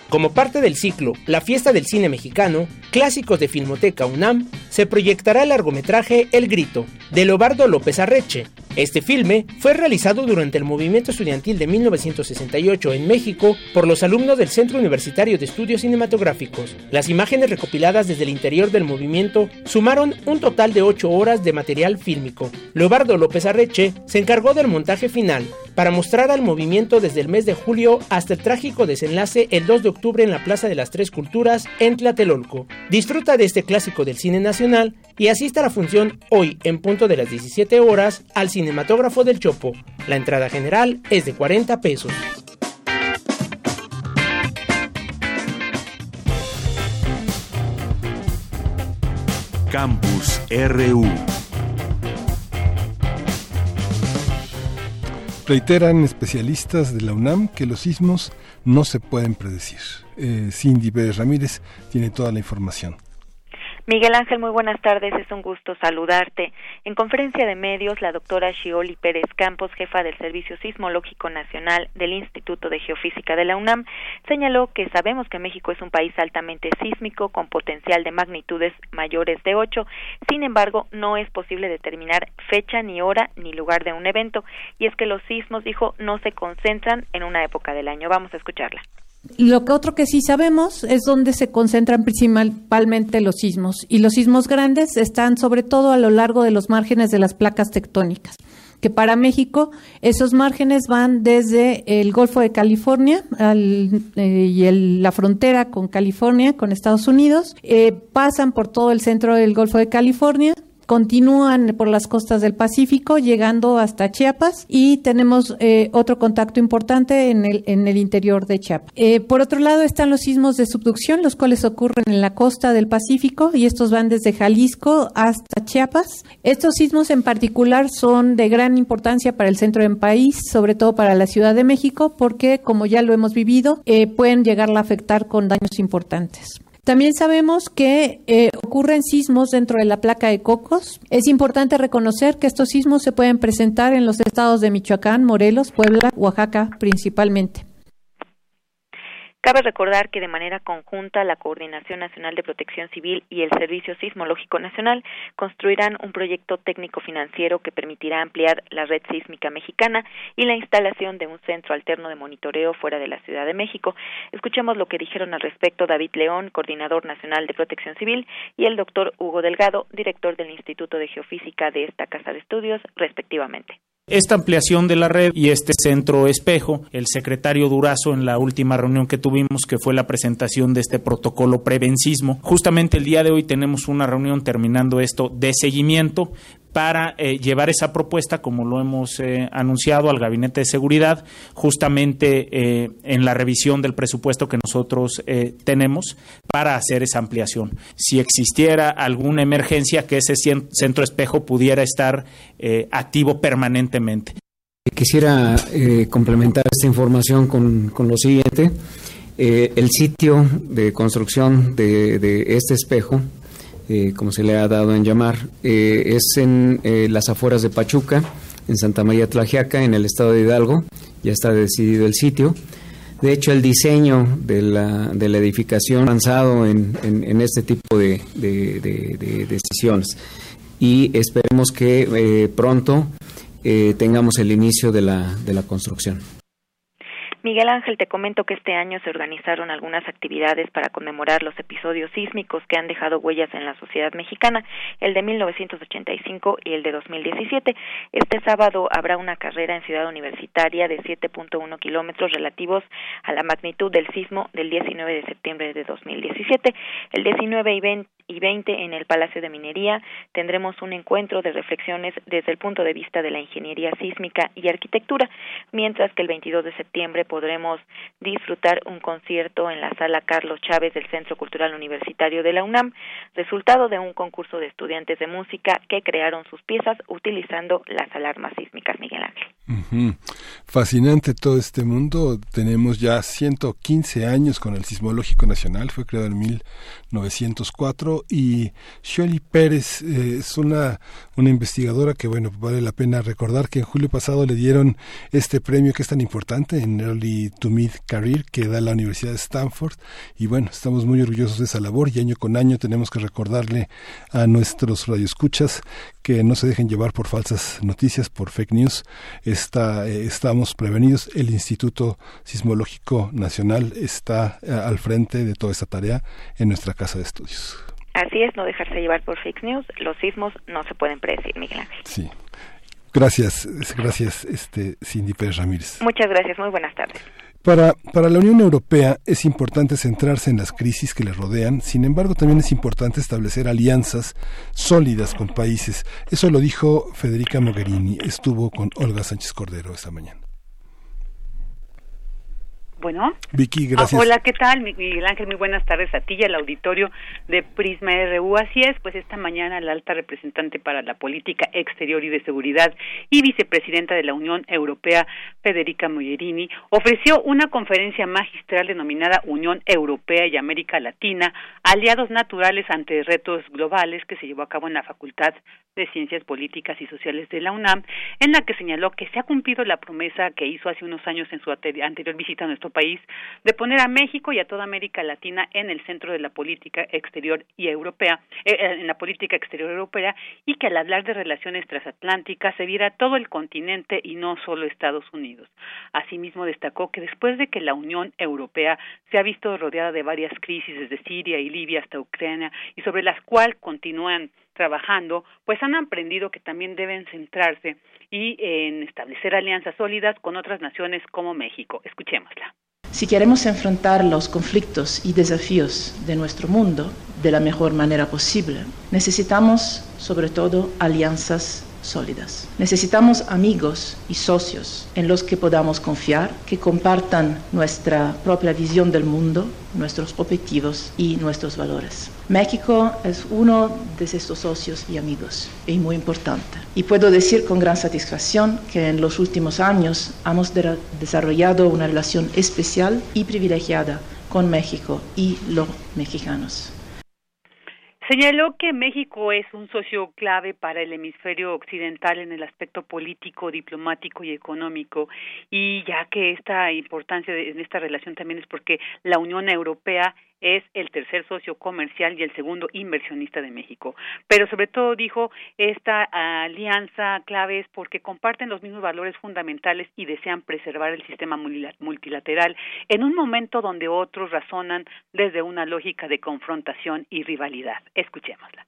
[0.09, 5.43] Como parte del ciclo La Fiesta del Cine Mexicano, Clásicos de Filmoteca UNAM, se proyectará
[5.43, 8.47] el largometraje El Grito, de Lobardo López Arreche,
[8.77, 14.39] Este filme fue realizado durante el movimiento estudiantil de 1968 en México por los alumnos
[14.39, 16.75] del Centro Universitario de Estudios Cinematográficos.
[16.91, 21.53] Las imágenes recopiladas desde el interior del movimiento sumaron un total de 8 horas de
[21.53, 22.51] material fílmico.
[22.73, 25.45] Leobardo López Arreche se encargó del montaje final
[25.79, 29.85] para mostrar al movimiento desde el mes de julio hasta el trágico desenlace el 2
[29.85, 32.67] de octubre en la Plaza de las Tres Culturas en Tlatelolco.
[32.91, 37.07] Disfruta de este clásico del cine nacional y asista a la función hoy en punto
[37.07, 39.71] de las 17 horas al Cinematógrafo del Chopo.
[40.09, 42.13] La entrada general es de 40 pesos.
[49.71, 51.07] Campus RU.
[55.49, 58.33] Reiteran especialistas de la UNAM que los sismos
[58.67, 59.79] no se pueden predecir.
[60.19, 62.99] Eh, Cindy Pérez Ramírez tiene toda la información.
[63.89, 66.53] Miguel Ángel, muy buenas tardes, es un gusto saludarte.
[66.85, 72.13] En conferencia de medios, la doctora Shioli Pérez Campos, jefa del Servicio Sismológico Nacional del
[72.13, 73.87] Instituto de Geofísica de la UNAM,
[74.27, 79.43] señaló que sabemos que México es un país altamente sísmico con potencial de magnitudes mayores
[79.43, 79.87] de 8,
[80.29, 84.45] sin embargo, no es posible determinar fecha ni hora ni lugar de un evento,
[84.79, 88.11] y es que los sismos, dijo, no se concentran en una época del año.
[88.11, 88.83] Vamos a escucharla.
[89.37, 94.15] Lo que otro que sí sabemos es dónde se concentran principalmente los sismos y los
[94.15, 98.37] sismos grandes están sobre todo a lo largo de los márgenes de las placas tectónicas
[98.81, 99.71] que para México
[100.03, 106.73] esos márgenes van desde el Golfo de California eh, y la frontera con California, con
[106.73, 110.55] Estados Unidos, eh, pasan por todo el centro del Golfo de California,
[110.89, 117.29] continúan por las costas del Pacífico, llegando hasta Chiapas y tenemos eh, otro contacto importante
[117.29, 118.91] en el, en el interior de Chiapas.
[118.97, 122.73] Eh, por otro lado están los sismos de subducción, los cuales ocurren en la costa
[122.73, 126.25] del Pacífico y estos van desde Jalisco hasta Chiapas.
[126.43, 130.95] Estos sismos en particular son de gran importancia para el centro del país, sobre todo
[130.95, 134.81] para la Ciudad de México, porque como ya lo hemos vivido, eh, pueden llegar a
[134.81, 136.63] afectar con daños importantes.
[136.89, 141.03] También sabemos que eh, ocurren sismos dentro de la placa de Cocos.
[141.11, 145.71] Es importante reconocer que estos sismos se pueden presentar en los estados de Michoacán, Morelos,
[145.71, 147.67] Puebla, Oaxaca principalmente.
[149.41, 153.95] Cabe recordar que de manera conjunta la Coordinación Nacional de Protección Civil y el Servicio
[153.97, 155.05] Sismológico Nacional
[155.37, 160.05] construirán un proyecto técnico financiero que permitirá ampliar la red sísmica mexicana
[160.35, 163.95] y la instalación de un centro alterno de monitoreo fuera de la Ciudad de México.
[164.33, 168.27] Escuchemos lo que dijeron al respecto David León, coordinador nacional de Protección Civil,
[168.57, 172.83] y el doctor Hugo Delgado, director del Instituto de Geofísica de esta Casa de Estudios,
[172.97, 173.79] respectivamente.
[174.11, 178.79] Esta ampliación de la red y este centro espejo, el secretario Durazo en la última
[178.79, 183.33] reunión que tuvimos, que fue la presentación de este protocolo prevencismo, justamente el día de
[183.33, 186.33] hoy tenemos una reunión terminando esto de seguimiento
[186.73, 191.25] para eh, llevar esa propuesta, como lo hemos eh, anunciado, al Gabinete de Seguridad,
[191.55, 195.23] justamente eh, en la revisión del presupuesto que nosotros
[195.65, 196.17] tenemos
[196.47, 197.79] para hacer esa ampliación.
[197.97, 202.25] Si existiera alguna emergencia, que ese centro espejo pudiera estar
[202.91, 204.35] activo permanentemente.
[204.95, 205.57] Quisiera
[206.11, 208.71] complementar esta información con, con lo siguiente.
[209.37, 213.21] el sitio de construcción de este espejo
[213.89, 217.71] eh, como se le ha dado en llamar, eh, es en eh, las afueras de
[217.71, 218.23] Pachuca,
[218.69, 220.85] en Santa María Tlajiaca, en el estado de Hidalgo.
[221.23, 222.55] Ya está decidido el sitio.
[223.23, 228.21] De hecho, el diseño de la, de la edificación avanzado en, en, este tipo de,
[228.37, 230.17] de, decisiones.
[230.79, 233.09] Y esperemos que pronto
[233.97, 236.21] tengamos el inicio de la, de la construcción.
[237.45, 242.11] Miguel Ángel, te comento que este año se organizaron algunas actividades para conmemorar los episodios
[242.11, 244.65] sísmicos que han dejado huellas en la sociedad mexicana,
[245.01, 247.77] el de 1985 y el de 2017.
[248.11, 252.83] Este sábado habrá una carrera en Ciudad Universitaria de 7.1 kilómetros relativos
[253.23, 256.75] a la magnitud del sismo del 19 de septiembre de 2017.
[257.13, 261.53] El 19 y 20 y 20 en el Palacio de Minería tendremos un encuentro de
[261.53, 265.29] reflexiones desde el punto de vista de la ingeniería sísmica y arquitectura,
[265.73, 267.81] mientras que el 22 de septiembre podremos
[268.21, 272.93] disfrutar un concierto en la sala Carlos Chávez del Centro Cultural Universitario de la UNAM,
[273.35, 278.53] resultado de un concurso de estudiantes de música que crearon sus piezas utilizando las alarmas
[278.57, 279.49] sísmicas, Miguel Ángel.
[280.67, 282.39] Fascinante todo este mundo.
[282.53, 288.73] Tenemos ya 115 años con el Sismológico Nacional, fue creado en 1904 Y
[289.03, 291.01] Shirley Pérez eh, es una,
[291.37, 294.97] una investigadora que, bueno, vale la pena recordar que en julio pasado le dieron
[295.33, 299.33] este premio que es tan importante en Early to Mid Career que da la Universidad
[299.33, 299.95] de Stanford
[300.37, 303.89] y bueno, estamos muy orgullosos de esa labor y año con año tenemos que recordarle
[304.31, 305.81] a nuestros radioescuchas
[306.23, 309.05] que no se dejen llevar por falsas noticias, por fake news.
[309.45, 311.31] Está, eh, estamos prevenidos.
[311.35, 316.23] El Instituto Sismológico Nacional está eh, al frente de toda esta tarea
[316.57, 317.79] en nuestra casa de estudios.
[318.19, 319.87] Así es, no dejarse llevar por fake news.
[319.99, 322.01] Los sismos no se pueden predecir, Miguel Ángel.
[322.05, 322.29] Sí.
[323.15, 325.99] Gracias, gracias, este Cindy Pérez Ramírez.
[326.03, 327.23] Muchas gracias, muy buenas tardes.
[327.63, 332.05] Para, para la Unión Europea es importante centrarse en las crisis que le rodean, sin
[332.05, 334.35] embargo también es importante establecer alianzas
[334.73, 336.05] sólidas con países.
[336.31, 340.48] Eso lo dijo Federica Mogherini, estuvo con Olga Sánchez Cordero esta mañana.
[343.01, 343.33] Bueno.
[343.53, 344.21] Vicky, gracias.
[344.21, 344.81] Ah, hola, ¿qué tal?
[344.81, 347.11] Miguel Ángel, muy buenas tardes a ti y al auditorio
[347.47, 348.57] de Prisma RU.
[348.57, 352.93] Así es, pues esta mañana la alta representante para la política exterior y de seguridad
[353.31, 355.27] y vicepresidenta de la Unión Europea,
[355.63, 363.23] Federica Mogherini, ofreció una conferencia magistral denominada Unión Europea y América Latina, aliados naturales ante
[363.23, 365.55] retos globales que se llevó a cabo en la Facultad
[365.99, 368.03] de Ciencias Políticas y Sociales de la UNAM,
[368.41, 371.49] en la que señaló que se ha cumplido la promesa que hizo hace unos años
[371.53, 373.21] en su anterior visita a nuestro país
[373.65, 377.07] de poner a México y a toda América Latina en el centro de la política
[377.11, 381.35] exterior y europea, eh, eh, en la política exterior europea, y que al hablar de
[381.35, 385.69] relaciones transatlánticas se viera todo el continente y no solo Estados Unidos.
[386.13, 388.99] Asimismo destacó que después de que la Unión Europea
[389.31, 393.23] se ha visto rodeada de varias crisis desde Siria y Libia hasta Ucrania y sobre
[393.23, 397.97] las cuales continúan trabajando, pues han aprendido que también deben centrarse
[398.31, 402.01] y en establecer alianzas sólidas con otras naciones como México.
[402.05, 402.75] Escuchémosla.
[403.11, 407.11] Si queremos enfrentar los conflictos y desafíos de nuestro mundo
[407.43, 408.81] de la mejor manera posible,
[409.11, 412.67] necesitamos sobre todo alianzas sólidas.
[412.79, 419.25] Necesitamos amigos y socios en los que podamos confiar, que compartan nuestra propia visión del
[419.25, 422.31] mundo, nuestros objetivos y nuestros valores.
[422.49, 426.79] México es uno de estos socios y amigos y muy importante.
[426.95, 430.73] Y puedo decir con gran satisfacción que en los últimos años hemos
[431.21, 436.91] desarrollado una relación especial y privilegiada con México y los mexicanos.
[438.29, 443.71] Señaló que México es un socio clave para el hemisferio occidental en el aspecto político,
[443.71, 445.31] diplomático y económico,
[445.71, 450.83] y ya que esta importancia en esta relación también es porque la Unión Europea es
[450.95, 454.15] el tercer socio comercial y el segundo inversionista de México.
[454.47, 460.25] Pero sobre todo dijo, esta alianza clave es porque comparten los mismos valores fundamentales y
[460.27, 462.77] desean preservar el sistema multilateral
[463.09, 468.03] en un momento donde otros razonan desde una lógica de confrontación y rivalidad.
[468.15, 468.87] Escuchémosla.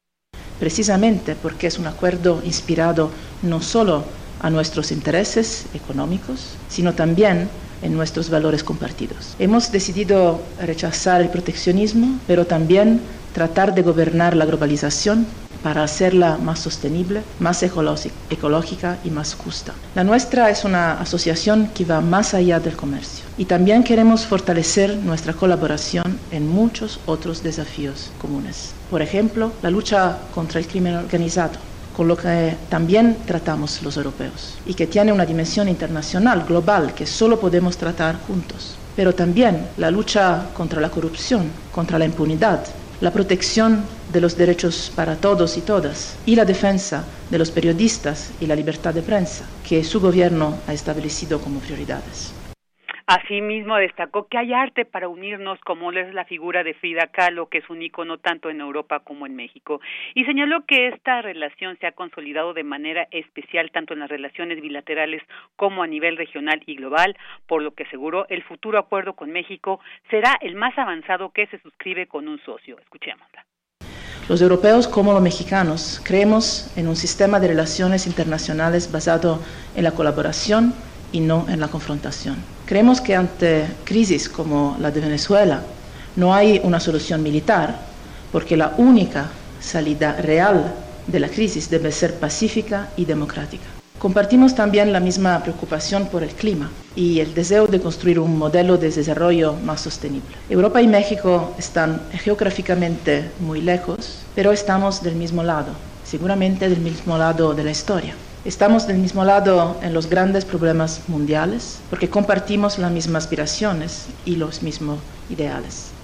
[0.58, 3.10] Precisamente porque es un acuerdo inspirado
[3.42, 4.04] no solo
[4.42, 7.48] a nuestros intereses económicos, sino también
[7.82, 9.34] en nuestros valores compartidos.
[9.38, 13.00] Hemos decidido rechazar el proteccionismo, pero también
[13.34, 15.26] tratar de gobernar la globalización
[15.62, 19.74] para hacerla más sostenible, más ecológica y más justa.
[19.94, 24.96] La nuestra es una asociación que va más allá del comercio y también queremos fortalecer
[24.96, 28.72] nuestra colaboración en muchos otros desafíos comunes.
[28.88, 31.58] Por ejemplo, la lucha contra el crimen organizado,
[31.92, 37.06] con lo que también tratamos los europeos y que tiene una dimensión internacional, global, que
[37.06, 38.78] solo podemos tratar juntos.
[38.96, 42.64] Pero también la lucha contra la corrupción, contra la impunidad,
[43.00, 48.30] la protección de los derechos para todos y todas y la defensa de los periodistas
[48.40, 52.39] y la libertad de prensa, que su gobierno ha establecido como prioridades.
[53.10, 57.58] Asimismo, destacó que hay arte para unirnos, como es la figura de Frida Kahlo, que
[57.58, 59.80] es un icono tanto en Europa como en México,
[60.14, 64.62] y señaló que esta relación se ha consolidado de manera especial tanto en las relaciones
[64.62, 65.24] bilaterales
[65.56, 69.80] como a nivel regional y global, por lo que aseguró el futuro acuerdo con México
[70.08, 72.78] será el más avanzado que se suscribe con un socio.
[72.78, 73.44] Escuchémosla.
[74.28, 79.40] Los europeos como los mexicanos creemos en un sistema de relaciones internacionales basado
[79.74, 80.72] en la colaboración
[81.10, 82.59] y no en la confrontación.
[82.70, 85.60] Creemos que ante crisis como la de Venezuela
[86.14, 87.80] no hay una solución militar,
[88.30, 89.28] porque la única
[89.60, 90.72] salida real
[91.04, 93.64] de la crisis debe ser pacífica y democrática.
[93.98, 98.78] Compartimos también la misma preocupación por el clima y el deseo de construir un modelo
[98.78, 100.30] de desarrollo más sostenible.
[100.48, 105.72] Europa y México están geográficamente muy lejos, pero estamos del mismo lado,
[106.04, 108.14] seguramente del mismo lado de la historia.
[108.42, 114.36] Estamos del mismo lado en los grandes problemas mundiales porque compartimos las mismas aspiraciones y
[114.36, 115.94] los mismos ideales.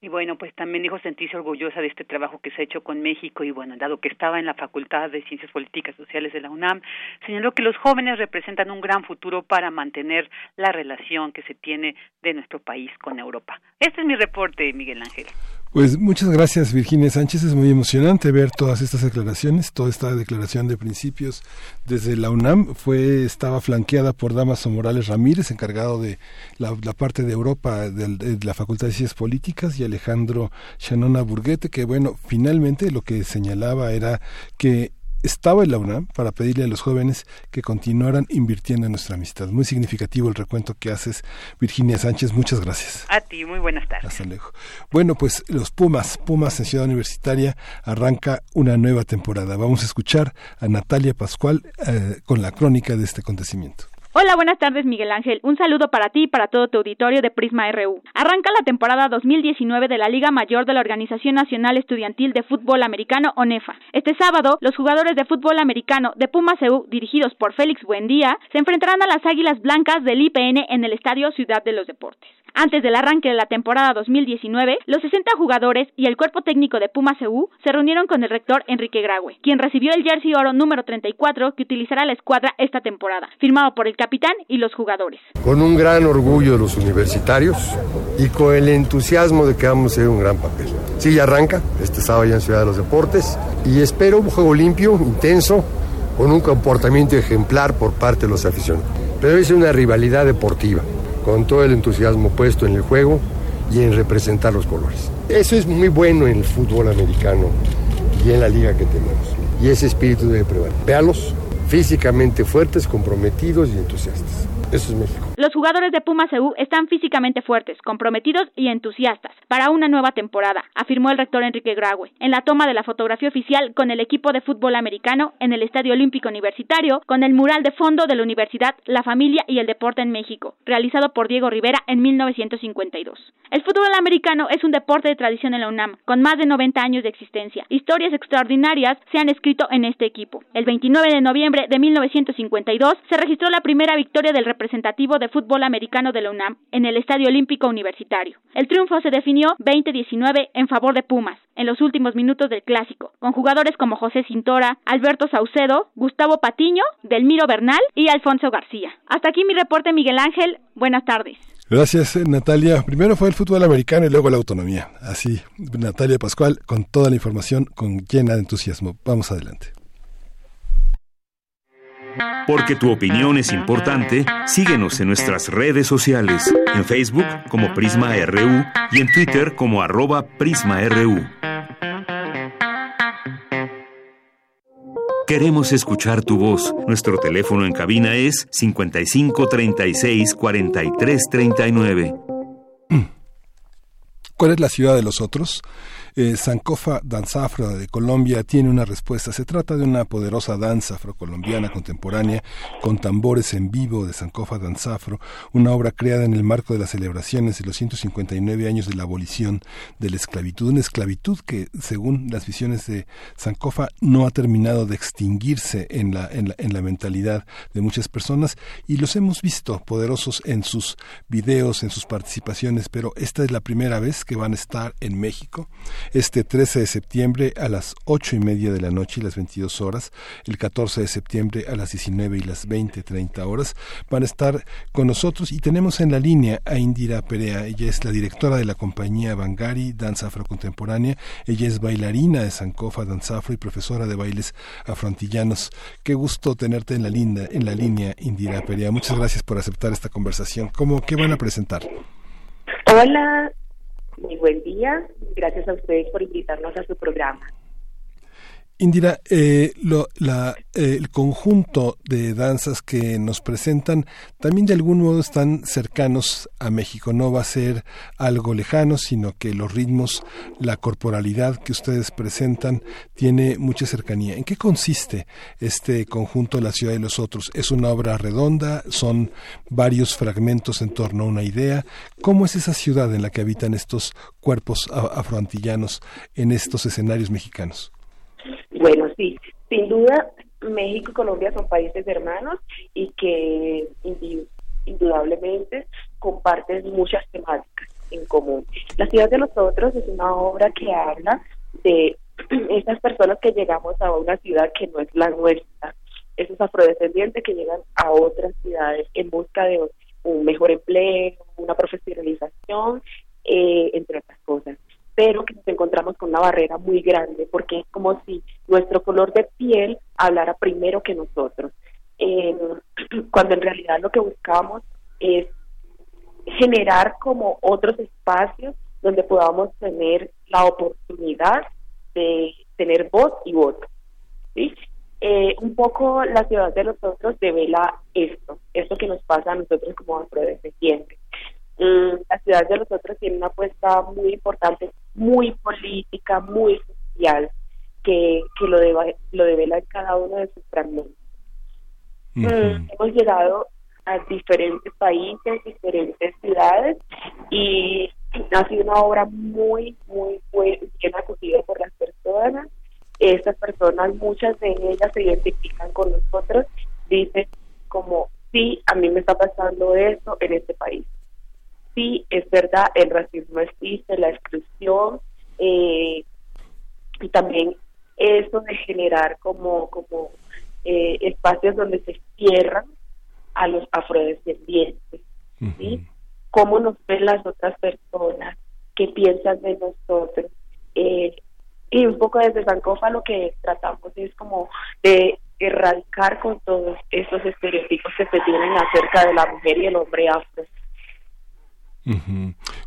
[0.00, 3.02] Y bueno, pues también dijo sentirse orgullosa de este trabajo que se ha hecho con
[3.02, 6.48] México y bueno, dado que estaba en la Facultad de Ciencias Políticas Sociales de la
[6.48, 6.80] UNAM,
[7.26, 11.96] señaló que los jóvenes representan un gran futuro para mantener la relación que se tiene
[12.22, 13.60] de nuestro país con Europa.
[13.80, 15.26] Este es mi reporte, Miguel Ángel.
[15.70, 20.66] Pues muchas gracias Virginia Sánchez, es muy emocionante ver todas estas declaraciones, toda esta declaración
[20.66, 21.42] de principios
[21.84, 22.74] desde la UNAM.
[22.74, 26.18] Fue estaba flanqueada por Damaso Morales Ramírez, encargado de
[26.56, 31.68] la, parte de Europa de, de, la Facultad de Ciencias Políticas y Alejandro Shanona Burguete,
[31.68, 34.22] que bueno, finalmente lo que señalaba era
[34.56, 39.16] que estaba en la UNAM para pedirle a los jóvenes que continuaran invirtiendo en nuestra
[39.16, 39.48] amistad.
[39.48, 41.24] Muy significativo el recuento que haces,
[41.60, 42.32] Virginia Sánchez.
[42.32, 43.04] Muchas gracias.
[43.08, 44.10] A ti, muy buenas tardes.
[44.10, 44.52] Hasta luego.
[44.90, 49.56] Bueno, pues los Pumas, Pumas en Ciudad Universitaria, arranca una nueva temporada.
[49.56, 53.84] Vamos a escuchar a Natalia Pascual eh, con la crónica de este acontecimiento.
[54.14, 55.38] Hola, buenas tardes Miguel Ángel.
[55.42, 58.02] Un saludo para ti y para todo tu auditorio de Prisma RU.
[58.14, 62.82] Arranca la temporada 2019 de la Liga Mayor de la Organización Nacional Estudiantil de Fútbol
[62.82, 63.76] Americano, ONEFA.
[63.92, 68.58] Este sábado, los jugadores de fútbol americano de Pumas EU, dirigidos por Félix Buendía, se
[68.58, 72.28] enfrentarán a las Águilas Blancas del IPN en el Estadio Ciudad de los Deportes.
[72.54, 76.88] Antes del arranque de la temporada 2019, los 60 jugadores y el cuerpo técnico de
[76.88, 80.82] Pumas EU se reunieron con el rector Enrique Graue, quien recibió el jersey oro número
[80.82, 84.07] 34 que utilizará la escuadra esta temporada, firmado por el capitán
[84.48, 85.20] y los jugadores.
[85.44, 87.56] Con un gran orgullo de los universitarios
[88.18, 90.68] y con el entusiasmo de que vamos a hacer un gran papel.
[90.98, 94.54] Sí, ya arranca este sábado ya en Ciudad de los Deportes y espero un juego
[94.54, 95.64] limpio, intenso,
[96.16, 98.88] con un comportamiento ejemplar por parte de los aficionados.
[99.20, 100.82] Pero es una rivalidad deportiva
[101.24, 103.20] con todo el entusiasmo puesto en el juego
[103.70, 105.10] y en representar los colores.
[105.28, 107.50] Eso es muy bueno en el fútbol americano
[108.24, 109.36] y en la liga que tenemos.
[109.62, 110.86] Y ese espíritu debe prevalecer.
[110.86, 111.34] Véalos,
[111.68, 114.46] físicamente fuertes, comprometidos y entusiastas.
[114.72, 115.27] Eso es México.
[115.38, 120.64] Los jugadores de Pumas EU están físicamente fuertes, comprometidos y entusiastas para una nueva temporada,
[120.74, 124.32] afirmó el rector Enrique Graue en la toma de la fotografía oficial con el equipo
[124.32, 128.24] de fútbol americano en el Estadio Olímpico Universitario con el mural de fondo de la
[128.24, 133.32] Universidad La Familia y el Deporte en México, realizado por Diego Rivera en 1952.
[133.52, 136.82] El fútbol americano es un deporte de tradición en la UNAM, con más de 90
[136.82, 137.64] años de existencia.
[137.68, 140.42] Historias extraordinarias se han escrito en este equipo.
[140.52, 145.62] El 29 de noviembre de 1952 se registró la primera victoria del representativo de fútbol
[145.62, 148.38] americano de la UNAM en el Estadio Olímpico Universitario.
[148.54, 153.12] El triunfo se definió 20-19 en favor de Pumas en los últimos minutos del clásico,
[153.18, 158.90] con jugadores como José Cintora, Alberto Saucedo, Gustavo Patiño, Delmiro Bernal y Alfonso García.
[159.06, 160.58] Hasta aquí mi reporte, Miguel Ángel.
[160.74, 161.36] Buenas tardes.
[161.70, 162.82] Gracias, Natalia.
[162.82, 164.88] Primero fue el fútbol americano y luego la autonomía.
[165.02, 168.96] Así, Natalia Pascual, con toda la información, con llena de entusiasmo.
[169.04, 169.77] Vamos adelante.
[172.46, 178.64] Porque tu opinión es importante, síguenos en nuestras redes sociales, en Facebook como Prisma RU
[178.92, 181.26] y en Twitter como arroba PrismaRU.
[185.28, 186.74] Queremos escuchar tu voz.
[186.86, 192.14] Nuestro teléfono en cabina es 55 36 43 39.
[194.38, 195.60] ¿Cuál es la ciudad de los otros?
[196.20, 196.34] Eh,
[197.34, 199.30] Afro de Colombia tiene una respuesta.
[199.30, 202.42] Se trata de una poderosa danza afrocolombiana contemporánea
[202.82, 205.20] con tambores en vivo de Sankofa Danza Afro,
[205.52, 209.04] una obra creada en el marco de las celebraciones de los 159 años de la
[209.04, 209.60] abolición
[210.00, 210.70] de la esclavitud.
[210.70, 216.26] Una esclavitud que, según las visiones de Sankofa, no ha terminado de extinguirse en la,
[216.32, 218.56] en la, en la mentalidad de muchas personas
[218.88, 220.96] y los hemos visto poderosos en sus
[221.28, 225.20] videos, en sus participaciones, pero esta es la primera vez que van a estar en
[225.20, 225.68] México
[226.12, 229.80] este 13 de septiembre a las 8 y media de la noche y las 22
[229.80, 230.12] horas,
[230.46, 233.74] el 14 de septiembre a las 19 y las 20, 30 horas,
[234.10, 238.04] van a estar con nosotros y tenemos en la línea a Indira Perea, ella es
[238.04, 241.16] la directora de la compañía Bangari Danza Afrocontemporánea,
[241.46, 244.54] ella es bailarina de Sankofa Danza Afro y profesora de bailes
[244.86, 245.70] afrontillanos.
[246.02, 248.90] Qué gusto tenerte en la, linda, en la línea, Indira Perea.
[248.90, 250.68] Muchas gracias por aceptar esta conversación.
[250.68, 251.88] ¿Cómo, ¿Qué van a presentar?
[252.92, 253.52] Hola,
[254.20, 255.06] muy buen día.
[255.34, 257.46] Gracias a ustedes por invitarnos a su programa.
[258.80, 259.72] Indira, eh,
[260.18, 264.06] la, eh, el conjunto de danzas que nos presentan
[264.38, 267.12] también de algún modo están cercanos a México.
[267.12, 267.84] No va a ser
[268.18, 270.22] algo lejano, sino que los ritmos,
[270.60, 274.36] la corporalidad que ustedes presentan tiene mucha cercanía.
[274.36, 275.26] ¿En qué consiste
[275.58, 277.50] este conjunto de la ciudad y los otros?
[277.54, 278.84] ¿Es una obra redonda?
[278.90, 279.32] ¿Son
[279.68, 281.84] varios fragmentos en torno a una idea?
[282.22, 286.00] ¿Cómo es esa ciudad en la que habitan estos cuerpos afroantillanos
[286.36, 287.90] en estos escenarios mexicanos?
[288.80, 289.36] Bueno, sí,
[289.68, 292.58] sin duda México y Colombia son países hermanos
[292.94, 293.88] y que
[294.86, 295.86] indudablemente
[296.18, 297.88] comparten muchas temáticas.
[298.10, 298.64] en común.
[298.96, 301.42] La ciudad de los otros es una obra que habla
[301.84, 302.16] de
[302.70, 305.94] esas personas que llegamos a una ciudad que no es la nuestra,
[306.38, 309.78] esos afrodescendientes que llegan a otras ciudades en busca de
[310.22, 313.02] un mejor empleo, una profesionalización,
[313.44, 314.78] eh, entre otras cosas
[315.18, 319.32] pero que nos encontramos con una barrera muy grande porque es como si nuestro color
[319.32, 321.72] de piel hablara primero que nosotros,
[322.20, 322.56] eh,
[323.32, 324.84] cuando en realidad lo que buscamos
[325.18, 325.48] es
[326.60, 331.62] generar como otros espacios donde podamos tener la oportunidad
[332.14, 333.88] de tener voz y voto.
[334.54, 334.72] ¿sí?
[335.20, 339.96] Eh, un poco la ciudad de nosotros devela esto, esto que nos pasa a nosotros
[339.96, 341.18] como afrodescendientes.
[341.78, 346.80] Mm, la ciudad de nosotros tiene una apuesta muy importante, muy política, muy
[347.14, 347.50] social,
[348.02, 351.12] que, que lo, deba, lo devela en cada uno de sus fragmentos.
[352.34, 353.68] Mm, hemos llegado
[354.06, 356.96] a diferentes países, diferentes ciudades
[357.50, 358.10] y
[358.52, 362.66] ha sido una obra muy, muy, muy bien acogida por las personas.
[363.20, 366.66] Estas personas, muchas de ellas se identifican con nosotros,
[367.08, 367.46] dicen
[367.88, 371.04] como, sí, a mí me está pasando esto en este país
[371.98, 375.20] sí, es verdad, el racismo existe, la exclusión,
[375.58, 376.24] eh,
[377.20, 377.74] y también
[378.16, 380.30] eso de generar como, como
[380.84, 382.84] eh, espacios donde se cierran
[383.54, 385.20] a los afrodescendientes,
[385.76, 386.06] ¿sí?
[386.50, 388.56] Cómo nos ven las otras personas,
[388.94, 390.46] qué piensan de nosotros.
[390.94, 391.34] Eh,
[391.90, 394.68] y un poco desde Sancofa lo que tratamos es como
[395.02, 399.96] de erradicar con todos esos estereotipos que se tienen acerca de la mujer y el
[399.96, 400.64] hombre afro.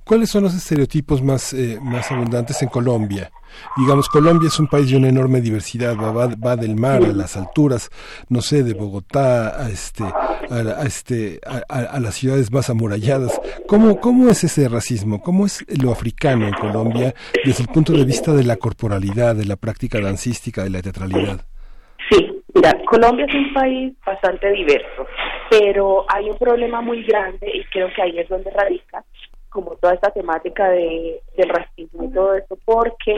[0.04, 3.32] ¿Cuáles son los estereotipos más, eh, más abundantes en Colombia?
[3.78, 7.38] Digamos, Colombia es un país de una enorme diversidad, va, va, del mar a las
[7.38, 7.90] alturas,
[8.30, 13.40] no sé, de Bogotá a, este, a, este, a, las ciudades más amuralladas.
[13.68, 15.22] ¿Cómo, ¿Cómo es ese racismo?
[15.22, 19.46] ¿Cómo es lo africano en Colombia desde el punto de vista de la corporalidad, de
[19.46, 21.46] la práctica dancística, de la teatralidad?
[22.10, 25.08] Sí, mira, Colombia es un país bastante diverso,
[25.50, 29.04] pero hay un problema muy grande y creo que ahí es donde radica
[29.52, 33.12] como toda esta temática de, del racismo y todo eso, porque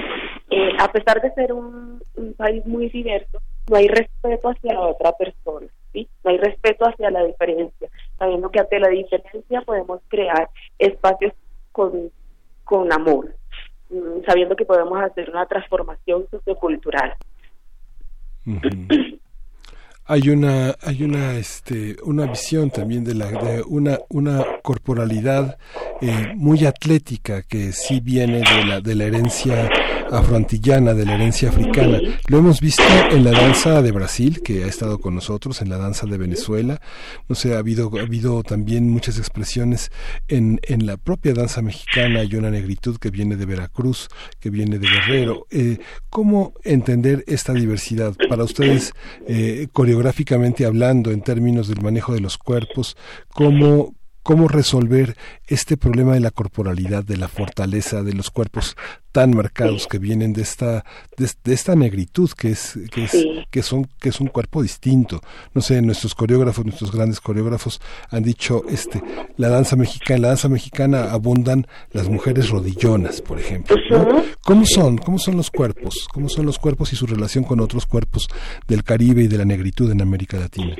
[0.50, 2.02] eh, a pesar de ser un,
[2.36, 6.08] país muy diverso, no hay respeto hacia la otra persona, ¿sí?
[6.24, 11.34] No hay respeto hacia la diferencia, sabiendo que ante la diferencia podemos crear espacios
[11.72, 12.12] con,
[12.63, 13.36] con amor,
[13.89, 17.13] mm, sabiendo que podemos hacer una transformación sociocultural.
[20.06, 25.58] hay una hay una este una visión también de la de una una corporalidad
[26.03, 29.69] eh, muy atlética que sí viene de la de la herencia
[30.11, 31.99] afroantillana, de la herencia africana.
[32.27, 35.77] Lo hemos visto en la danza de Brasil, que ha estado con nosotros, en la
[35.77, 36.79] danza de Venezuela.
[37.27, 39.91] No sé, ha habido, ha habido también muchas expresiones
[40.27, 42.19] en, en la propia danza mexicana.
[42.19, 45.47] Hay una negritud que viene de Veracruz, que viene de Guerrero.
[45.49, 48.15] Eh, ¿Cómo entender esta diversidad?
[48.29, 48.93] Para ustedes,
[49.27, 52.95] eh, coreográficamente hablando, en términos del manejo de los cuerpos,
[53.29, 55.15] ¿cómo, cómo resolver
[55.47, 58.75] este problema de la corporalidad, de la fortaleza, de los cuerpos
[59.12, 60.83] tan marcados que vienen de esta
[61.17, 65.19] de, esta negritud que es que es que son que es un cuerpo distinto.
[65.53, 69.03] No sé, nuestros coreógrafos, nuestros grandes coreógrafos han dicho este
[69.38, 73.75] la danza mexicana, en la danza mexicana abundan las mujeres rodillonas, por ejemplo.
[74.43, 74.97] ¿Cómo son?
[74.97, 76.07] ¿Cómo son los cuerpos?
[76.12, 78.27] ¿Cómo son los cuerpos y su relación con otros cuerpos
[78.67, 80.75] del Caribe y de la negritud en América Latina?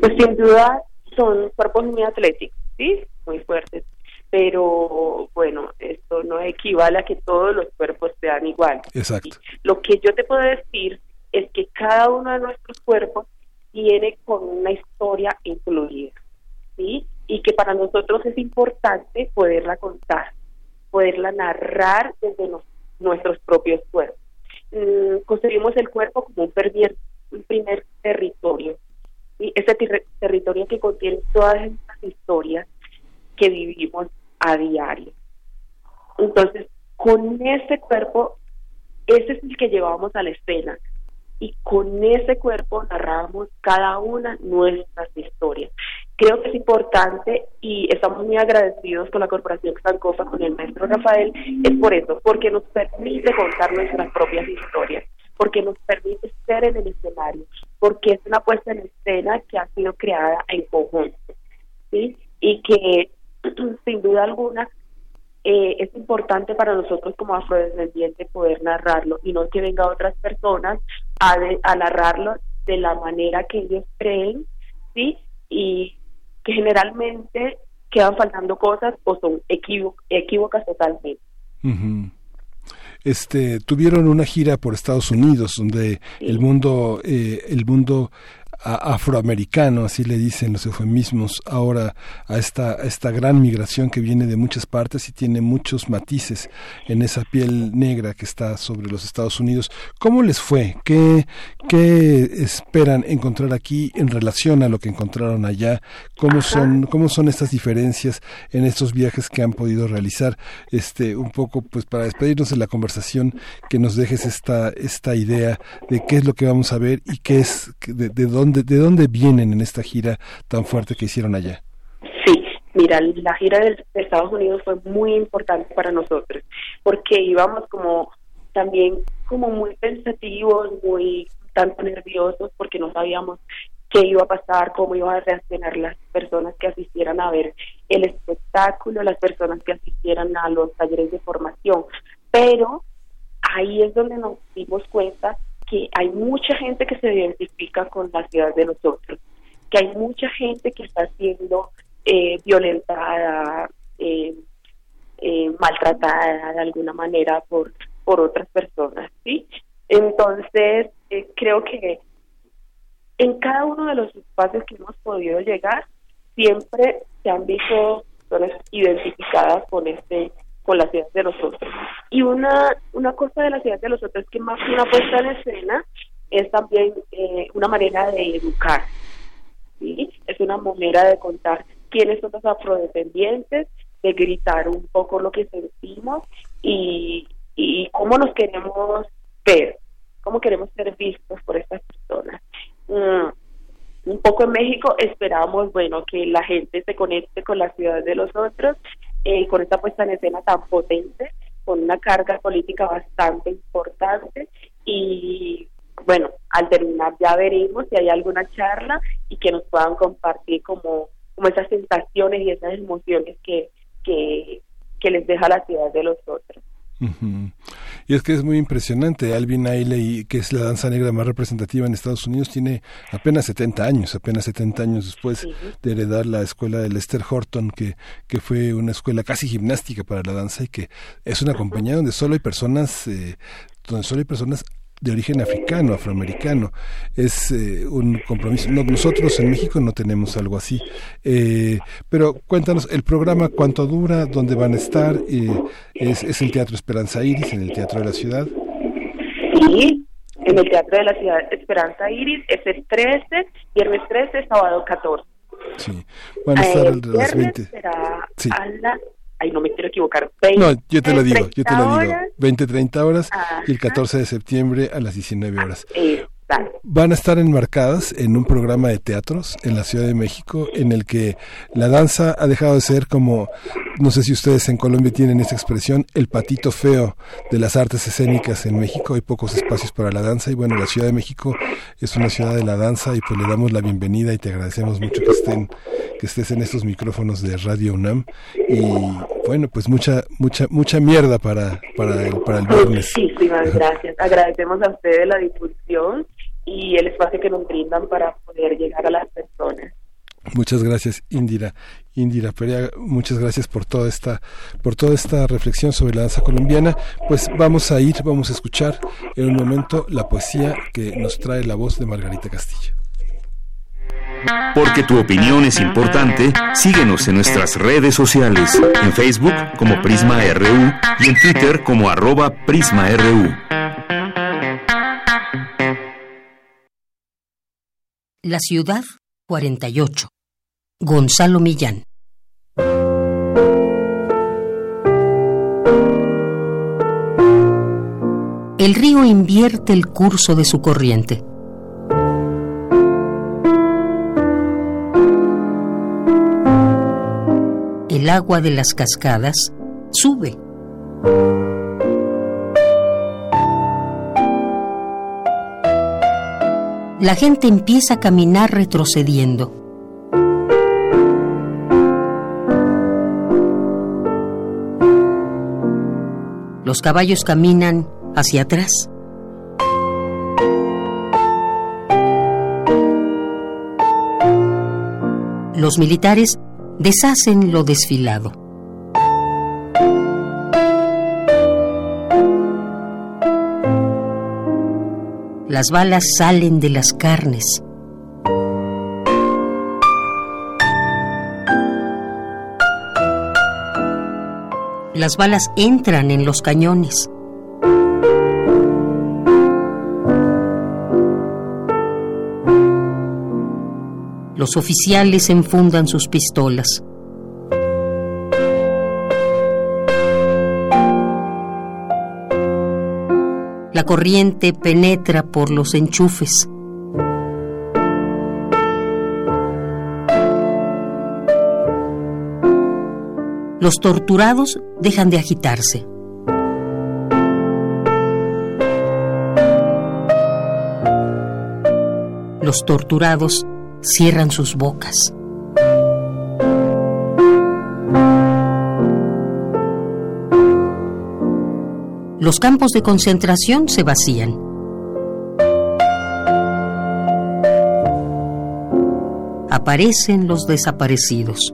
[0.00, 0.82] Pues sin duda
[1.16, 3.84] son cuerpos muy atléticos sí, muy fuertes.
[4.30, 8.82] Pero bueno, esto no equivale a que todos los cuerpos sean iguales.
[8.94, 9.36] Exacto.
[9.62, 11.00] Lo que yo te puedo decir
[11.32, 13.26] es que cada uno de nuestros cuerpos
[13.72, 16.12] tiene con una historia incluida,
[16.76, 17.06] ¿sí?
[17.26, 20.32] Y que para nosotros es importante poderla contar,
[20.90, 22.50] poderla narrar desde
[22.98, 24.18] nuestros propios cuerpos.
[24.70, 26.96] Mm, concebimos el cuerpo como un primer,
[27.30, 28.78] un primer territorio,
[29.38, 29.76] ese
[30.20, 32.66] territorio que contiene todas estas historias
[33.48, 34.08] vivimos
[34.40, 35.12] a diario.
[36.18, 38.38] Entonces, con ese cuerpo,
[39.06, 40.78] ese es el que llevamos a la escena
[41.40, 45.72] y con ese cuerpo narramos cada una nuestras historias.
[46.16, 50.86] Creo que es importante y estamos muy agradecidos con la Corporación Sancofa, con el maestro
[50.86, 51.32] Rafael,
[51.64, 55.04] es por eso, porque nos permite contar nuestras propias historias
[55.42, 57.44] porque nos permite ser en el escenario,
[57.80, 61.16] porque es una puesta en escena que ha sido creada en conjunto,
[61.90, 62.16] ¿sí?
[62.38, 63.10] Y que
[63.84, 64.68] sin duda alguna
[65.44, 70.78] eh, es importante para nosotros como afrodescendientes poder narrarlo y no que venga otras personas
[71.18, 74.46] a, a narrarlo de la manera que ellos creen,
[74.94, 75.18] ¿sí?
[75.48, 75.96] Y
[76.44, 77.58] que generalmente
[77.90, 81.20] quedan faltando cosas o son equívocas totalmente.
[83.04, 88.12] Este, tuvieron una gira por Estados Unidos donde el mundo eh, el mundo
[88.64, 91.94] afroamericano, así le dicen los eufemismos ahora
[92.26, 96.48] a esta, esta gran migración que viene de muchas partes y tiene muchos matices
[96.86, 99.70] en esa piel negra que está sobre los Estados Unidos.
[99.98, 100.76] ¿Cómo les fue?
[100.84, 101.26] ¿Qué,
[101.68, 105.82] qué esperan encontrar aquí en relación a lo que encontraron allá?
[106.16, 108.20] ¿Cómo son, cómo son estas diferencias
[108.50, 110.38] en estos viajes que han podido realizar?
[110.70, 113.34] Este, un poco, pues para despedirnos de la conversación,
[113.68, 115.58] que nos dejes esta, esta idea
[115.90, 118.76] de qué es lo que vamos a ver y qué es, de, de dónde de
[118.76, 121.62] dónde vienen en esta gira tan fuerte que hicieron allá?
[122.26, 126.42] Sí, mira, la gira de, Estados Unidos fue muy importante para nosotros,
[126.82, 128.10] porque íbamos como
[128.52, 133.38] también como muy pensativos, muy tanto nerviosos, porque no sabíamos
[133.88, 137.54] qué iba a pasar, cómo iban a reaccionar las personas que asistieran a ver
[137.88, 141.84] el espectáculo, las personas que asistieran a los talleres de formación.
[142.30, 142.84] Pero
[143.42, 145.36] ahí es donde nos dimos cuenta
[145.72, 149.18] que hay mucha gente que se identifica con la ciudad de nosotros,
[149.70, 151.70] que hay mucha gente que está siendo
[152.04, 154.34] eh, violentada, eh,
[155.16, 157.72] eh, maltratada de alguna manera por,
[158.04, 159.46] por otras personas, ¿sí?
[159.88, 160.90] Entonces,
[161.36, 162.00] creo que
[163.16, 165.86] en cada uno de los espacios que hemos podido llegar,
[166.34, 171.70] siempre se han visto personas identificadas con este con la ciudad de los otros.
[172.10, 175.18] Y una, una cosa de la ciudad de los otros que más que una puesta
[175.18, 175.84] en escena
[176.30, 178.82] es también eh, una manera de educar.
[179.78, 180.10] ¿sí?
[180.26, 183.68] Es una manera de contar quiénes son los afrodescendientes,
[184.02, 186.22] de gritar un poco lo que sentimos
[186.62, 189.06] y, y cómo nos queremos
[189.44, 189.78] ver,
[190.22, 192.40] cómo queremos ser vistos por estas personas.
[192.88, 198.02] Mm, un poco en México esperamos, bueno, que la gente se conecte con la ciudad
[198.02, 198.76] de los otros
[199.24, 201.32] eh, con esta puesta en escena tan potente,
[201.64, 204.48] con una carga política bastante importante
[204.84, 205.68] y
[206.04, 211.08] bueno, al terminar ya veremos si hay alguna charla y que nos puedan compartir como,
[211.34, 213.70] como esas sensaciones y esas emociones que,
[214.02, 214.62] que,
[214.98, 216.62] que les deja la ciudad de los otros.
[218.12, 219.34] Y es que es muy impresionante.
[219.34, 223.82] Alvin Ailey, que es la danza negra más representativa en Estados Unidos, tiene apenas 70
[223.82, 225.48] años, apenas 70 años después
[225.80, 227.96] de heredar la escuela de Lester Horton, que,
[228.26, 230.90] que fue una escuela casi gimnástica para la danza y que
[231.24, 233.38] es una compañía donde solo hay personas, eh,
[233.88, 234.62] donde solo hay personas
[235.02, 236.70] de origen africano, afroamericano.
[237.16, 238.70] Es eh, un compromiso.
[238.70, 240.80] nosotros en México no tenemos algo así.
[241.24, 245.16] Eh, pero cuéntanos, el programa, cuánto dura, dónde van a estar.
[245.28, 245.50] Eh,
[245.94, 248.46] es, es el Teatro Esperanza Iris, en el Teatro de la Ciudad.
[248.46, 250.06] Sí,
[250.44, 253.22] en el Teatro de la Ciudad Esperanza Iris es el 13,
[253.74, 255.24] viernes 13, sábado 14.
[255.78, 256.04] Sí,
[256.46, 257.62] van a estar a las 20.
[258.36, 258.50] sí.
[258.52, 258.98] a las
[259.42, 260.30] ay, no me quiero equivocar.
[260.56, 262.14] no, yo te lo digo, yo te lo digo.
[262.38, 263.30] 20, 30 horas
[263.66, 265.86] y el 14 de septiembre a las 19 horas.
[266.82, 270.92] Van a estar enmarcadas en un programa de teatros en la Ciudad de México en
[270.92, 271.36] el que
[271.74, 273.48] la danza ha dejado de ser como,
[273.98, 277.16] no sé si ustedes en Colombia tienen esa expresión, el patito feo
[277.50, 279.14] de las artes escénicas en México.
[279.14, 281.56] Hay pocos espacios para la danza y bueno, la Ciudad de México
[282.00, 285.00] es una ciudad de la danza y pues le damos la bienvenida y te agradecemos
[285.00, 285.68] mucho que estén
[286.18, 288.24] que estés en estos micrófonos de Radio UNAM
[288.68, 288.80] y
[289.46, 293.12] bueno, pues mucha mucha mucha mierda para para el, para el viernes.
[293.16, 294.14] Muchísimas gracias.
[294.18, 296.26] Agradecemos a ustedes la difusión
[296.64, 299.92] y el espacio que nos brindan para poder llegar a las personas.
[300.54, 301.72] Muchas gracias, Indira.
[302.14, 304.42] Indira Perea, muchas gracias por toda esta
[304.82, 306.96] por toda esta reflexión sobre la danza colombiana.
[307.28, 308.98] Pues vamos a ir, vamos a escuchar
[309.36, 312.94] en un momento la poesía que nos trae la voz de Margarita Castillo.
[314.74, 320.92] Porque tu opinión es importante, síguenos en nuestras redes sociales, en Facebook como Prisma RU
[321.20, 323.81] y en Twitter como arroba PrismaRU.
[328.44, 329.04] La ciudad
[329.46, 330.28] 48.
[331.00, 332.04] Gonzalo Millán.
[338.78, 341.44] El río invierte el curso de su corriente
[348.22, 349.72] el agua de las cascadas
[350.12, 350.56] sube.
[357.22, 359.72] La gente empieza a caminar retrocediendo.
[366.84, 369.08] Los caballos caminan hacia atrás.
[375.76, 376.58] Los militares
[376.98, 378.61] deshacen lo desfilado.
[385.72, 387.82] Las balas salen de las carnes.
[395.14, 397.30] Las balas entran en los cañones.
[404.56, 407.02] Los oficiales enfundan sus pistolas.
[414.12, 416.68] Corriente penetra por los enchufes.
[423.80, 426.06] Los torturados dejan de agitarse.
[432.60, 433.64] Los torturados
[434.02, 435.32] cierran sus bocas.
[442.42, 444.58] Los campos de concentración se vacían.
[449.70, 451.72] Aparecen los desaparecidos.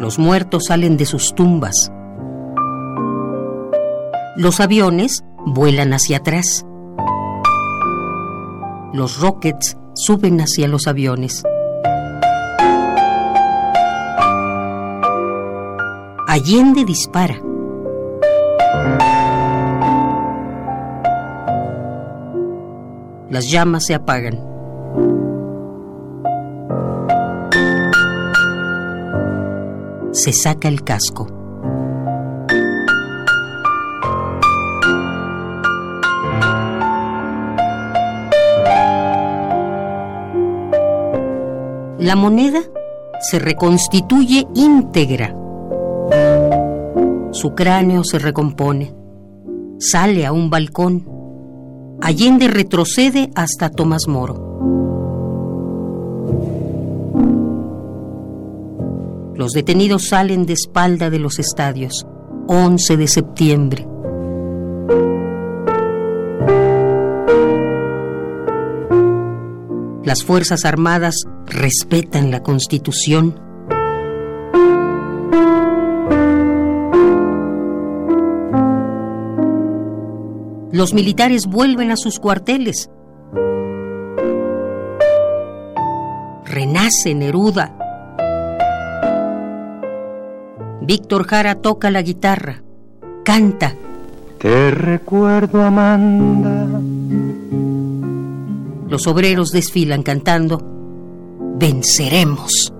[0.00, 1.92] Los muertos salen de sus tumbas.
[4.36, 6.64] Los aviones vuelan hacia atrás.
[8.94, 11.42] Los rockets suben hacia los aviones.
[16.36, 17.40] Allende dispara.
[23.30, 24.38] Las llamas se apagan.
[30.12, 31.26] Se saca el casco.
[41.98, 42.60] La moneda
[43.22, 45.45] se reconstituye íntegra.
[47.46, 48.92] Su cráneo se recompone.
[49.78, 51.08] Sale a un balcón.
[52.02, 54.34] Allende retrocede hasta Tomás Moro.
[59.36, 62.04] Los detenidos salen de espalda de los estadios.
[62.48, 63.86] 11 de septiembre.
[70.02, 71.14] Las Fuerzas Armadas
[71.46, 73.45] respetan la Constitución.
[80.76, 82.90] Los militares vuelven a sus cuarteles.
[86.44, 87.72] Renace Neruda.
[90.82, 92.62] Víctor Jara toca la guitarra,
[93.24, 93.74] canta.
[94.38, 96.66] Te recuerdo, Amanda.
[98.90, 100.60] Los obreros desfilan cantando,
[101.58, 102.70] venceremos.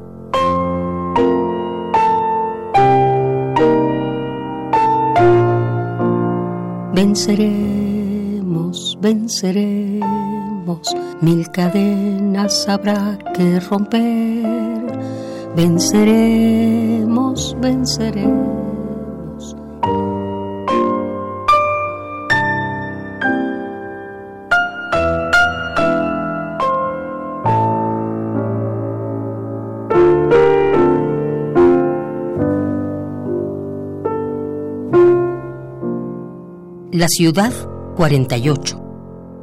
[6.92, 7.85] Venceremos,
[9.00, 14.86] venceremos, mil cadenas habrá que romper.
[15.54, 18.46] Venceremos, venceremos.
[36.92, 37.52] La ciudad
[37.96, 38.85] 48.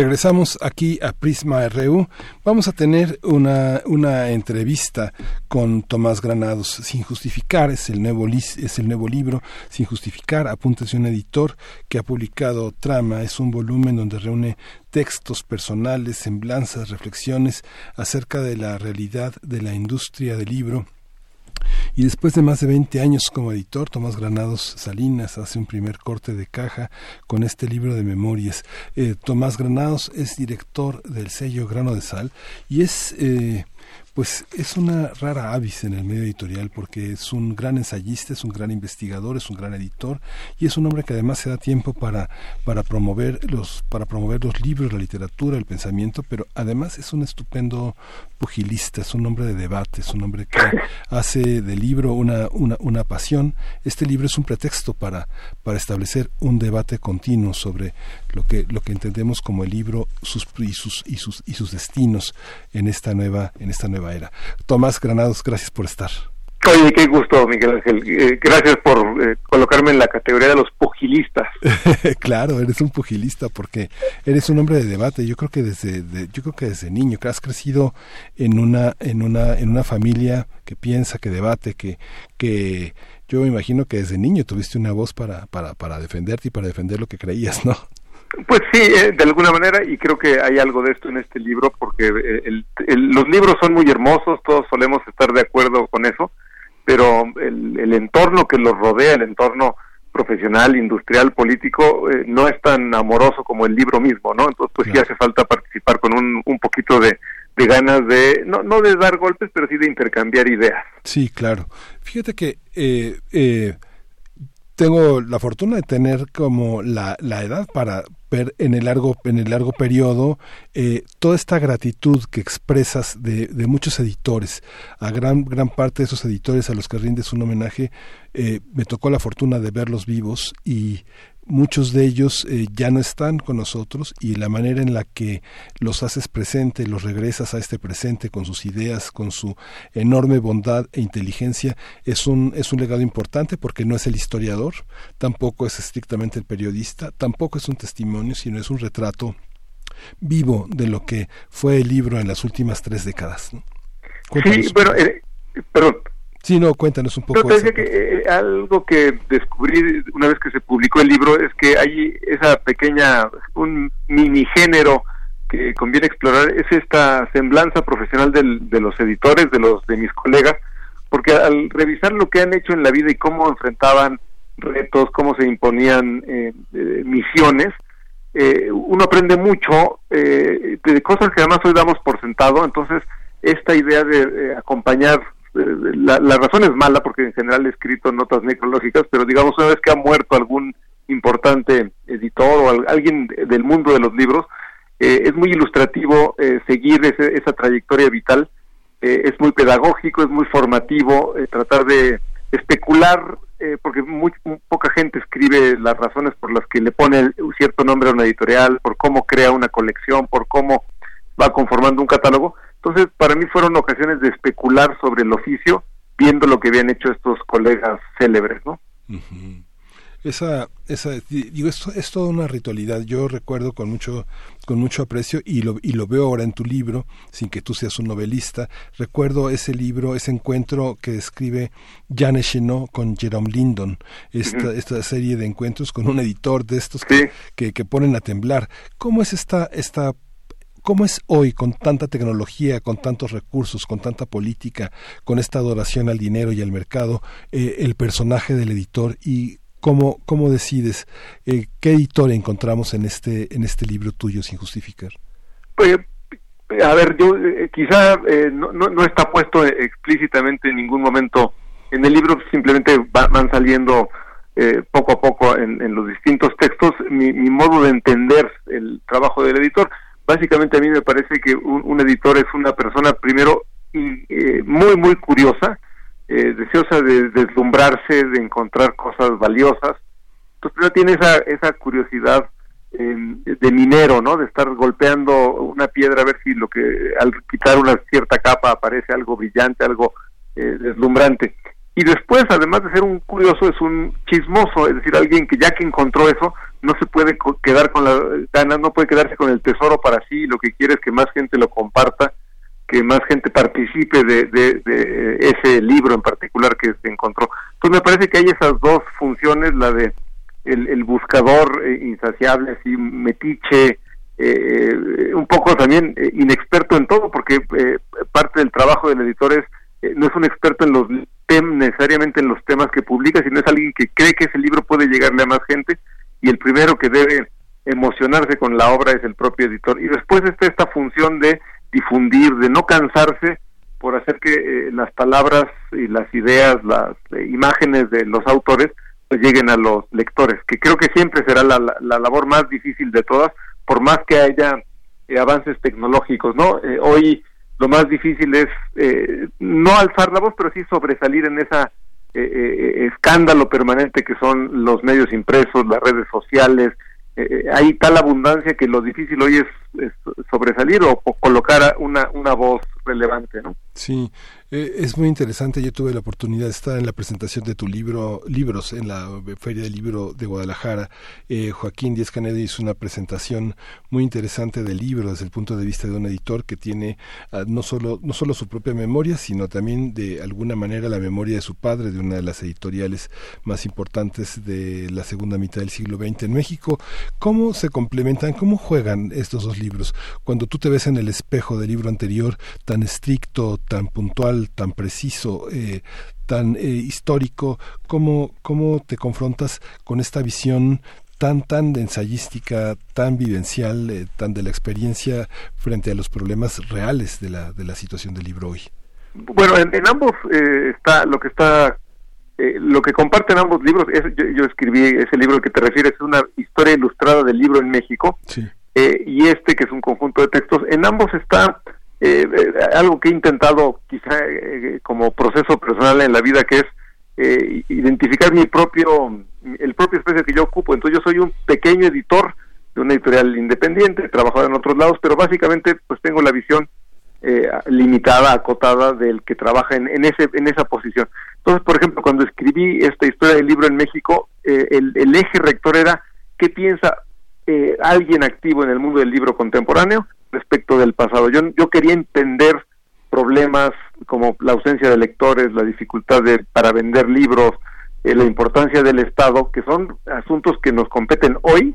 [0.00, 2.08] Regresamos aquí a Prisma RU.
[2.42, 5.12] Vamos a tener una, una entrevista
[5.46, 10.96] con Tomás Granados, Sin Justificar, es el, nuevo, es el nuevo libro, Sin Justificar, apúntese
[10.96, 11.58] un editor
[11.90, 14.56] que ha publicado Trama, es un volumen donde reúne
[14.88, 17.62] textos personales, semblanzas, reflexiones
[17.94, 20.86] acerca de la realidad de la industria del libro
[21.94, 25.98] y después de más de 20 años como editor, Tomás Granados Salinas hace un primer
[25.98, 26.90] corte de caja
[27.26, 28.64] con este libro de memorias.
[28.96, 32.30] Eh, Tomás Granados es director del sello Grano de Sal
[32.68, 33.14] y es...
[33.18, 33.64] Eh,
[34.14, 38.44] pues es una rara avis en el medio editorial porque es un gran ensayista, es
[38.44, 40.20] un gran investigador, es un gran editor
[40.58, 42.28] y es un hombre que además se da tiempo para,
[42.64, 47.22] para promover los, para promover los libros, la literatura, el pensamiento, pero además es un
[47.22, 47.96] estupendo
[48.38, 50.58] pugilista, es un hombre de debate, es un hombre que
[51.08, 53.54] hace del libro una, una, una pasión.
[53.84, 55.28] Este libro es un pretexto para,
[55.62, 57.94] para establecer un debate continuo sobre
[58.32, 61.72] lo que, lo que entendemos como el libro sus, y, sus, y, sus, y sus
[61.72, 62.34] destinos
[62.72, 64.32] en esta nueva, en esta nueva era.
[64.66, 66.10] Tomás Granados, gracias por estar.
[66.68, 68.02] Oye, qué gusto, Miguel Ángel.
[68.06, 71.48] Eh, gracias por eh, colocarme en la categoría de los pugilistas.
[72.20, 73.88] claro, eres un pugilista porque
[74.26, 75.26] eres un hombre de debate.
[75.26, 77.94] Yo creo que desde, yo creo que desde niño, que has crecido
[78.36, 81.98] en una, en una, en una familia que piensa, que debate, que,
[82.36, 82.94] que
[83.26, 86.66] yo me imagino que desde niño tuviste una voz para, para, para defenderte y para
[86.66, 87.74] defender lo que creías, ¿no?
[88.46, 91.40] Pues sí, eh, de alguna manera, y creo que hay algo de esto en este
[91.40, 96.30] libro, porque el, los libros son muy hermosos, todos solemos estar de acuerdo con eso,
[96.84, 99.76] pero el, el entorno que los rodea, el entorno
[100.12, 104.48] profesional, industrial, político, eh, no es tan amoroso como el libro mismo, ¿no?
[104.48, 107.18] Entonces, pues sí hace falta participar con un, un poquito de,
[107.56, 110.84] de ganas de, no, no de dar golpes, pero sí de intercambiar ideas.
[111.04, 111.66] Sí, claro.
[112.00, 113.76] Fíjate que eh, eh,
[114.74, 119.50] tengo la fortuna de tener como la, la edad para en el largo en el
[119.50, 120.38] largo periodo
[120.74, 124.62] eh, toda esta gratitud que expresas de, de, muchos editores
[124.98, 127.90] a gran gran parte de esos editores a los que rindes un homenaje
[128.34, 131.04] eh, me tocó la fortuna de verlos vivos y
[131.46, 135.42] muchos de ellos eh, ya no están con nosotros y la manera en la que
[135.78, 139.56] los haces presente, los regresas a este presente con sus ideas, con su
[139.92, 144.74] enorme bondad e inteligencia, es un, es un legado importante porque no es el historiador,
[145.18, 149.36] tampoco es estrictamente el periodista, tampoco es un testimonio, sino es un retrato
[150.20, 153.50] vivo de lo que fue el libro en las últimas tres décadas.
[154.32, 155.22] Sí, bueno, eh,
[156.42, 157.48] Sí, no, cuéntanos un poco.
[157.48, 162.14] que eh, algo que descubrí una vez que se publicó el libro es que hay
[162.22, 165.04] esa pequeña, un mini género
[165.48, 170.12] que conviene explorar, es esta semblanza profesional del, de los editores, de los de mis
[170.12, 170.54] colegas,
[171.08, 174.20] porque al revisar lo que han hecho en la vida y cómo enfrentaban
[174.56, 177.74] retos, cómo se imponían eh, eh, misiones,
[178.32, 183.02] eh, uno aprende mucho eh, de cosas que además hoy damos por sentado, entonces
[183.42, 185.20] esta idea de eh, acompañar
[185.52, 189.68] la, la, razón es mala porque en general he escrito notas necrológicas, pero digamos una
[189.68, 190.74] vez que ha muerto algún
[191.08, 194.46] importante editor o alguien del mundo de los libros,
[195.00, 198.48] eh, es muy ilustrativo eh, seguir ese, esa trayectoria vital,
[199.02, 202.20] eh, es muy pedagógico, es muy formativo, eh, tratar de
[202.52, 204.32] especular, eh, porque muy,
[204.68, 208.24] poca gente escribe las razones por las que le pone un cierto nombre a una
[208.24, 210.84] editorial, por cómo crea una colección, por cómo
[211.40, 215.84] va conformando un catálogo, entonces, para mí fueron ocasiones de especular sobre el oficio,
[216.16, 218.80] viendo lo que habían hecho estos colegas célebres, ¿no?
[219.08, 219.64] Uh -huh.
[220.22, 223.00] Esa, esa, digo, esto es toda una ritualidad.
[223.00, 224.26] Yo recuerdo con mucho,
[224.66, 227.72] con mucho aprecio y lo, y lo veo ahora en tu libro, sin que tú
[227.72, 228.68] seas un novelista.
[228.98, 231.70] Recuerdo ese libro, ese encuentro que describe
[232.14, 233.96] Janet Chenot con Jerome Lindon,
[234.30, 234.76] esta, uh -huh.
[234.76, 237.28] esta serie de encuentros con un editor de estos que, sí.
[237.56, 238.68] que, que ponen a temblar.
[238.98, 240.12] ¿Cómo es esta, esta
[240.82, 244.90] ¿Cómo es hoy con tanta tecnología, con tantos recursos, con tanta política,
[245.24, 247.20] con esta adoración al dinero y al mercado,
[247.52, 251.06] eh, el personaje del editor y cómo, cómo decides
[251.44, 255.10] eh, qué editor encontramos en este, en este libro tuyo sin justificar?
[255.74, 255.98] Pues,
[256.82, 258.16] a ver, yo eh, quizá
[258.52, 261.52] no, no, no, está puesto explícitamente en ningún momento
[261.90, 264.08] en el libro, simplemente van, saliendo
[264.90, 269.88] poco a poco en, los distintos textos mi modo de entender el trabajo del editor
[270.34, 275.16] básicamente a mí me parece que un, editor es una persona primero eh, muy muy
[275.16, 275.78] curiosa
[276.28, 279.96] eh, deseosa de deslumbrarse de encontrar cosas valiosas.
[280.54, 282.48] Entonces primero tiene esa esa curiosidad
[282.92, 286.80] de minero no de estar golpeando una piedra a ver si lo que
[287.20, 290.12] al quitar una cierta capa aparece algo brillante algo
[290.56, 291.54] eh, deslumbrante
[291.94, 295.70] y después además de ser un curioso es un chismoso es decir alguien que ya
[295.70, 298.18] que encontró eso no se puede quedar con la
[298.52, 301.26] ganas, no puede quedarse con el tesoro para sí, lo que quiere es que más
[301.34, 302.32] gente lo comparta,
[302.88, 307.48] que más gente participe de, de, ese libro en particular que se encontró.
[307.74, 310.12] Entonces me parece que hay esas dos funciones, la de
[310.64, 313.98] el, buscador eh, insaciable, así metiche,
[314.38, 317.98] eh, un poco también eh, inexperto en todo, porque eh,
[318.32, 319.64] parte del trabajo del editor es,
[320.02, 321.06] eh, no es un experto en los
[321.46, 324.82] temas, necesariamente en los temas que publica, sino es alguien que cree que ese libro
[324.82, 325.98] puede llegarle a más gente,
[326.40, 327.48] y el primero que debe
[327.84, 330.00] emocionarse con la obra es el propio editor.
[330.00, 331.60] Y después está esta función de
[331.92, 333.58] difundir, de no cansarse
[333.98, 338.88] por hacer que eh, las palabras y las ideas, las eh, imágenes de los autores
[339.28, 343.12] pues lleguen a los lectores, que creo que siempre será la, la, labor más difícil
[343.12, 343.50] de todas,
[343.84, 344.82] por más que haya
[345.28, 346.80] eh, avances tecnológicos, ¿no?
[347.02, 347.44] hoy
[347.80, 348.68] lo más difícil es
[349.58, 351.90] no alzar la voz, pero sí sobresalir en esa
[352.32, 356.92] escándalo permanente que son los medios impresos, las redes sociales,
[357.72, 360.12] hay tal abundancia que lo difícil hoy es,
[360.50, 363.76] sobresalir o, o colocar una, una voz relevante, ¿no?
[363.94, 364.30] Sí,
[364.70, 365.82] eh, es muy interesante.
[365.82, 369.28] Yo tuve la oportunidad de estar en la presentación de tu libro, libros, en la
[369.58, 371.10] Feria del Libro de Guadalajara.
[371.48, 373.74] Eh, Joaquín Díaz Canedo hizo una presentación
[374.10, 377.18] muy interesante del libro desde el punto de vista de un editor que tiene
[377.52, 381.56] ah, no solo no solo su propia memoria, sino también de alguna manera la memoria
[381.56, 383.30] de su padre, de una de las editoriales
[383.64, 386.98] más importantes de la segunda mitad del siglo XX en México.
[387.38, 388.52] ¿Cómo se complementan?
[388.52, 390.14] ¿Cómo juegan estos dos libros?
[390.44, 392.56] Cuando tú te ves en el espejo del libro anterior,
[392.90, 396.02] tan estricto, tan puntual tan preciso, eh,
[396.46, 397.78] tan eh, histórico,
[398.08, 401.00] ¿cómo, ¿cómo te confrontas con esta visión
[401.38, 407.38] tan tan ensayística, tan vivencial, eh, tan de la experiencia frente a los problemas reales
[407.38, 408.80] de la, de la situación del libro hoy?
[409.34, 411.96] Bueno, en, ambos está lo que está
[412.58, 414.22] lo que comparten ambos libros es,
[414.56, 418.36] yo, escribí ese libro que te refieres es una historia ilustrada del libro en México
[418.94, 421.80] y este que es un conjunto de textos en ambos está
[422.20, 426.76] eh, eh, algo que he intentado quizá eh, como proceso personal en la vida que
[426.76, 426.84] es
[427.38, 429.42] eh, identificar mi propio
[429.78, 430.94] el propio espacio que yo ocupo.
[430.94, 432.54] Entonces yo soy un pequeño editor
[432.94, 436.88] de una editorial independiente trabajado en otros lados pero básicamente pues tengo la visión
[437.86, 441.26] limitada acotada del que trabaja en, en ese en esa posición.
[441.56, 445.96] Entonces por ejemplo cuando escribí esta historia del libro en México el, el eje rector
[445.96, 446.22] era
[446.58, 447.22] qué piensa
[448.02, 451.48] alguien activo en el mundo del libro contemporáneo respecto del pasado.
[451.50, 452.84] Yo, yo quería entender
[453.30, 453.90] problemas
[454.26, 457.72] como la ausencia de lectores, la dificultad de, para vender libros,
[458.24, 461.94] eh, la importancia del Estado, que son asuntos que nos competen hoy.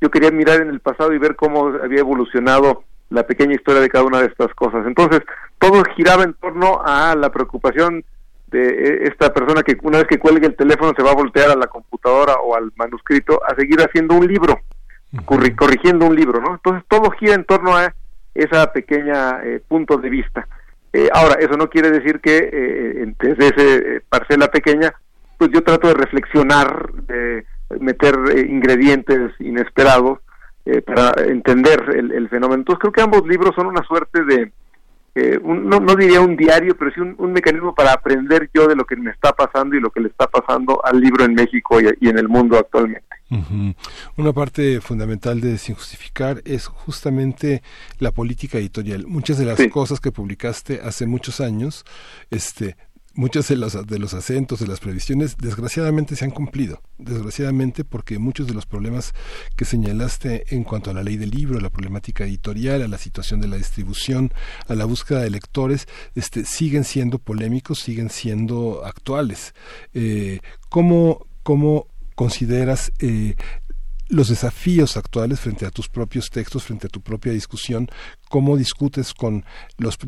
[0.00, 3.88] Yo quería mirar en el pasado y ver cómo había evolucionado la pequeña historia de
[3.88, 4.86] cada una de estas cosas.
[4.86, 5.20] Entonces,
[5.58, 8.04] todo giraba en torno a la preocupación
[8.48, 11.50] de eh, esta persona que una vez que cuelgue el teléfono se va a voltear
[11.50, 14.60] a la computadora o al manuscrito a seguir haciendo un libro
[15.24, 16.54] corrigiendo un libro, ¿no?
[16.54, 17.94] Entonces todo gira en torno a
[18.34, 20.46] esa pequeña eh, punto de vista.
[20.92, 24.92] Eh, ahora, eso no quiere decir que eh, desde esa parcela pequeña,
[25.38, 27.44] pues yo trato de reflexionar, de
[27.80, 28.14] meter
[28.48, 30.20] ingredientes inesperados
[30.86, 32.60] para entender el, fenómeno.
[32.60, 34.50] Entonces creo que ambos libros son una suerte de,
[35.16, 38.84] eh, no, no, diría un diario, pero sí un, mecanismo para aprender yo de lo
[38.84, 42.08] que me está pasando y lo que le está pasando al libro en México y,
[42.08, 43.13] en el mundo actualmente.
[44.16, 47.62] Una parte fundamental de Sin Justificar es justamente
[47.98, 49.06] la política editorial.
[49.06, 51.84] Muchas de las cosas que publicaste hace muchos años,
[52.30, 52.76] este,
[53.14, 56.82] muchos de los, de los acentos, de las previsiones, desgraciadamente se han cumplido.
[56.98, 59.14] Desgraciadamente porque muchos de los problemas
[59.56, 62.98] que señalaste en cuanto a la ley del libro, a la problemática editorial, a la
[62.98, 64.32] situación de la distribución,
[64.68, 69.54] a la búsqueda de lectores, este, siguen siendo polémicos, siguen siendo actuales.
[69.94, 73.36] Eh, ¿cómo, ¿Cómo consideras eh,
[74.08, 77.88] los desafíos actuales frente a tus propios textos, frente a tu propia discusión,
[78.28, 79.44] cómo discutes con
[79.78, 79.98] los,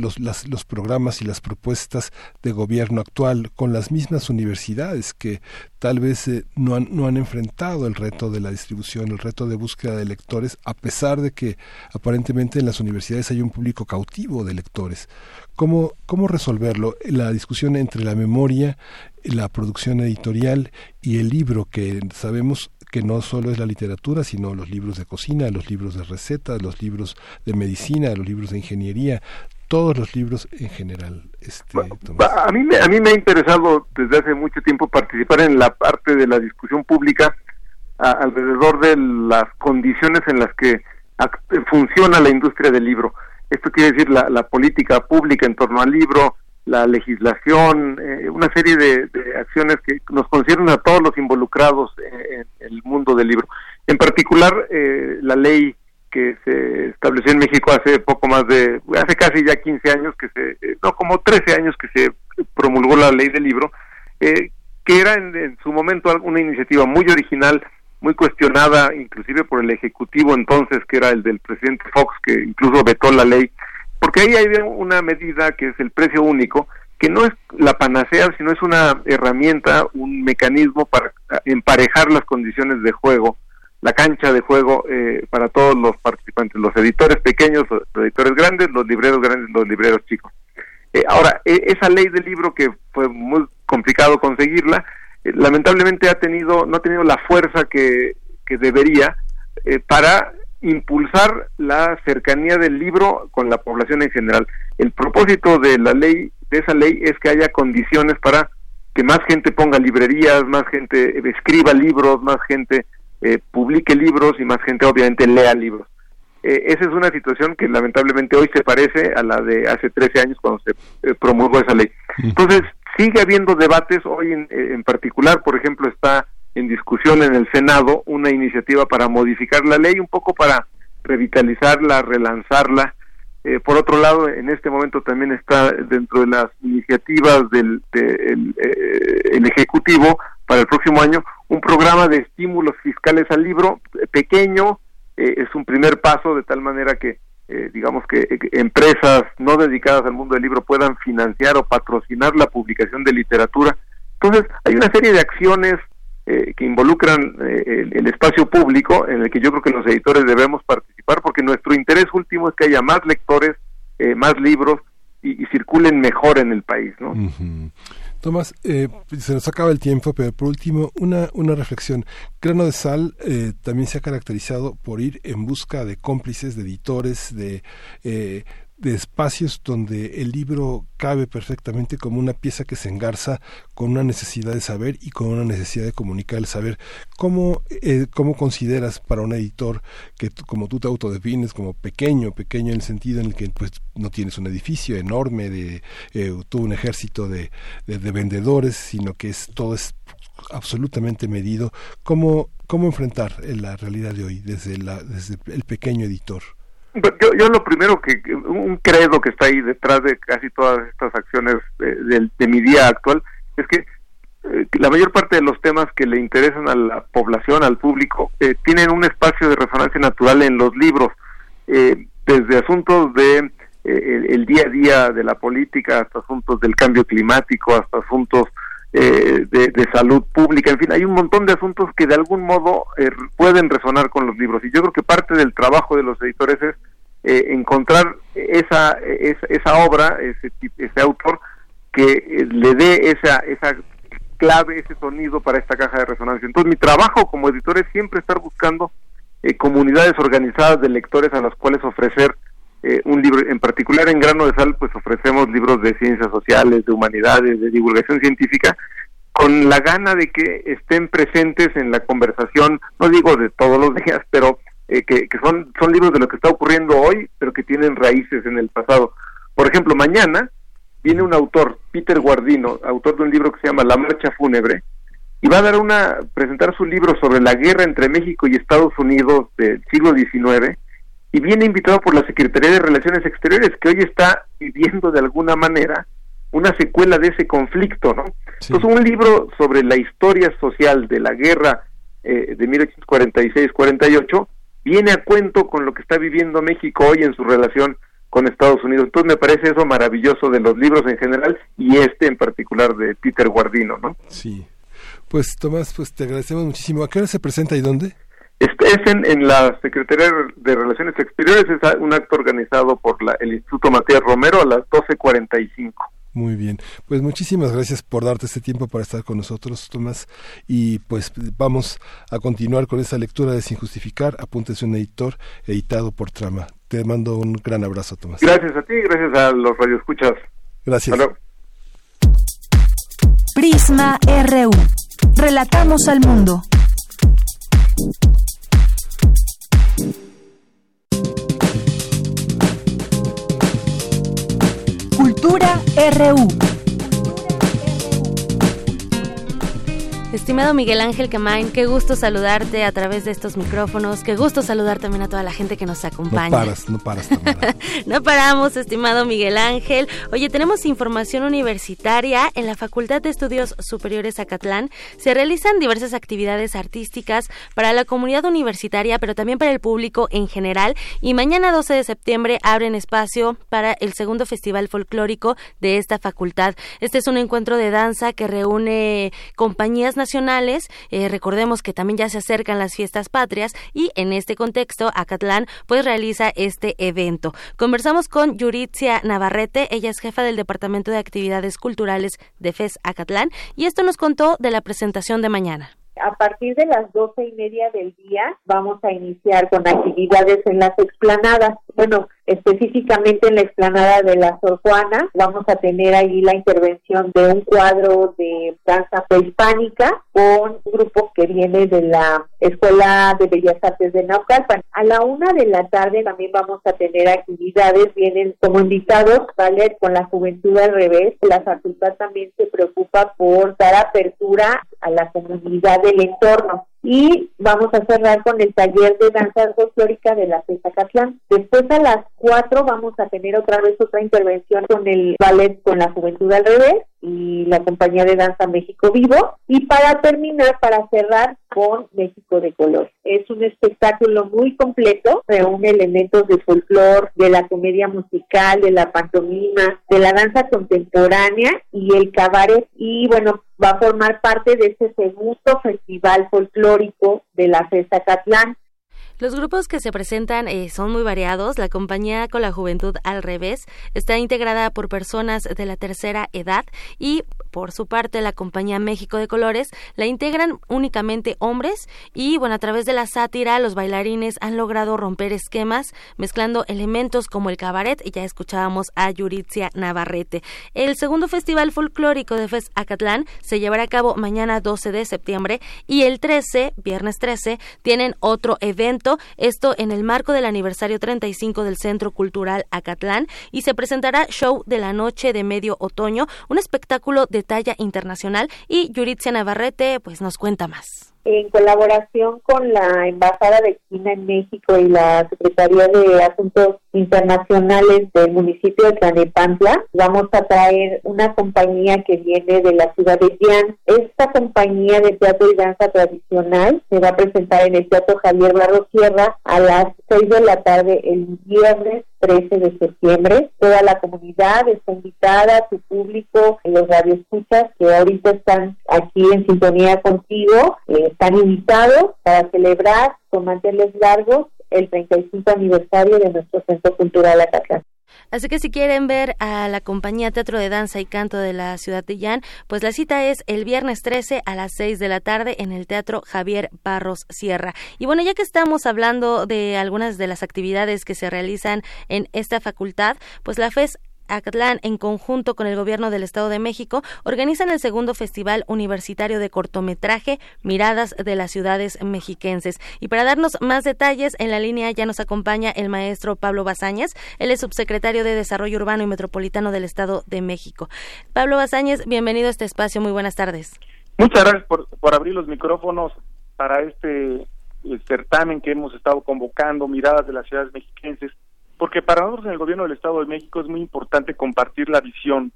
[0.46, 5.40] los, programas y las propuestas de gobierno actual, con las mismas universidades que
[5.78, 9.96] tal vez eh, no han enfrentado el reto de la distribución, el reto de búsqueda
[9.96, 11.56] de lectores, a pesar de que
[11.92, 15.08] aparentemente en las universidades hay un público cautivo de lectores.
[15.56, 16.94] ¿Cómo, cómo resolverlo?
[17.04, 18.76] La discusión entre la memoria,
[19.24, 24.54] la producción editorial y el libro que sabemos que no solo es la literatura, sino
[24.54, 28.58] los libros de cocina, los libros de recetas, los libros de medicina, los libros de
[28.58, 29.22] ingeniería,
[29.68, 31.22] todos los libros en general.
[31.40, 35.58] Este, a mí me, a mí me ha interesado desde hace mucho tiempo participar en
[35.58, 37.34] la parte de la discusión pública
[37.98, 40.82] alrededor de las condiciones en las que
[41.70, 43.14] funciona la industria del libro.
[43.50, 48.76] Esto quiere decir la, política pública en torno al libro, la legislación, eh, una serie
[48.76, 51.92] de, acciones que nos conciernen a todos los involucrados
[52.30, 53.48] en, el mundo del libro.
[53.86, 55.76] En particular, eh, la ley
[56.10, 60.28] que se estableció en México hace poco más de, hace casi ya 15 años que
[60.30, 62.12] se, eh, no, como 13 años que se
[62.54, 63.70] promulgó la ley del libro,
[64.18, 67.62] que era en, en, su momento una iniciativa muy original,
[68.06, 72.84] muy cuestionada inclusive por el Ejecutivo entonces, que era el del presidente Fox, que incluso
[72.84, 73.50] vetó la ley
[73.98, 78.32] porque ahí hay una medida que es el precio único, que no es la panacea,
[78.36, 81.12] sino es una herramienta, un mecanismo para
[81.44, 83.36] emparejar las condiciones de juego,
[83.80, 88.70] la cancha de juego eh, para todos los participantes, los editores pequeños, los editores grandes,
[88.70, 90.32] los libreros grandes, los libreros chicos.
[90.92, 94.84] Eh, ahora, e, esa ley del libro que fue muy complicado conseguirla, eh,
[95.34, 98.16] lamentablemente ha tenido, no ha tenido la fuerza que,
[98.46, 99.16] que debería
[99.64, 104.46] eh, para impulsar la cercanía del libro con la población en general.
[104.78, 108.50] El propósito de la ley, de esa ley, es que haya condiciones para
[108.94, 112.86] que más gente ponga librerías, más gente escriba libros, más gente
[113.20, 115.86] eh, publique libros y más gente obviamente lea libros.
[116.42, 120.20] Eh, esa es una situación que lamentablemente hoy se parece a la de hace 13
[120.20, 120.70] años cuando se
[121.02, 121.90] eh, promulgó esa ley.
[122.22, 122.62] Entonces,
[122.96, 128.02] sigue habiendo debates, hoy en, en particular, por ejemplo, está en discusión en el Senado
[128.06, 130.66] una iniciativa para modificar la ley, un poco para
[131.04, 132.94] revitalizarla, relanzarla.
[133.44, 138.34] Eh, por otro lado, en este momento también está dentro de las iniciativas del de,
[138.56, 144.06] eh, el Ejecutivo para el próximo año un programa de estímulos fiscales al libro eh,
[144.10, 144.80] pequeño,
[145.16, 147.18] eh, es un primer paso de tal manera que
[147.48, 152.46] eh, digamos que empresas no dedicadas al mundo del libro puedan financiar o patrocinar la
[152.46, 153.76] publicación de literatura.
[154.20, 155.74] Entonces, hay una serie de acciones
[156.28, 159.86] eh, que involucran eh, el, el, espacio público en el que yo creo que los
[159.86, 163.54] editores debemos participar porque nuestro interés último es que haya más lectores,
[164.00, 164.80] eh, más libros
[165.22, 167.12] y, circulen mejor en el país, ¿no?
[167.12, 167.70] Uh.
[168.20, 168.88] Tomás, eh,
[169.18, 172.04] se nos acaba el tiempo, pero por último, una, una reflexión.
[172.40, 176.62] Grano de Sal eh, también se ha caracterizado por ir en busca de cómplices, de
[176.62, 177.62] editores, de,
[178.04, 178.44] eh,
[178.78, 183.40] de espacios donde el libro cabe perfectamente como una pieza que se engarza
[183.74, 186.78] con una necesidad de saber y con una necesidad de comunicar el saber.
[187.16, 189.82] ¿Cómo, eh, cómo consideras para un editor
[190.18, 193.72] que como tú te autodefines como pequeño, pequeño en el sentido en el que pues
[193.94, 197.50] no tienes un edificio enorme de eh, un ejército de,
[197.86, 199.94] de, de vendedores, sino que es todo es
[200.50, 201.72] absolutamente medido.
[202.02, 206.42] ¿Cómo, cómo enfrentar la realidad de hoy desde, la, desde el pequeño editor?
[207.20, 211.14] Yo, yo lo primero que, un credo que está ahí detrás de casi todas estas
[211.14, 213.22] acciones de, de, mi día actual,
[213.56, 213.84] es que
[214.44, 218.30] eh, la mayor parte de los temas que le interesan a la población, al público,
[218.40, 221.12] eh, tienen un espacio de resonancia natural en los libros,
[221.66, 223.50] eh, desde asuntos de
[223.88, 228.46] eh, el, día a día de la política hasta asuntos del cambio climático, hasta asuntos
[228.92, 232.86] eh, de, salud pública, en fin, hay un montón de asuntos que de algún modo
[232.96, 236.20] eh, pueden resonar con los libros y yo creo que parte del trabajo de los
[236.22, 236.74] editores es
[237.24, 241.40] eh, encontrar esa, esa, esa obra, ese, ese autor
[241.92, 243.76] que le dé esa, esa
[244.36, 246.46] clave, ese sonido para esta caja de resonancia.
[246.46, 248.92] Entonces mi trabajo como editor es siempre estar buscando
[249.42, 252.36] eh, comunidades organizadas de lectores a las cuales ofrecer
[252.88, 256.84] eh, un libro, en particular en Grano de Sal, pues ofrecemos libros de ciencias sociales,
[256.84, 258.76] de humanidades, de divulgación científica,
[259.32, 263.92] con la gana de que estén presentes en la conversación, no digo de todos los
[264.04, 267.52] días, pero eh, que, que, son, son libros de lo que está ocurriendo hoy, pero
[267.52, 269.14] que tienen raíces en el pasado.
[269.56, 270.48] Por ejemplo, mañana
[271.02, 274.84] viene un autor, Peter Guardino, autor de un libro que se llama La Marcha Fúnebre,
[275.42, 278.92] y va a dar una, presentar su libro sobre la guerra entre México y Estados
[278.96, 280.78] Unidos del siglo XIX,
[281.36, 285.54] y viene invitado por la Secretaría de Relaciones Exteriores, que hoy está viviendo de alguna
[285.54, 286.06] manera
[286.50, 288.24] una secuela de ese conflicto, ¿no?
[288.60, 288.72] Sí.
[288.72, 291.84] Entonces, un libro sobre la historia social de la guerra
[292.24, 294.48] eh, de 1846-48
[294.82, 297.98] viene a cuento con lo que está viviendo México hoy en su relación
[298.30, 299.04] con Estados Unidos.
[299.04, 303.14] Entonces, me parece eso maravilloso de los libros en general y este en particular de
[303.14, 304.16] Peter Guardino, ¿no?
[304.28, 304.66] Sí.
[305.28, 307.04] Pues, Tomás, pues te agradecemos muchísimo.
[307.04, 308.14] ¿A qué hora se presenta y dónde?
[308.58, 313.36] Este es en, en, la Secretaría de Relaciones Exteriores, es un acto organizado por la,
[313.40, 315.92] el Instituto Matías Romero a las 12.45.
[316.36, 320.28] Muy bien, pues muchísimas gracias por darte este tiempo para estar con nosotros, Tomás.
[320.66, 321.98] Y pues vamos
[322.30, 325.34] a continuar con esta lectura de Sin Justificar, Apuntes de un editor,
[325.66, 326.66] editado por Trama.
[326.88, 328.42] Te mando un gran abrazo, Tomás.
[328.42, 330.34] Gracias a ti, gracias a los radioescuchas.
[330.84, 331.16] Gracias.
[331.16, 331.36] Hello.
[333.54, 334.70] Prisma RU.
[335.36, 336.60] Relatamos al mundo.
[345.16, 346.75] Cultura RU.
[350.36, 354.98] Estimado Miguel Ángel Camain, qué gusto saludarte a través de estos micrófonos, qué gusto saludar
[354.98, 356.50] también a toda la gente que nos acompaña.
[356.50, 357.28] No paras, no paras.
[358.06, 360.08] no paramos, estimado Miguel Ángel.
[360.32, 362.50] Oye, tenemos información universitaria.
[362.54, 368.44] En la Facultad de Estudios Superiores Acatlán se realizan diversas actividades artísticas para la comunidad
[368.44, 370.96] universitaria, pero también para el público en general.
[371.22, 376.74] Y mañana 12 de septiembre abren espacio para el segundo Festival Folclórico de esta facultad.
[377.00, 380.88] Este es un encuentro de danza que reúne compañías nacionales nacionales.
[381.10, 385.66] Eh, recordemos que también ya se acercan las fiestas patrias y en este contexto Acatlán
[385.86, 387.52] pues realiza este evento.
[387.76, 393.50] Conversamos con Yuritzia Navarrete, ella es jefa del Departamento de Actividades Culturales de FES Acatlán
[393.76, 395.90] y esto nos contó de la presentación de mañana.
[396.20, 400.80] A partir de las doce y media del día vamos a iniciar con actividades en
[400.80, 401.76] las explanadas.
[401.94, 405.28] Bueno, específicamente en la explanada de la Sor Juana.
[405.34, 411.32] Vamos a tener ahí la intervención de un cuadro de danza prehispánica con un grupo
[411.34, 414.82] que viene de la Escuela de Bellas Artes de Naucalpan.
[414.92, 419.96] A la una de la tarde también vamos a tener actividades, vienen como invitados, ¿vale?
[420.00, 421.34] Con la juventud al revés.
[421.42, 427.88] La facultad también se preocupa por dar apertura a la comunidad del entorno y vamos
[427.92, 431.40] a cerrar con el taller de danza folclórica de la Cesta Catlán.
[431.48, 436.00] Después a las cuatro vamos a tener otra vez otra intervención con el ballet con
[436.00, 439.58] la juventud al revés y la compañía de danza México Vivo.
[439.66, 443.10] Y para terminar, para cerrar con México de Color.
[443.24, 449.12] Es un espectáculo muy completo, reúne elementos de folclore, de la comedia musical, de la
[449.12, 452.88] pantomima, de la danza contemporánea y el cabaret.
[452.96, 458.76] Y bueno, va a formar parte de este segundo festival folclórico de la Cesta Catlán
[459.38, 461.78] los grupos que se presentan eh, son muy variados.
[461.78, 463.84] La compañía con la juventud al revés
[464.14, 466.86] está integrada por personas de la tercera edad
[467.18, 472.74] y por su parte la compañía México de Colores la integran únicamente hombres y bueno
[472.74, 477.76] a través de la sátira los bailarines han logrado romper esquemas mezclando elementos como el
[477.76, 480.62] cabaret y ya escuchábamos a Yuritzia Navarrete.
[480.94, 485.80] El segundo festival folclórico de Fes Acatlán se llevará a cabo mañana 12 de septiembre
[486.06, 489.25] y el 13, viernes 13, tienen otro evento
[489.56, 494.82] esto en el marco del aniversario 35 del Centro Cultural Acatlán y se presentará Show
[494.86, 500.40] de la Noche de Medio Otoño, un espectáculo de talla internacional y Yuritzia Navarrete pues
[500.40, 506.08] nos cuenta más en colaboración con la Embajada de China en México y la Secretaría
[506.08, 512.92] de Asuntos Internacionales del municipio de Tlanepantla, vamos a traer una compañía que viene de
[512.92, 513.96] la ciudad de Yan.
[514.06, 518.74] Esta compañía de teatro y danza tradicional se va a presentar en el Teatro Javier
[518.74, 523.70] Barro Sierra a las seis de la tarde el viernes 13 de septiembre.
[523.78, 530.20] Toda la comunidad está invitada, su público, los radioescuchas que ahorita están aquí en sintonía
[530.20, 537.16] contigo, eh, están invitados para celebrar con manteles largos el 35 aniversario de nuestro Centro
[537.16, 538.02] Cultural Acatlán.
[538.50, 541.98] Así que si quieren ver a la compañía Teatro de Danza y Canto de la
[541.98, 545.40] ciudad de Llán, pues la cita es el viernes 13 a las 6 de la
[545.40, 547.94] tarde en el Teatro Javier Barros Sierra.
[548.18, 552.48] Y bueno, ya que estamos hablando de algunas de las actividades que se realizan en
[552.52, 554.18] esta facultad, pues la FES
[554.48, 559.58] Acatlán, en conjunto con el Gobierno del Estado de México, organizan el segundo Festival Universitario
[559.58, 562.98] de Cortometraje Miradas de las Ciudades Mexiquenses.
[563.20, 567.34] Y para darnos más detalles, en la línea ya nos acompaña el maestro Pablo Bazáñez.
[567.58, 571.08] Él es subsecretario de Desarrollo Urbano y Metropolitano del Estado de México.
[571.52, 573.20] Pablo Bazáñez, bienvenido a este espacio.
[573.20, 573.98] Muy buenas tardes.
[574.38, 576.32] Muchas gracias por, por abrir los micrófonos
[576.76, 577.66] para este
[578.26, 581.52] certamen que hemos estado convocando, Miradas de las Ciudades Mexiquenses
[581.98, 585.20] porque para nosotros en el gobierno del Estado de México es muy importante compartir la
[585.20, 585.72] visión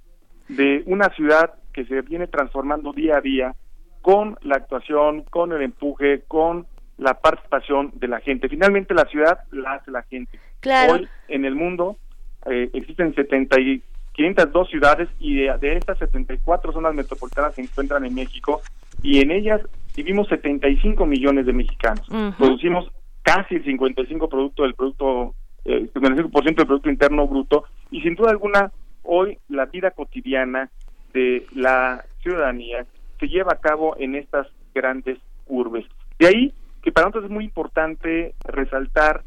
[0.48, 3.54] de una ciudad que se viene transformando día a día
[4.02, 6.66] con la actuación, con el empuje, con
[6.98, 8.48] la participación de la gente.
[8.48, 10.38] Finalmente la ciudad la hace la gente.
[10.90, 11.96] Hoy en el mundo
[12.46, 18.04] eh, existen 70 y 502 ciudades y de, de, estas 74 zonas metropolitanas se encuentran
[18.04, 18.60] en México
[19.02, 19.60] y en ellas
[19.96, 22.06] vivimos 75 millones de mexicanos.
[22.36, 22.90] Producimos
[23.22, 25.34] casi el 55 producto del producto
[25.64, 30.70] el 55% del Producto Interno Bruto, y sin duda alguna, hoy la vida cotidiana
[31.12, 32.86] de la ciudadanía
[33.18, 35.84] se lleva a cabo en estas grandes urbes.
[36.18, 39.22] De ahí que para nosotros es muy importante resaltar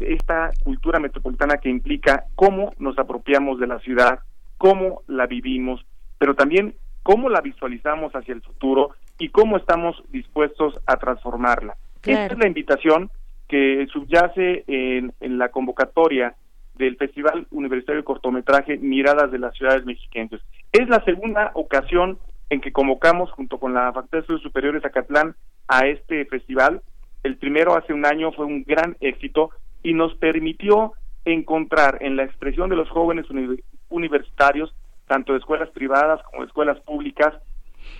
[0.00, 4.20] esta cultura metropolitana que implica cómo nos apropiamos de la ciudad,
[4.58, 5.84] cómo la vivimos,
[6.18, 11.76] pero también cómo la visualizamos hacia el futuro y cómo estamos dispuestos a transformarla.
[12.02, 13.10] Esta es la invitación
[13.48, 16.34] que subyace en, la convocatoria
[16.76, 20.40] del Festival Universitario de Cortometraje Miradas de las Ciudades Mexiquenses.
[20.72, 22.18] Es la segunda ocasión
[22.50, 25.34] en que convocamos junto con la Facultad de Estudios Superiores Acatlán
[25.66, 26.82] a este festival.
[27.22, 29.50] El primero hace un año fue un gran éxito
[29.82, 30.92] y nos permitió
[31.24, 33.26] encontrar en la expresión de los jóvenes
[33.88, 34.74] universitarios,
[35.06, 37.34] tanto de escuelas privadas como de escuelas públicas,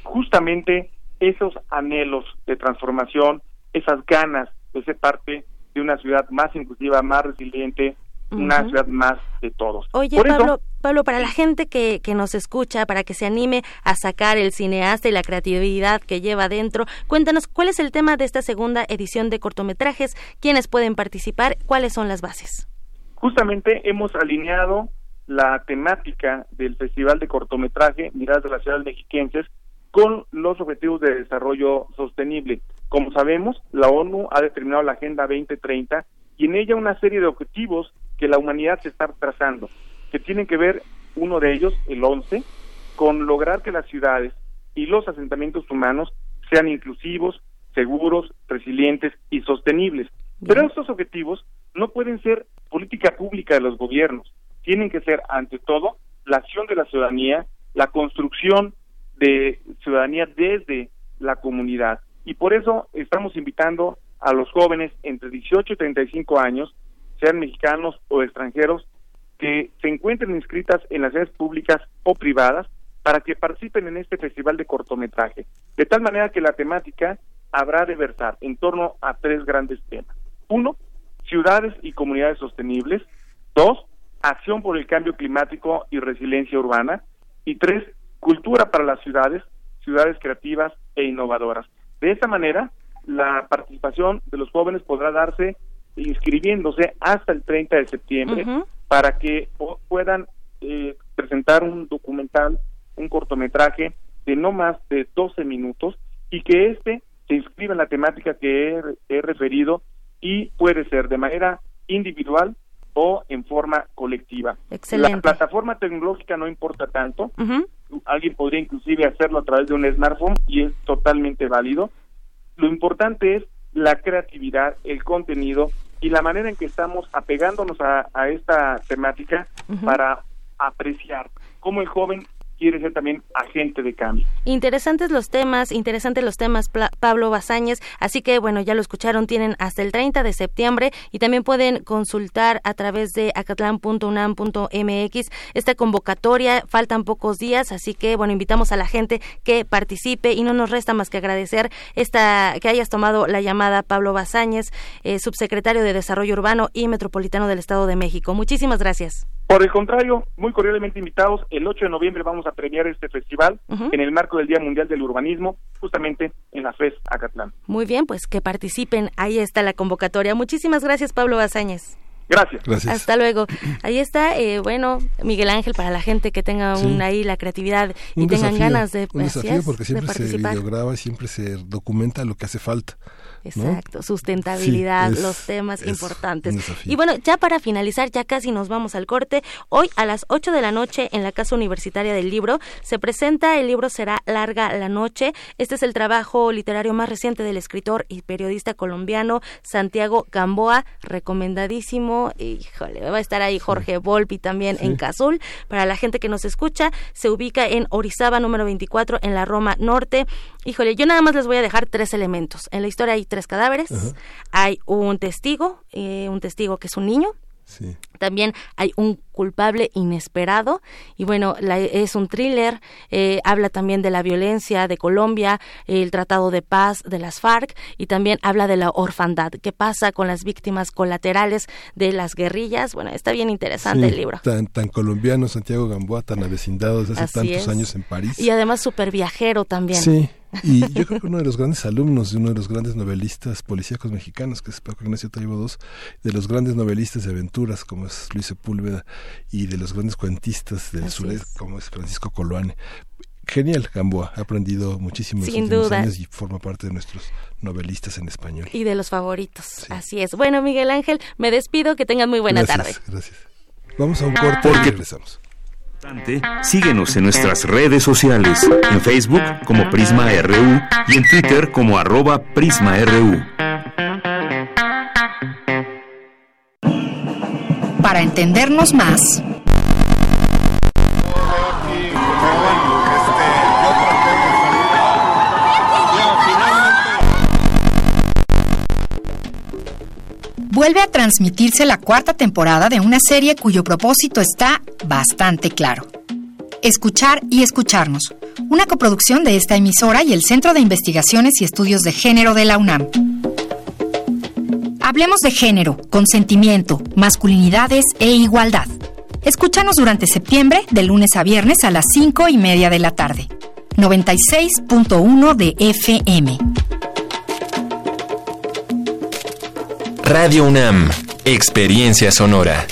[0.03, 0.91] justamente
[1.21, 3.43] esos anhelos de transformación,
[3.73, 5.45] esas ganas de ser parte
[5.75, 7.97] de una ciudad más inclusiva, más resiliente,
[8.31, 9.89] una ciudad más de todos.
[9.93, 13.95] Oye, Pablo, Pablo, para la gente que, que nos escucha, para que se anime a
[13.95, 18.25] sacar el cineasta y la creatividad que lleva dentro, cuéntanos cuál es el tema de
[18.25, 22.69] esta segunda edición de cortometrajes, quiénes pueden participar, cuáles son las bases.
[23.15, 24.91] Justamente hemos alineado
[25.27, 29.47] la temática del Festival de Cortometraje Miradas de las Ciudades Mexiquenses
[29.91, 32.61] con los Objetivos de Desarrollo Sostenible.
[32.89, 37.27] Como sabemos, la ONU ha determinado la Agenda 2030 y en ella una serie de
[37.27, 39.69] objetivos que la humanidad se está trazando,
[40.11, 40.83] que tienen que ver,
[41.17, 42.43] uno de ellos, el 11,
[42.97, 44.33] con lograr que las ciudades
[44.75, 46.13] y los asentamientos humanos
[46.51, 47.43] sean inclusivos,
[47.75, 50.09] seguros, resilientes y sostenibles.
[50.47, 54.33] Pero estos objetivos no pueden ser política pública de los gobiernos,
[54.63, 58.75] tienen que ser, ante todo, la acción de la ciudadanía, la construcción
[59.17, 62.01] de ciudadanía desde la comunidad.
[62.29, 66.77] Y por eso estamos invitando a los jóvenes entre 18 y 35 años,
[67.19, 68.87] sean mexicanos o extranjeros,
[69.39, 72.67] que se encuentren inscritas en las redes públicas o privadas
[73.03, 75.47] para que participen en este festival de cortometraje.
[75.75, 77.19] De tal manera que la temática
[77.51, 80.15] habrá de versar en torno a tres grandes temas.
[80.49, 80.77] Uno,
[81.31, 83.01] ciudades y comunidades sostenibles.
[83.55, 83.87] Dos,
[84.21, 87.05] acción por el cambio climático y resiliencia urbana.
[87.47, 87.85] Y tres,
[88.21, 89.43] cultura para las ciudades,
[89.83, 91.65] ciudades creativas e innovadoras.
[92.01, 92.71] De esta manera,
[93.07, 95.57] la participación de los jóvenes podrá darse
[95.97, 98.47] inscribiéndose hasta el 30 de septiembre
[98.87, 99.49] para que
[99.89, 100.27] puedan
[100.61, 102.59] eh, presentar un documental,
[102.97, 103.95] un cortometraje
[104.27, 105.99] de no más de 12 minutos
[106.31, 109.83] y que éste se inscriba en la temática que he, referido
[110.21, 112.57] y puede ser de manera individual
[113.01, 114.57] o en forma colectiva.
[114.91, 117.31] La plataforma tecnológica no importa tanto.
[118.05, 121.91] Alguien podría inclusive hacerlo a través de un smartphone y es totalmente válido.
[122.57, 125.71] Lo importante es la creatividad, el contenido
[126.01, 129.47] y la manera en que estamos apegándonos a, esta temática
[129.85, 130.25] para
[130.59, 131.31] apreciar
[131.61, 132.27] cómo el joven
[132.59, 134.27] quiere ser también agente de cambio.
[134.45, 137.81] Interesantes los temas, interesantes los temas, Pablo Bazáñez.
[138.01, 141.83] Así que, bueno, ya lo escucharon, tienen hasta el 30 de septiembre y también pueden
[141.85, 146.65] consultar a través de acatlán.unam.mx esta convocatoria.
[146.67, 150.71] Faltan pocos días, así que, bueno, invitamos a la gente que participe y no nos
[150.71, 154.73] resta más que agradecer esta que hayas tomado la llamada, Pablo Bazáñez,
[155.05, 158.35] eh, subsecretario de Desarrollo Urbano y Metropolitano del Estado de México.
[158.35, 159.27] Muchísimas gracias.
[159.49, 163.59] Por el contrario, muy cordialmente invitados, el 8 de noviembre vamos a premiar este festival
[163.69, 167.55] en el marco del Día Mundial del Urbanismo, justamente en la FES Acatlán.
[167.67, 170.35] Muy bien, pues que participen, ahí está la convocatoria.
[170.35, 171.97] Muchísimas gracias, Pablo Bazáñez.
[172.29, 172.87] Gracias.
[172.87, 173.47] Hasta luego.
[173.83, 178.27] Ahí está, eh, bueno, Miguel Ángel, para la gente que tenga ahí la creatividad y
[178.27, 182.45] tengan ganas de, un desafío porque siempre se videograba y siempre se documenta lo que
[182.45, 182.99] hace falta.
[183.45, 186.57] Exacto, sustentabilidad, los temas importantes.
[186.85, 189.43] Y bueno, ya para finalizar, ya casi nos vamos al corte.
[189.69, 193.59] Hoy a las 8 de la noche en la Casa Universitaria del Libro se presenta
[193.59, 195.33] el libro Será larga la noche.
[195.59, 202.33] Este es el trabajo literario más reciente del escritor y periodista colombiano Santiago Gamboa, recomendadísimo.
[202.39, 205.41] Híjole, va a estar ahí Jorge Volpi también en Cazul.
[205.69, 209.77] Para la gente que nos escucha, se ubica en Orizaba número 24 en la Roma
[209.79, 210.27] Norte.
[210.65, 212.69] Híjole, yo nada más les voy a dejar tres elementos.
[212.71, 213.89] En la historia hay tres cadáveres,
[214.51, 217.31] hay un testigo, eh, un testigo que es un niño,
[218.19, 220.83] también hay un culpable inesperado
[221.17, 226.51] y bueno, es un thriller, eh, habla también de la violencia de Colombia, el tratado
[226.51, 230.43] de paz de las FARC y también habla de la orfandad, qué pasa con las
[230.43, 232.95] víctimas colaterales de las guerrillas.
[232.95, 234.41] Bueno, está bien interesante el libro.
[234.43, 238.39] Tan, tan colombiano Santiago Gamboa, tan avecindado desde hace tantos años en París.
[238.39, 240.03] Y además súper viajero también.
[240.03, 240.29] Sí,
[240.63, 243.63] y yo creo que uno de los grandes alumnos de uno de los grandes novelistas
[243.63, 245.69] policíacos mexicanos, que es Paco Ignacio Taibo II,
[246.23, 249.05] de los grandes novelistas de aventuras como es Luis Sepúlveda
[249.51, 252.77] y de los grandes cuentistas del sureste como es Francisco Coloane.
[253.47, 254.33] Genial, Gamboa.
[254.37, 257.25] Ha aprendido muchísimo en los años y forma parte de nuestros
[257.61, 258.69] novelistas en español.
[258.73, 259.87] Y de los favoritos.
[259.89, 260.33] Así es.
[260.33, 261.97] Bueno, Miguel Ángel, me despido.
[261.97, 262.95] Que tengan muy buena tarde.
[263.07, 263.37] Gracias.
[263.99, 265.41] Vamos a un corte y regresamos.
[266.63, 272.43] Síguenos en nuestras redes sociales, en Facebook como Prisma RU y en Twitter como arroba
[272.55, 273.43] PrismaRU.
[278.19, 279.21] Para entendernos más,
[290.73, 296.09] vuelve a transmitirse la cuarta temporada de una serie cuyo propósito está bastante claro.
[296.83, 298.35] Escuchar y escucharnos,
[298.69, 302.65] una coproducción de esta emisora y el Centro de Investigaciones y Estudios de Género de
[302.65, 303.07] la UNAM.
[305.09, 308.87] Hablemos de género, consentimiento, masculinidades e igualdad.
[309.41, 313.49] Escúchanos durante septiembre, de lunes a viernes a las 5 y media de la tarde.
[313.97, 316.59] 96.1 de FM.
[320.25, 321.09] Radio UNAM,
[321.47, 322.87] Experiencia Sonora.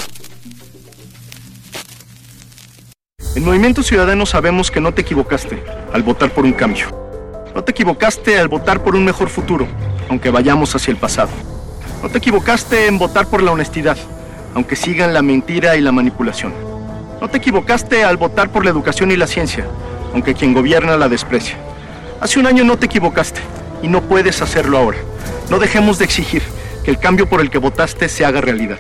[3.35, 5.63] En Movimiento Ciudadano sabemos que no te equivocaste
[5.93, 6.89] al votar por un cambio.
[7.55, 9.69] No te equivocaste al votar por un mejor futuro,
[10.09, 11.56] aunque vayamos hacia el pasado.
[12.07, 13.97] No te equivocaste en votar por la honestidad,
[14.55, 16.55] aunque sigan la mentira y la manipulación.
[17.21, 19.67] No te equivocaste al votar por la educación y la ciencia,
[20.15, 21.57] aunque quien gobierna la desprecia.
[22.21, 23.41] Hace un año no te equivocaste
[23.83, 24.99] y no puedes hacerlo ahora.
[25.51, 26.45] No dejemos de exigir
[26.85, 28.79] que el cambio por el que votaste se haga realidad.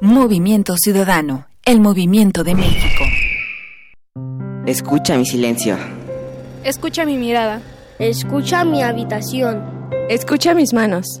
[0.00, 3.04] Movimiento Ciudadano, el movimiento de México.
[4.66, 5.76] Escucha mi silencio.
[6.64, 7.62] Escucha mi mirada.
[8.00, 9.62] Escucha mi habitación.
[10.08, 11.20] Escucha mis manos.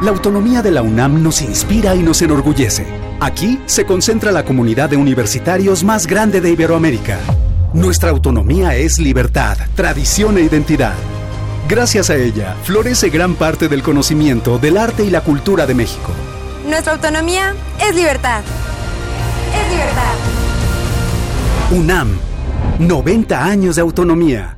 [0.00, 2.86] La autonomía de la UNAM nos inspira y nos enorgullece.
[3.18, 7.18] Aquí se concentra la comunidad de universitarios más grande de Iberoamérica.
[7.74, 10.94] Nuestra autonomía es libertad, tradición e identidad.
[11.68, 16.12] Gracias a ella, florece gran parte del conocimiento del arte y la cultura de México.
[16.64, 18.42] Nuestra autonomía es libertad.
[19.52, 20.14] Es libertad.
[21.72, 22.20] UNAM,
[22.78, 24.57] 90 años de autonomía.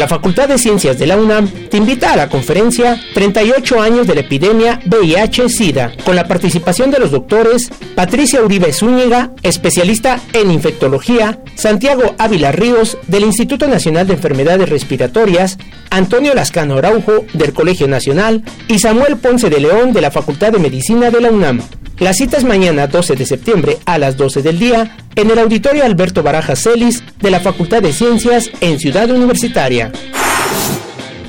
[0.00, 4.14] La Facultad de Ciencias de la UNAM te invita a la conferencia 38 años de
[4.14, 11.40] la epidemia VIH-Sida, con la participación de los doctores Patricia Uribe Zúñiga, especialista en infectología,
[11.54, 15.58] Santiago Ávila Ríos, del Instituto Nacional de Enfermedades Respiratorias,
[15.90, 20.60] Antonio Lascano Araujo, del Colegio Nacional, y Samuel Ponce de León, de la Facultad de
[20.60, 21.60] Medicina de la UNAM.
[22.00, 25.84] La cita es mañana 12 de septiembre a las 12 del día en el Auditorio
[25.84, 29.92] Alberto Barajas Celis de la Facultad de Ciencias en Ciudad Universitaria.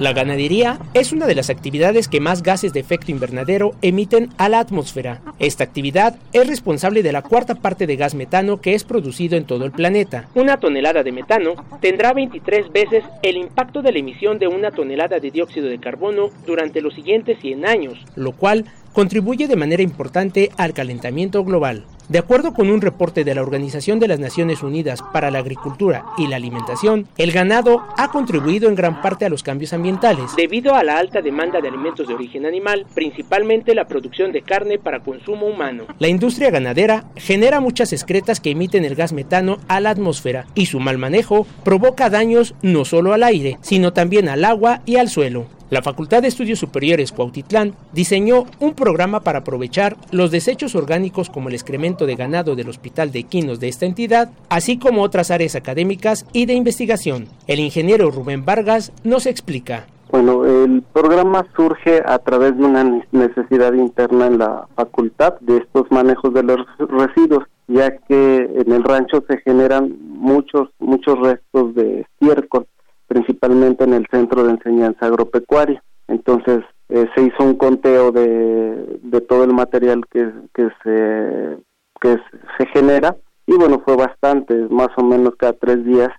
[0.00, 4.48] La ganadería es una de las actividades que más gases de efecto invernadero emiten a
[4.48, 5.20] la atmósfera.
[5.38, 9.44] Esta actividad es responsable de la cuarta parte de gas metano que es producido en
[9.44, 10.26] todo el planeta.
[10.34, 15.20] Una tonelada de metano tendrá 23 veces el impacto de la emisión de una tonelada
[15.20, 20.48] de dióxido de carbono durante los siguientes 100 años, lo cual contribuye de manera importante
[20.56, 21.84] al calentamiento global.
[22.10, 26.06] De acuerdo con un reporte de la Organización de las Naciones Unidas para la Agricultura
[26.18, 30.74] y la Alimentación, el ganado ha contribuido en gran parte a los cambios ambientales debido
[30.74, 34.98] a la alta demanda de alimentos de origen animal, principalmente la producción de carne para
[34.98, 35.84] consumo humano.
[36.00, 40.66] La industria ganadera genera muchas excretas que emiten el gas metano a la atmósfera y
[40.66, 45.10] su mal manejo provoca daños no solo al aire, sino también al agua y al
[45.10, 45.59] suelo.
[45.70, 51.48] La Facultad de Estudios Superiores Cuautitlán diseñó un programa para aprovechar los desechos orgánicos como
[51.48, 55.54] el excremento de ganado del Hospital de Equinos de esta entidad, así como otras áreas
[55.54, 57.28] académicas y de investigación.
[57.46, 59.86] El ingeniero Rubén Vargas nos explica.
[60.10, 65.88] Bueno, el programa surge a través de una necesidad interna en la facultad de estos
[65.92, 72.00] manejos de los residuos, ya que en el rancho se generan muchos muchos restos de
[72.00, 72.66] estiércol
[73.10, 75.82] principalmente en el centro de enseñanza agropecuaria.
[76.06, 81.58] Entonces eh, se hizo un conteo de, de todo el material que, que, se,
[82.00, 82.18] que
[82.56, 83.16] se genera
[83.48, 86.10] y bueno, fue bastante, más o menos cada tres días,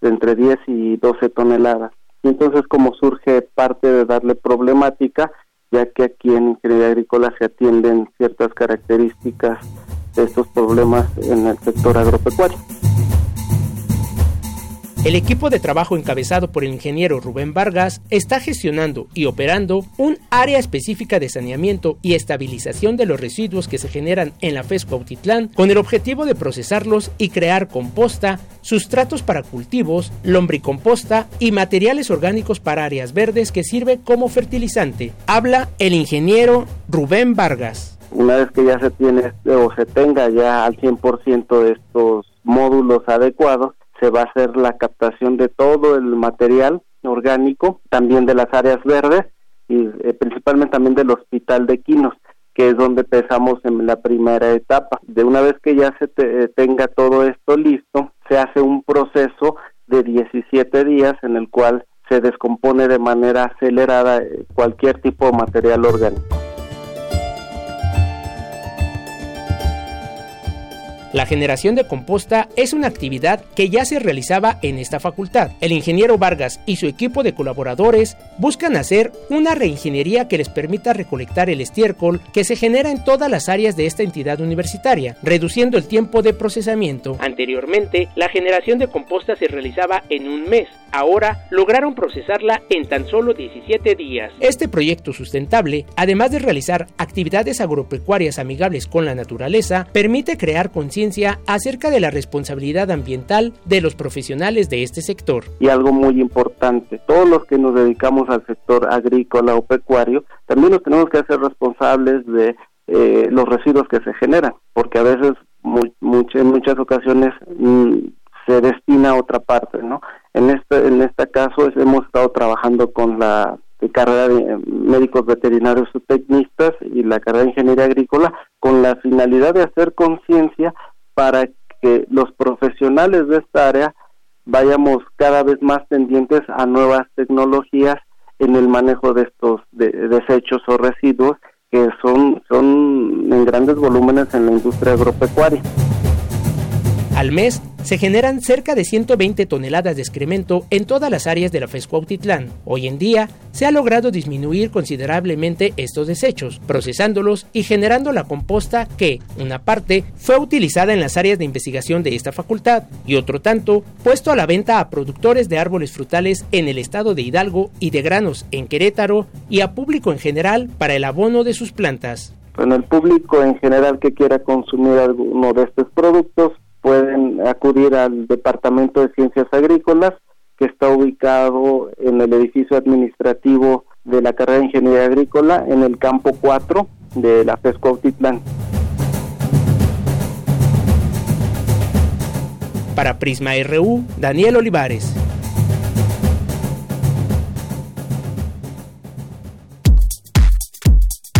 [0.00, 1.92] de entre 10 y 12 toneladas.
[2.24, 5.30] Y entonces como surge parte de darle problemática,
[5.70, 9.64] ya que aquí en ingeniería agrícola se atienden ciertas características
[10.16, 12.58] de estos problemas en el sector agropecuario.
[15.02, 20.18] El equipo de trabajo encabezado por el ingeniero Rubén Vargas está gestionando y operando un
[20.28, 24.84] área específica de saneamiento y estabilización de los residuos que se generan en la FES
[24.84, 32.10] Cuautitlán con el objetivo de procesarlos y crear composta, sustratos para cultivos, lombricomposta y materiales
[32.10, 35.14] orgánicos para áreas verdes que sirve como fertilizante.
[35.26, 37.98] Habla el ingeniero Rubén Vargas.
[38.10, 43.02] Una vez que ya se tiene o se tenga ya al 100% de estos módulos
[43.06, 48.48] adecuados, se va a hacer la captación de todo el material orgánico, también de las
[48.52, 49.26] áreas verdes
[49.68, 52.14] y eh, principalmente también del hospital de Quinos,
[52.54, 54.98] que es donde empezamos en la primera etapa.
[55.02, 59.56] De una vez que ya se eh, tenga todo esto listo, se hace un proceso
[59.86, 65.32] de 17 días en el cual se descompone de manera acelerada eh, cualquier tipo de
[65.32, 66.49] material orgánico.
[71.12, 75.50] La generación de composta es una actividad que ya se realizaba en esta facultad.
[75.60, 80.92] El ingeniero Vargas y su equipo de colaboradores buscan hacer una reingeniería que les permita
[80.92, 85.78] recolectar el estiércol que se genera en todas las áreas de esta entidad universitaria, reduciendo
[85.78, 87.16] el tiempo de procesamiento.
[87.18, 90.68] Anteriormente, la generación de composta se realizaba en un mes.
[90.92, 94.32] Ahora lograron procesarla en tan solo 17 días.
[94.40, 100.99] Este proyecto sustentable, además de realizar actividades agropecuarias amigables con la naturaleza, permite crear conciencia
[101.46, 105.44] acerca de la responsabilidad ambiental de los profesionales de este sector.
[105.58, 110.72] Y algo muy importante, todos los que nos dedicamos al sector agrícola o pecuario, también
[110.72, 115.32] nos tenemos que hacer responsables de eh, los residuos que se generan, porque a veces,
[116.34, 117.98] en muchas ocasiones, mm,
[118.46, 120.00] se destina a otra parte, ¿no?
[120.34, 123.58] En este, en este caso hemos estado trabajando con la
[123.88, 129.54] carrera de médicos veterinarios o tecnistas y la carrera de ingeniería agrícola con la finalidad
[129.54, 130.74] de hacer conciencia
[131.14, 131.48] para
[131.82, 133.94] que los profesionales de esta área
[134.44, 137.96] vayamos cada vez más tendientes a nuevas tecnologías
[138.38, 141.36] en el manejo de estos desechos o residuos
[141.70, 145.62] que son, son en grandes volúmenes en la industria agropecuaria.
[147.20, 151.60] Al mes se generan cerca de 120 toneladas de excremento en todas las áreas de
[151.60, 152.48] la Fescuautitlán.
[152.64, 158.88] Hoy en día se ha logrado disminuir considerablemente estos desechos, procesándolos y generando la composta
[158.96, 163.42] que, una parte, fue utilizada en las áreas de investigación de esta facultad y otro
[163.42, 167.70] tanto puesto a la venta a productores de árboles frutales en el estado de Hidalgo
[167.80, 171.70] y de granos en Querétaro y a público en general para el abono de sus
[171.70, 172.34] plantas.
[172.56, 178.26] Bueno, el público en general que quiera consumir alguno de estos productos pueden acudir al
[178.26, 180.12] Departamento de Ciencias Agrícolas,
[180.58, 185.98] que está ubicado en el edificio administrativo de la carrera de Ingeniería Agrícola, en el
[185.98, 188.40] campo 4 de la FESCO Autitlán.
[192.94, 195.14] Para Prisma RU, Daniel Olivares.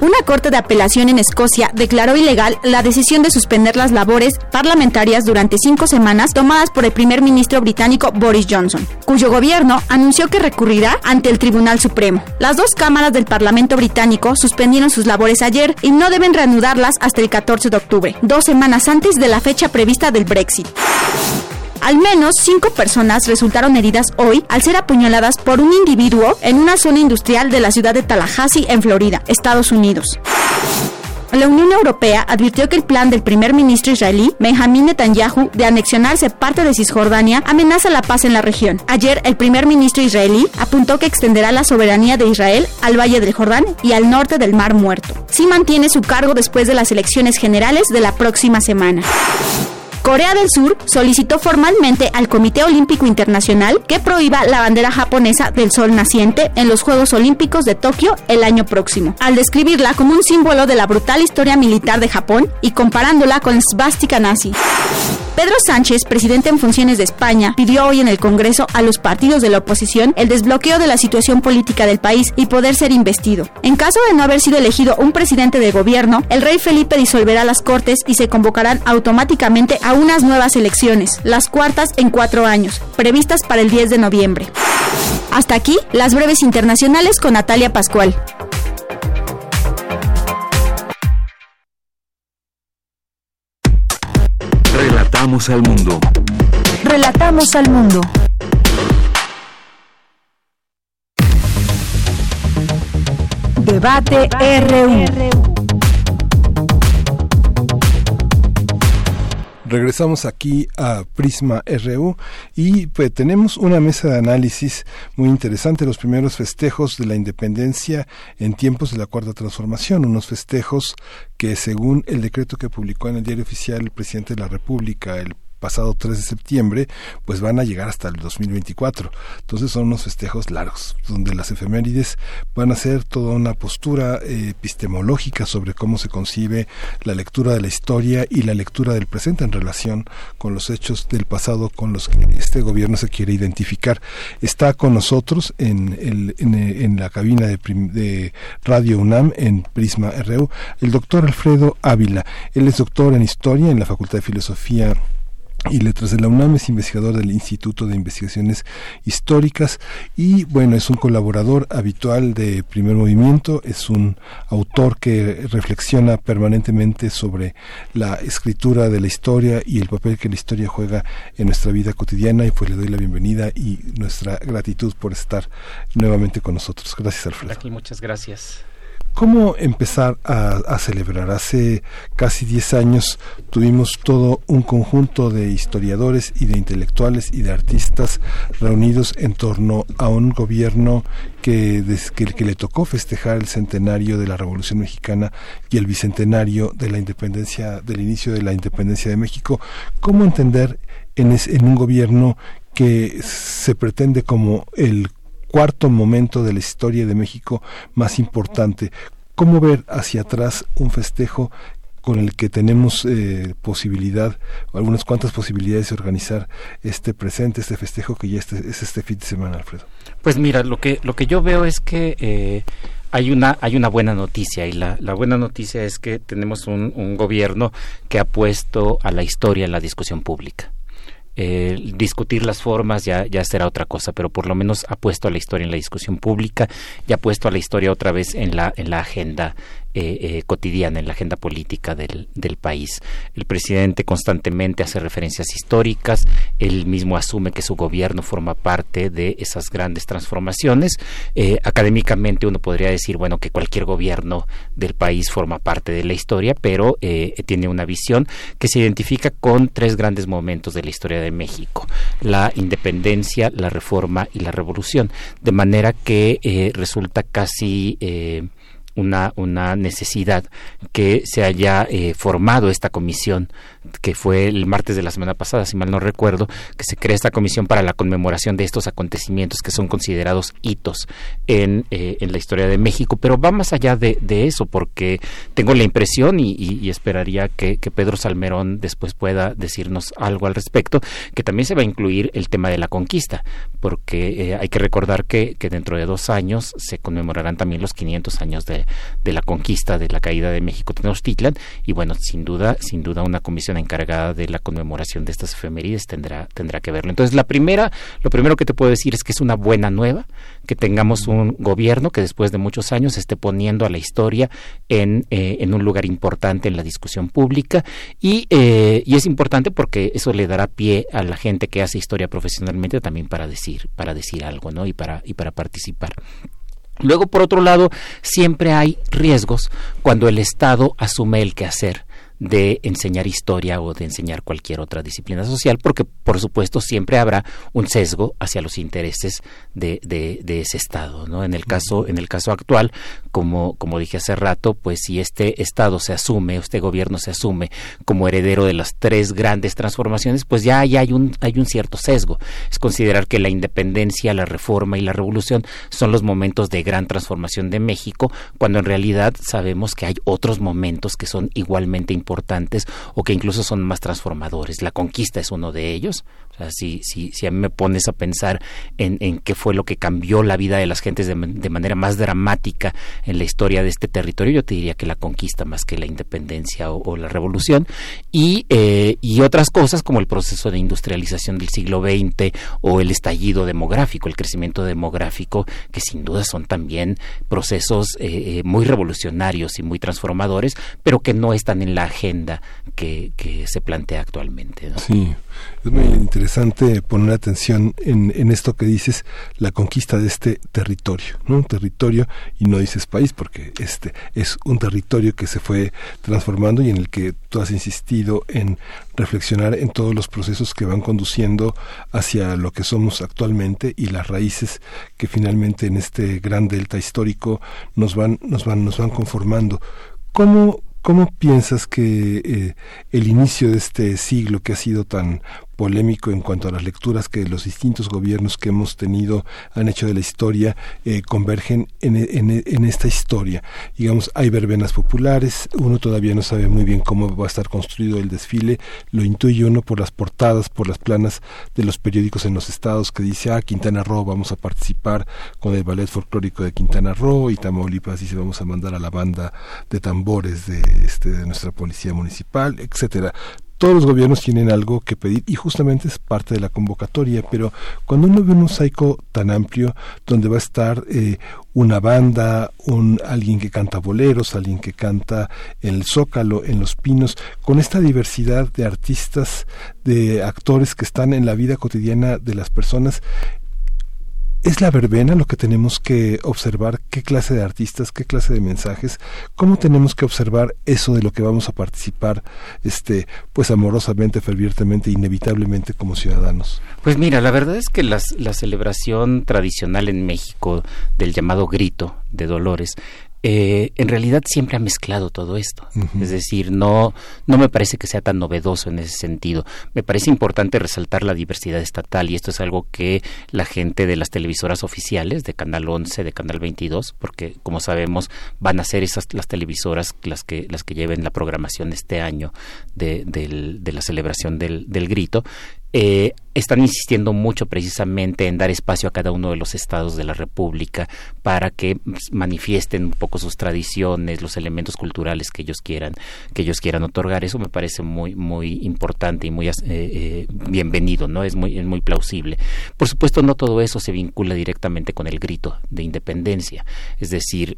[0.00, 5.24] Una corte de apelación en Escocia declaró ilegal la decisión de suspender las labores parlamentarias
[5.24, 10.38] durante cinco semanas tomadas por el primer ministro británico Boris Johnson, cuyo gobierno anunció que
[10.38, 12.22] recurrirá ante el Tribunal Supremo.
[12.38, 17.22] Las dos cámaras del Parlamento británico suspendieron sus labores ayer y no deben reanudarlas hasta
[17.22, 20.68] el 14 de octubre, dos semanas antes de la fecha prevista del Brexit.
[21.80, 26.76] Al menos cinco personas resultaron heridas hoy al ser apuñaladas por un individuo en una
[26.76, 30.18] zona industrial de la ciudad de Tallahassee, en Florida, Estados Unidos.
[31.32, 36.30] La Unión Europea advirtió que el plan del primer ministro israelí, Benjamin Netanyahu, de anexionarse
[36.30, 38.80] parte de Cisjordania amenaza la paz en la región.
[38.86, 43.34] Ayer, el primer ministro israelí apuntó que extenderá la soberanía de Israel al Valle del
[43.34, 45.14] Jordán y al norte del Mar Muerto.
[45.28, 49.02] Si mantiene su cargo después de las elecciones generales de la próxima semana.
[50.06, 55.72] Corea del Sur solicitó formalmente al Comité Olímpico Internacional que prohíba la bandera japonesa del
[55.72, 60.22] sol naciente en los Juegos Olímpicos de Tokio el año próximo, al describirla como un
[60.22, 64.52] símbolo de la brutal historia militar de Japón y comparándola con svástica nazi.
[65.36, 69.42] Pedro Sánchez, presidente en funciones de España, pidió hoy en el Congreso a los partidos
[69.42, 73.46] de la oposición el desbloqueo de la situación política del país y poder ser investido.
[73.62, 77.44] En caso de no haber sido elegido un presidente de gobierno, el rey Felipe disolverá
[77.44, 82.80] las cortes y se convocarán automáticamente a unas nuevas elecciones, las cuartas en cuatro años,
[82.96, 84.46] previstas para el 10 de noviembre.
[85.32, 88.16] Hasta aquí, las breves internacionales con Natalia Pascual.
[95.26, 95.98] Relatamos al mundo.
[96.84, 98.00] Relatamos al mundo.
[103.64, 104.28] Debate
[104.60, 105.55] RU.
[109.68, 112.16] Regresamos aquí a Prisma RU
[112.54, 114.86] y pues tenemos una mesa de análisis
[115.16, 118.06] muy interesante, los primeros festejos de la independencia
[118.38, 120.94] en tiempos de la Cuarta Transformación, unos festejos
[121.36, 125.16] que según el decreto que publicó en el Diario Oficial el presidente de la República
[125.16, 126.88] el pasado 3 de septiembre,
[127.24, 129.10] pues van a llegar hasta el 2024.
[129.40, 132.16] Entonces son unos festejos largos, donde las efemérides
[132.54, 136.68] van a ser toda una postura eh, epistemológica sobre cómo se concibe
[137.02, 140.04] la lectura de la historia y la lectura del presente en relación
[140.38, 144.00] con los hechos del pasado con los que este gobierno se quiere identificar.
[144.40, 148.32] Está con nosotros en, el, en, la cabina de, de
[148.64, 150.50] Radio UNAM en Prisma RU
[150.80, 152.24] el doctor Alfredo Ávila.
[152.54, 154.94] Él es doctor en historia en la Facultad de Filosofía
[155.70, 158.64] y Letras de la UNAM, es investigador del Instituto de Investigaciones
[159.04, 159.78] Históricas
[160.16, 164.16] y bueno, es un colaborador habitual de Primer Movimiento, es un
[164.48, 167.54] autor que reflexiona permanentemente sobre
[167.94, 171.04] la escritura de la historia y el papel que la historia juega
[171.36, 175.48] en nuestra vida cotidiana y pues le doy la bienvenida y nuestra gratitud por estar
[175.94, 176.94] nuevamente con nosotros.
[176.96, 177.52] Gracias, Alfredo.
[177.52, 178.64] Aquí, muchas gracias.
[179.16, 181.30] ¿Cómo empezar a, celebrar?
[181.30, 181.82] Hace
[182.16, 183.18] casi 10 años
[183.48, 188.20] tuvimos todo un conjunto de historiadores y de intelectuales y de artistas
[188.60, 191.02] reunidos en torno a un gobierno
[191.40, 191.82] que,
[192.14, 195.32] que, que, le tocó festejar el centenario de la Revolución Mexicana
[195.70, 199.58] y el bicentenario de la independencia, del inicio de la independencia de México.
[199.98, 200.78] ¿Cómo entender
[201.14, 202.36] en, en un gobierno
[202.74, 205.08] que se pretende como el
[205.56, 207.62] cuarto momento de la historia de México
[207.94, 208.92] más importante.
[209.34, 211.50] ¿Cómo ver hacia atrás un festejo
[212.02, 214.36] con el que tenemos eh, posibilidad,
[214.74, 216.46] algunas cuantas posibilidades de organizar
[216.82, 219.86] este presente, este festejo que ya este, es este fin de semana, Alfredo?
[220.20, 222.62] Pues mira, lo que, lo que yo veo es que eh,
[223.10, 226.92] hay una, hay una buena noticia y la, la buena noticia es que tenemos un,
[226.94, 227.72] un gobierno
[228.10, 230.75] que ha puesto a la historia en la discusión pública
[231.36, 235.28] eh, discutir las formas ya, ya será otra cosa, pero por lo menos ha puesto
[235.28, 236.68] a la historia en la discusión pública
[237.06, 239.54] y ha puesto a la historia otra vez en la, en la agenda
[239.98, 243.00] eh, eh, cotidiana en la agenda política del, del, país.
[243.34, 246.26] El presidente constantemente hace referencias históricas,
[246.58, 250.98] él mismo asume que su gobierno forma parte de esas grandes transformaciones.
[251.34, 256.12] Eh, académicamente uno podría decir, bueno, que cualquier gobierno del país forma parte de la
[256.12, 256.98] historia, pero
[257.46, 258.28] tiene una visión
[258.58, 261.86] que se identifica con tres grandes momentos de la historia de México,
[262.20, 265.10] la independencia, la reforma y la revolución,
[265.40, 267.96] de manera que resulta casi
[268.96, 270.44] una, una necesidad
[270.92, 273.48] que se haya eh, formado esta comisión
[274.00, 277.14] que fue el martes de la semana pasada, si mal no recuerdo, que se crea
[277.14, 281.06] esta comisión para la conmemoración de estos acontecimientos que son considerados hitos
[281.46, 285.20] en, eh, en la historia de México, pero va más allá de, de eso, porque
[285.54, 290.54] tengo la impresión y, y, esperaría que, que, Pedro Salmerón después pueda decirnos algo al
[290.54, 291.00] respecto,
[291.34, 293.44] que también se va a incluir el tema de la conquista,
[293.80, 297.92] porque eh, hay que recordar que, que, dentro de dos años se conmemorarán también los
[297.92, 298.86] 500 años de,
[299.24, 301.54] de la conquista, de la caída de México Tenochtitlan,
[301.84, 306.06] y bueno, sin duda, sin duda una comisión encargada de la conmemoración de estas efemérides
[306.06, 307.10] tendrá, tendrá que verlo.
[307.10, 307.92] Entonces, la primera,
[308.22, 310.26] lo primero que te puedo decir es que es una buena nueva,
[310.66, 314.50] que tengamos un gobierno que después de muchos años esté poniendo a la historia
[314.88, 317.84] en, eh, en un lugar importante en la discusión pública
[318.20, 321.98] y, eh, y es importante porque eso le dará pie a la gente que hace
[321.98, 324.86] historia profesionalmente también para decir, para decir algo, ¿no?
[324.86, 326.12] Y para, y para participar.
[327.00, 327.90] Luego, por otro lado,
[328.22, 329.70] siempre hay riesgos
[330.02, 332.05] cuando el Estado asume el quehacer
[332.38, 337.44] de enseñar historia o de enseñar cualquier otra disciplina social, porque por supuesto siempre habrá
[337.72, 339.42] un sesgo hacia los intereses
[339.74, 341.26] de, de, ese Estado.
[341.26, 341.44] ¿no?
[341.44, 342.92] En, el caso, en el caso actual,
[343.36, 347.70] como, como dije hace rato, pues si este Estado se asume, este gobierno se asume
[348.06, 351.98] como heredero de las tres grandes transformaciones, pues ya, ya hay, un, hay un cierto
[351.98, 352.38] sesgo.
[352.70, 357.06] Es considerar que la independencia, la reforma y la revolución son los momentos de gran
[357.06, 362.86] transformación de México, cuando en realidad sabemos que hay otros momentos que son igualmente importantes
[363.14, 364.80] o que incluso son más transformadores.
[364.80, 366.24] La conquista es uno de ellos.
[366.70, 368.62] Si, si, si a mí me pones a pensar
[368.96, 372.16] en, en qué fue lo que cambió la vida de las gentes de, manera más
[372.16, 375.98] dramática en la historia de este territorio, yo te diría que la conquista más que
[375.98, 377.86] la independencia o, la revolución.
[378.32, 383.10] Y, eh, y otras cosas como el proceso de industrialización del siglo XX o el
[383.10, 387.16] estallido demográfico, el crecimiento demográfico, que sin duda son también
[387.48, 392.62] procesos eh, eh, muy revolucionarios y muy transformadores, pero que no están en la agenda
[392.94, 394.92] que, que se plantea actualmente.
[394.96, 395.34] Sí,
[395.84, 396.45] es muy interesante
[397.08, 399.24] poner atención en, esto que dices,
[399.58, 401.38] la conquista de este territorio.
[401.48, 402.28] Un territorio,
[402.58, 405.92] y no dices país, porque este es un territorio que se fue
[406.22, 408.78] transformando y en el que tú has insistido en
[409.16, 411.74] reflexionar en todos los procesos que van conduciendo
[412.12, 414.80] hacia lo que somos actualmente y las raíces
[415.16, 417.60] que finalmente en este gran delta histórico
[417.94, 419.80] nos van, nos van, nos van conformando.
[420.32, 422.74] ¿Cómo, ¿Cómo piensas que eh,
[423.10, 425.40] el inicio de este siglo que ha sido tan
[425.76, 429.44] polémico en cuanto a las lecturas que los distintos gobiernos que hemos tenido
[429.74, 432.16] han hecho de la historia eh, convergen en,
[432.86, 433.62] esta historia.
[433.96, 438.18] Digamos, hay verbenas populares, uno todavía no sabe muy bien cómo va a estar construido
[438.18, 438.78] el desfile,
[439.10, 441.42] lo intuye uno por las portadas, por las planas
[441.74, 445.26] de los periódicos en los estados que dice, ah, Quintana Roo, vamos a participar
[445.60, 449.10] con el ballet folclórico de Quintana Roo y Tamaulipas dice, vamos a mandar a la
[449.10, 449.52] banda
[449.90, 453.34] de tambores de, este, de nuestra policía municipal, etcétera
[453.78, 457.72] todos los gobiernos tienen algo que pedir y justamente es parte de la convocatoria, pero
[458.04, 459.94] cuando uno ve un mosaico tan amplio
[460.26, 461.38] donde va a estar eh,
[461.74, 465.50] una banda, un alguien que canta boleros, alguien que canta
[465.82, 469.66] en el zócalo, en los pinos, con esta diversidad de artistas,
[470.04, 473.22] de actores que están en la vida cotidiana de las personas,
[474.66, 477.00] ¿Es la verbena lo que tenemos que observar?
[477.08, 478.10] ¿Qué clase de artistas?
[478.10, 479.20] ¿Qué clase de mensajes?
[479.54, 482.42] ¿Cómo tenemos que observar eso de lo que vamos a participar,
[482.82, 486.82] este, pues amorosamente, fervientemente, inevitablemente como ciudadanos?
[487.04, 490.82] Pues mira, la verdad es que la celebración tradicional en México
[491.16, 492.96] del llamado grito de Dolores
[493.48, 495.86] eh, en realidad siempre ha mezclado todo esto.
[496.20, 497.14] Es decir, no,
[497.46, 499.64] no me parece que sea tan novedoso en ese sentido.
[499.94, 504.16] Me parece importante resaltar la diversidad estatal y esto es algo que la gente de
[504.16, 509.04] las televisoras oficiales, de Canal 11, de Canal 22, porque como sabemos van a ser
[509.04, 512.52] esas las televisoras las que, las que lleven la programación este año
[512.96, 515.44] de, de la celebración del, del grito,
[515.92, 520.24] eh, están insistiendo mucho precisamente en dar espacio a cada uno de los estados de
[520.24, 521.06] la República
[521.42, 526.14] para que pues, manifiesten un poco sus tradiciones, los elementos culturales que ellos quieran,
[526.54, 527.44] que ellos quieran otorgar.
[527.44, 531.44] Eso me parece muy, muy importante y muy eh, eh, bienvenido, ¿no?
[531.44, 532.56] Es muy, es muy plausible.
[532.96, 536.86] Por supuesto, no todo eso se vincula directamente con el grito de independencia.
[537.20, 537.76] Es decir,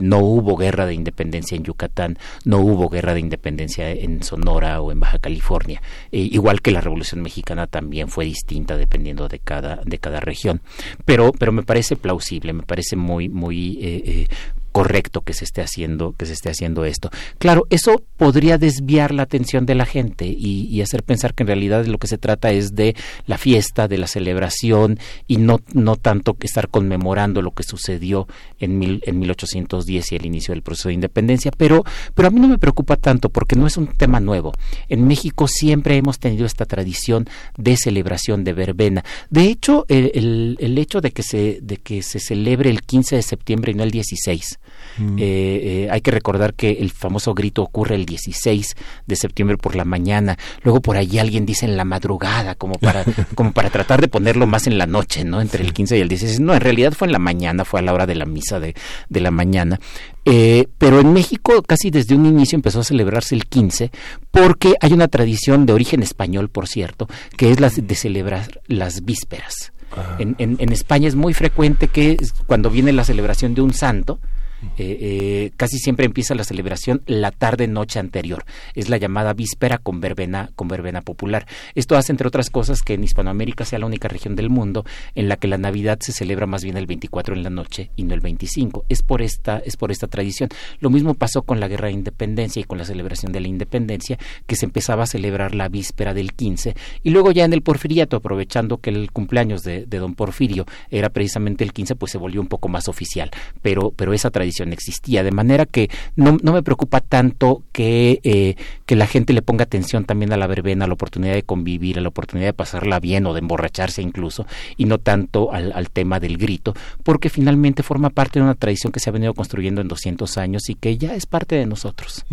[0.00, 4.92] no hubo guerra de independencia en Yucatán, no hubo guerra de independencia en Sonora o
[4.92, 5.80] en Baja California,
[6.10, 10.60] igual que la Revolución Mexicana también fue distinta dependiendo de cada, de cada región.
[11.04, 14.28] Pero, pero me parece plausible, me parece muy, muy eh, eh,
[14.72, 17.10] correcto que se esté haciendo que se esté haciendo esto.
[17.38, 21.84] Claro eso podría desviar la atención de la gente y, hacer pensar que en realidad
[21.86, 22.94] lo que se trata es de
[23.26, 28.28] la fiesta de la celebración y no no tanto que estar conmemorando lo que sucedió
[28.60, 31.50] en mil, en 1810 y el inicio del proceso de independencia.
[31.56, 31.84] Pero
[32.14, 34.52] pero a mí no me preocupa tanto porque no es un tema nuevo.
[34.88, 39.04] En México siempre hemos tenido esta tradición de celebración de verbena.
[39.30, 43.22] De hecho el, el, hecho de que se de que se celebre el 15 de
[43.22, 44.58] septiembre y no el 16
[44.98, 45.18] Mm.
[45.18, 48.76] Eh, eh, hay que recordar que el famoso grito ocurre el 16
[49.06, 50.36] de septiembre por la mañana.
[50.62, 53.04] Luego por ahí alguien dice en la madrugada, como para,
[53.34, 55.40] como para tratar de ponerlo más en la noche, ¿no?
[55.40, 56.40] Entre el 15 y el 16.
[56.40, 58.74] No, en realidad fue en la mañana, fue a la hora de la misa de,
[59.08, 59.78] de la mañana.
[60.30, 63.90] Eh, pero en México casi desde un inicio empezó a celebrarse el 15
[64.30, 67.08] porque hay una tradición de origen español, por cierto,
[67.38, 69.72] que es la de celebrar las vísperas.
[69.96, 70.16] Ah.
[70.18, 74.20] En, en, en, España es muy frecuente que cuando viene la celebración de un santo,
[74.76, 78.44] eh, eh, casi siempre empieza la celebración la tarde-noche anterior.
[78.74, 81.46] Es la llamada víspera con verbena, con verbena popular.
[81.74, 85.28] Esto hace, entre otras cosas, que en Hispanoamérica sea la única región del mundo en
[85.28, 88.14] la que la Navidad se celebra más bien el 24 en la noche y no
[88.14, 88.84] el 25.
[88.88, 90.48] Es por esta, es por esta tradición.
[90.80, 94.18] Lo mismo pasó con la Guerra de Independencia y con la celebración de la Independencia,
[94.46, 98.16] que se empezaba a celebrar la víspera del 15 y luego ya en el Porfiriato,
[98.16, 102.40] aprovechando que el cumpleaños de, de don Porfirio era precisamente el 15, pues se volvió
[102.40, 103.30] un poco más oficial.
[103.62, 108.56] Pero, pero esa tradición existía, de manera que no, no me preocupa tanto que, eh,
[108.86, 111.98] que la gente le ponga atención también a la verbena, a la oportunidad de convivir,
[111.98, 114.46] a la oportunidad de pasarla bien o de emborracharse incluso,
[114.76, 118.92] y no tanto al, al tema del grito, porque finalmente forma parte de una tradición
[118.92, 122.24] que se ha venido construyendo en 200 años y que ya es parte de nosotros.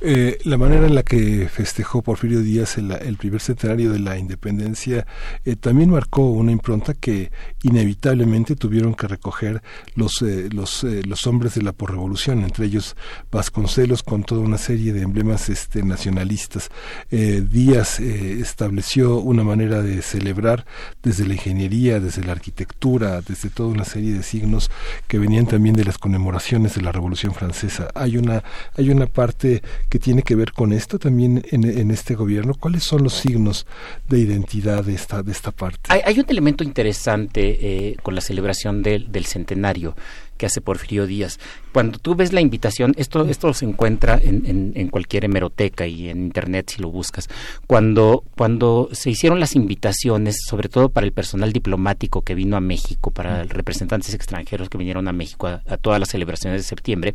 [0.00, 4.18] Eh, la manera en la que festejó Porfirio Díaz el, el primer centenario de la
[4.18, 5.06] independencia
[5.44, 7.30] eh, también marcó una impronta que
[7.62, 9.62] inevitablemente tuvieron que recoger
[9.94, 12.96] los, los, los los hombres de la porrevolución, entre ellos
[13.30, 16.70] Vasconcelos con toda una serie de emblemas este, nacionalistas.
[17.08, 20.66] Eh, Díaz eh, estableció una manera de celebrar
[21.04, 24.72] desde la ingeniería, desde la arquitectura, desde toda una serie de signos
[25.06, 27.90] que venían también de las conmemoraciones de la Revolución Francesa.
[27.94, 28.42] Hay una,
[28.76, 32.54] hay una parte que tiene que ver con esto también en, este gobierno.
[32.54, 33.68] ¿Cuáles son los signos
[34.08, 35.90] de identidad de esta, de esta parte?
[35.90, 39.94] Hay, un elemento interesante eh, con la celebración del, del centenario
[40.36, 41.38] que hace Porfirio Díaz.
[41.72, 46.22] Cuando tú ves la invitación, esto, esto se encuentra en, en, cualquier hemeroteca y en
[46.22, 47.28] internet si lo buscas.
[47.66, 52.60] Cuando, cuando se hicieron las invitaciones, sobre todo para el personal diplomático que vino a
[52.60, 57.12] México, para representantes extranjeros que vinieron a México a, todas las celebraciones de septiembre,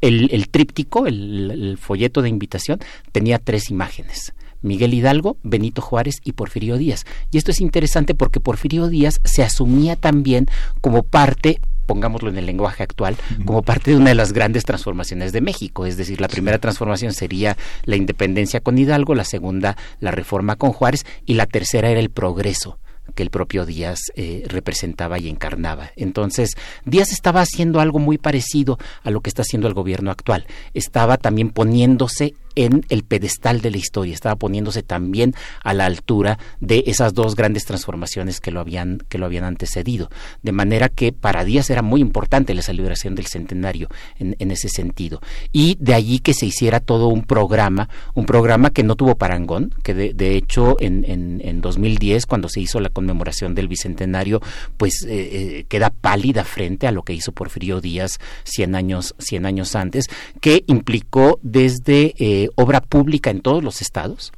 [0.00, 2.78] el, el tríptico, el, el folleto de invitación,
[3.12, 4.34] tenía tres imágenes.
[4.62, 7.06] Miguel Hidalgo, Benito Juárez y Porfirio Díaz.
[7.30, 10.46] Y esto es interesante porque Porfirio Díaz se asumía también
[10.80, 15.32] como parte pongámoslo en el lenguaje actual, como parte de una de las grandes transformaciones
[15.32, 15.86] de México.
[15.86, 20.72] Es decir, la primera transformación sería la independencia con Hidalgo, la segunda la reforma con
[20.72, 22.78] Juárez y la tercera era el progreso
[23.14, 25.90] que el propio Díaz eh, representaba y encarnaba.
[25.96, 26.50] Entonces,
[26.84, 30.46] Díaz estaba haciendo algo muy parecido a lo que está haciendo el gobierno actual.
[30.74, 36.38] Estaba también poniéndose en el pedestal de la historia, estaba poniéndose también a la altura
[36.60, 40.10] de esas dos grandes transformaciones que lo habían, que lo habían antecedido.
[40.42, 43.88] De manera que para Díaz era muy importante la celebración del centenario
[44.18, 45.20] en, ese sentido.
[45.52, 49.74] Y de allí que se hiciera todo un programa, un programa que no tuvo parangón,
[49.82, 54.40] que de, hecho en, en, en, 2010, cuando se hizo la conmemoración del bicentenario,
[54.76, 59.46] pues eh, eh, queda pálida frente a lo que hizo Porfirio Díaz 100 años, 100
[59.46, 60.06] años antes,
[60.40, 64.32] que implicó desde eh, obra pública en todos los estados,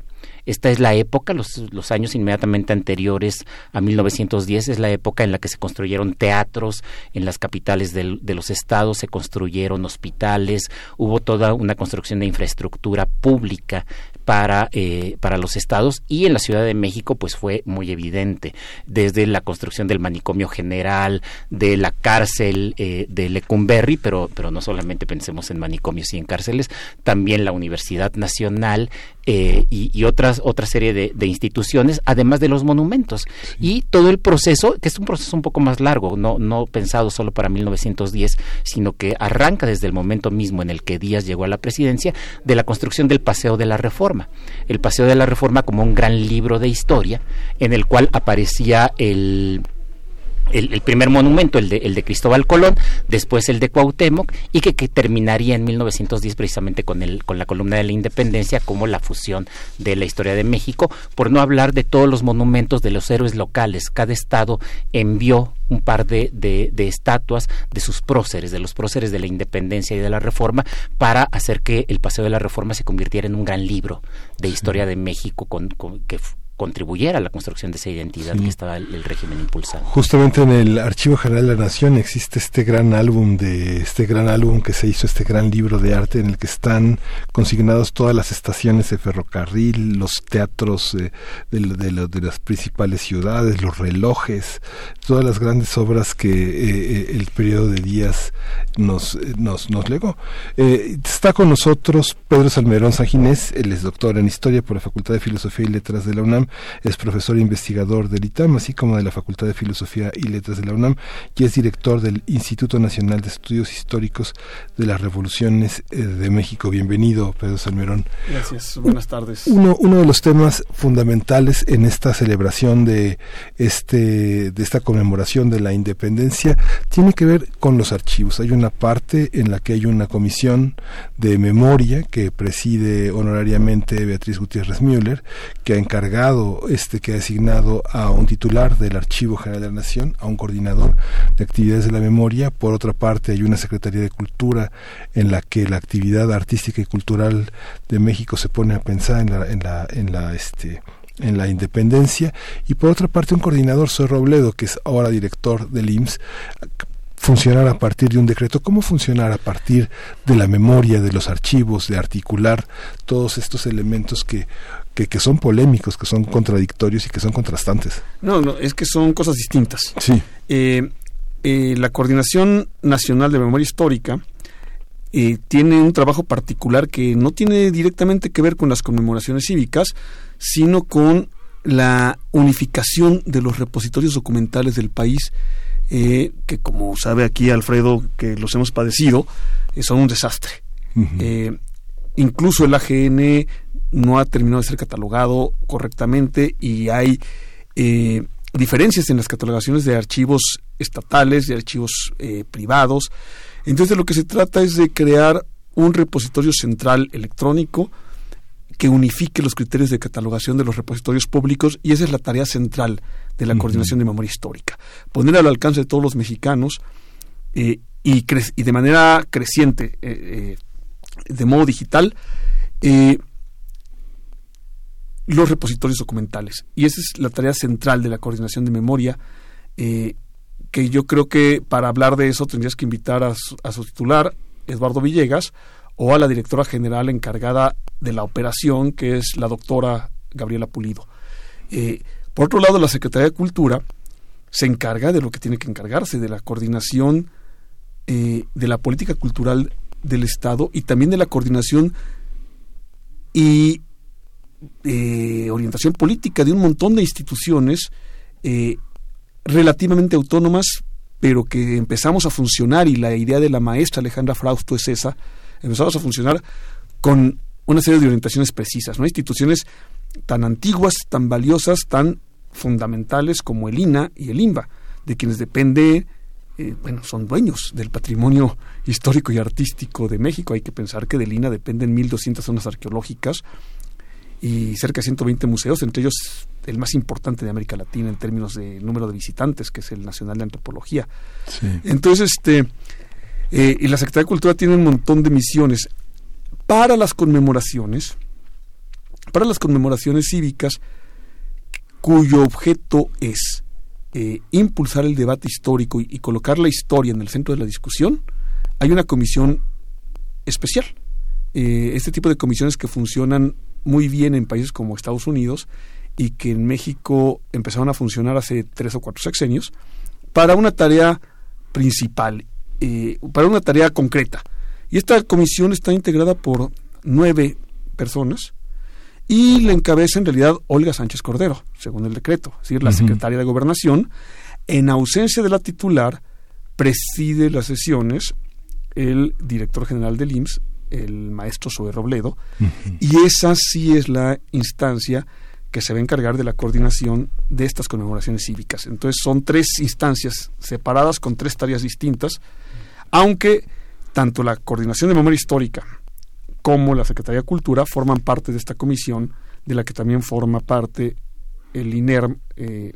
[0.49, 5.31] esta es la época, los, los, años inmediatamente anteriores a 1910, es la época en
[5.31, 6.83] la que se construyeron teatros
[7.13, 12.27] en las capitales del, de los estados, se construyeron hospitales, hubo toda una construcción de
[12.27, 13.85] infraestructura pública
[14.29, 18.55] para, eh, para los estados y en la Ciudad de México pues fue muy evidente,
[18.87, 24.61] desde la construcción del manicomio general, de la cárcel eh, de Lecumberri, pero, pero no
[24.61, 26.69] solamente pensemos en manicomios y en cárceles,
[27.05, 28.91] también la Universidad Nacional
[29.31, 33.27] eh, y, y, otras otra serie de, de, instituciones, además de los monumentos.
[33.61, 37.11] Y todo el proceso, que es un proceso un poco más largo, no, no pensado
[37.11, 41.45] solo para 1910, sino que arranca desde el momento mismo en el que Díaz llegó
[41.45, 44.31] a la presidencia, de la construcción del Paseo de la Reforma
[44.67, 47.21] el Paseo de la Reforma como un gran libro de historia
[47.59, 49.63] en el cual aparecía el
[50.53, 52.77] el, el, primer monumento, el de, el de Cristóbal Colón,
[53.09, 57.47] después el de Cuauhtémoc, y que, que, terminaría en 1910 precisamente con, el, con la
[57.47, 59.49] columna de la independencia como la fusión
[59.79, 63.35] de la historia de México, por no hablar de todos los monumentos de los héroes
[63.35, 63.91] locales.
[63.91, 64.61] Cada estado
[64.93, 69.27] envió un par de, de, de estatuas de sus próceres, de los próceres de la
[69.27, 70.65] independencia y de la reforma,
[70.97, 74.03] para hacer que el Paseo de la Reforma se convirtiera en un gran libro
[74.39, 76.19] de historia de México con, con que
[76.59, 78.41] contribuyera a la construcción de esa identidad sí.
[78.41, 79.89] que estaba el, el, régimen impulsando.
[79.89, 84.29] Justamente en el Archivo General de la Nación existe este gran álbum de este gran
[84.29, 86.99] álbum que se hizo, este gran libro de arte en el que están
[87.33, 91.13] consignados todas las estaciones de ferrocarril, los teatros eh,
[91.53, 94.61] de, de, de, de, las principales ciudades, los relojes,
[95.07, 98.33] todas las grandes obras que eh, el periodo de Díaz
[98.77, 100.17] nos, nos, nos legó.
[100.57, 105.15] Eh, está con nosotros Pedro Salmerón Sanginés, él es doctor en Historia por la Facultad
[105.15, 106.48] de Filosofía y Letras de la UNAM
[106.83, 110.59] es profesor e investigador del ITAM, así como de la Facultad de Filosofía y Letras
[110.59, 110.97] de la UNAM,
[111.37, 114.35] y es director del Instituto Nacional de Estudios Históricos
[114.77, 116.71] de las Revoluciones eh, de México.
[116.71, 118.05] Bienvenido, Pedro Salmerón.
[118.29, 119.47] Gracias, buenas tardes.
[119.47, 123.19] Uno, uno de los temas fundamentales en esta celebración de,
[123.57, 126.57] este, de esta conmemoración de la independencia
[126.89, 128.41] tiene que ver con los archivos.
[128.41, 130.75] Hay una parte en la que hay una comisión
[131.17, 135.23] de memoria que preside honorariamente Beatriz Gutiérrez Müller,
[135.65, 136.38] que ha encargado
[136.69, 140.37] este que ha designado a un titular del Archivo General de la Nación, a un
[140.37, 140.97] coordinador
[141.37, 142.51] de actividades de la memoria.
[142.51, 144.71] Por otra parte, hay una Secretaría de Cultura
[145.15, 147.51] en la que la actividad artística y cultural
[147.89, 150.83] de México se pone a pensar en la, en la, en la este,
[151.19, 152.33] en la independencia
[152.67, 156.21] y por otra parte un coordinador Soy Robledo que es ahora director del IMSS
[157.17, 159.91] funcionar a partir de un decreto, cómo funcionar a partir
[160.25, 162.67] de la memoria, de los archivos, de articular
[163.05, 164.47] todos estos elementos que,
[164.99, 168.03] que, que, son polémicos, que son contradictorios y que son contrastantes.
[168.21, 169.95] No, no, es que son cosas distintas.
[169.99, 170.21] Sí.
[170.49, 170.91] Eh,
[171.45, 174.19] eh, la Coordinación Nacional de Memoria Histórica
[175.13, 179.95] eh, tiene un trabajo particular que no tiene directamente que ver con las conmemoraciones cívicas,
[180.37, 181.29] sino con
[181.63, 185.33] la unificación de los repositorios documentales del país
[185.91, 189.29] eh, que como sabe aquí Alfredo que los hemos padecido,
[189.77, 190.51] eh, son un desastre.
[190.97, 191.61] Uh -huh.
[192.17, 193.47] incluso el AGN
[193.91, 197.19] no ha terminado de ser catalogado correctamente y hay
[197.77, 203.11] eh, diferencias en las catalogaciones de archivos estatales, de archivos eh, privados.
[203.65, 205.45] Entonces de lo que se trata es de crear
[205.75, 207.91] un repositorio central electrónico
[208.77, 212.47] que unifique los criterios de catalogación de los repositorios públicos y esa es la tarea
[212.47, 213.01] central
[213.37, 213.61] de la uh -huh.
[213.61, 214.79] coordinación de memoria histórica.
[215.13, 216.81] Poner al alcance de todos los mexicanos
[217.55, 218.25] eh, y,
[218.57, 220.57] y, de manera creciente, eh, eh,
[221.29, 222.15] de modo digital,
[222.81, 223.19] eh,
[225.29, 226.65] los repositorios documentales.
[226.75, 229.19] Y esa es la tarea central de la coordinación de memoria,
[229.77, 230.15] eh,
[230.71, 234.35] que yo creo que para hablar de eso tendrías que invitar a su, titular,
[234.67, 235.53] Eduardo Villegas,
[235.97, 241.07] o a la directora general encargada de la operación, que es la doctora Gabriela Pulido.
[241.71, 242.03] Eh,
[242.33, 243.83] por otro lado, la Secretaría de Cultura
[244.51, 247.31] se encarga de lo que tiene que encargarse, de la coordinación
[248.07, 251.93] eh, de la política cultural del Estado y también de la coordinación
[253.35, 253.83] y
[254.85, 257.91] eh, orientación política de un montón de instituciones
[258.43, 258.77] eh,
[259.45, 260.85] relativamente autónomas,
[261.21, 265.17] pero que empezamos a funcionar y la idea de la maestra Alejandra Frausto es esa,
[265.63, 266.43] empezamos a funcionar
[267.01, 269.05] con una serie de orientaciones precisas, ¿no?
[269.05, 269.67] Instituciones
[270.27, 272.21] tan antiguas, tan valiosas, tan
[272.51, 274.69] fundamentales como el INA y el INBA,
[275.07, 276.07] de quienes depende,
[276.57, 278.57] eh, bueno, son dueños del patrimonio
[278.87, 280.55] histórico y artístico de México.
[280.55, 283.45] Hay que pensar que del INA dependen 1.200 zonas arqueológicas
[284.41, 288.55] y cerca de 120 museos, entre ellos el más importante de América Latina en términos
[288.55, 291.09] de número de visitantes, que es el Nacional de Antropología.
[291.85, 292.69] Entonces, este,
[293.51, 295.89] eh, y la Secretaría de Cultura tiene un montón de misiones
[296.67, 298.17] para las conmemoraciones,
[299.33, 300.81] para las conmemoraciones cívicas,
[302.01, 303.65] cuyo objeto es
[304.13, 308.23] eh, impulsar el debate histórico y, colocar la historia en el centro de la discusión,
[308.79, 309.63] hay una comisión
[310.45, 310.85] especial.
[311.55, 313.55] Eh, este tipo de comisiones que funcionan
[313.89, 315.67] muy bien en países como Estados Unidos
[316.19, 319.73] y que en México empezaron a funcionar hace tres o cuatro sexenios
[320.35, 321.19] para una tarea
[321.73, 322.45] principal,
[322.81, 324.43] eh, para una tarea concreta.
[324.91, 326.71] Y esta comisión está integrada por
[327.03, 327.57] nueve
[327.97, 328.53] personas
[329.27, 333.39] y la encabeza en realidad Olga Sánchez Cordero, según el decreto, es decir, la secretaria
[333.39, 334.11] de Gobernación.
[334.67, 336.23] En ausencia de la titular,
[336.77, 338.35] preside las sesiones
[338.95, 340.61] el director general del IMSS,
[340.91, 342.37] el maestro Zoe Robledo,
[343.01, 345.27] y esa sí es la instancia
[345.71, 348.87] que se va a encargar de la coordinación de estas conmemoraciones cívicas.
[348.87, 352.41] Entonces son tres instancias separadas con tres tareas distintas,
[353.11, 353.65] aunque
[354.13, 355.85] tanto la coordinación de memoria histórica
[356.63, 359.33] como la Secretaría de Cultura forman parte de esta comisión
[359.65, 361.17] de la que también forma parte
[361.73, 362.93] el INERM eh,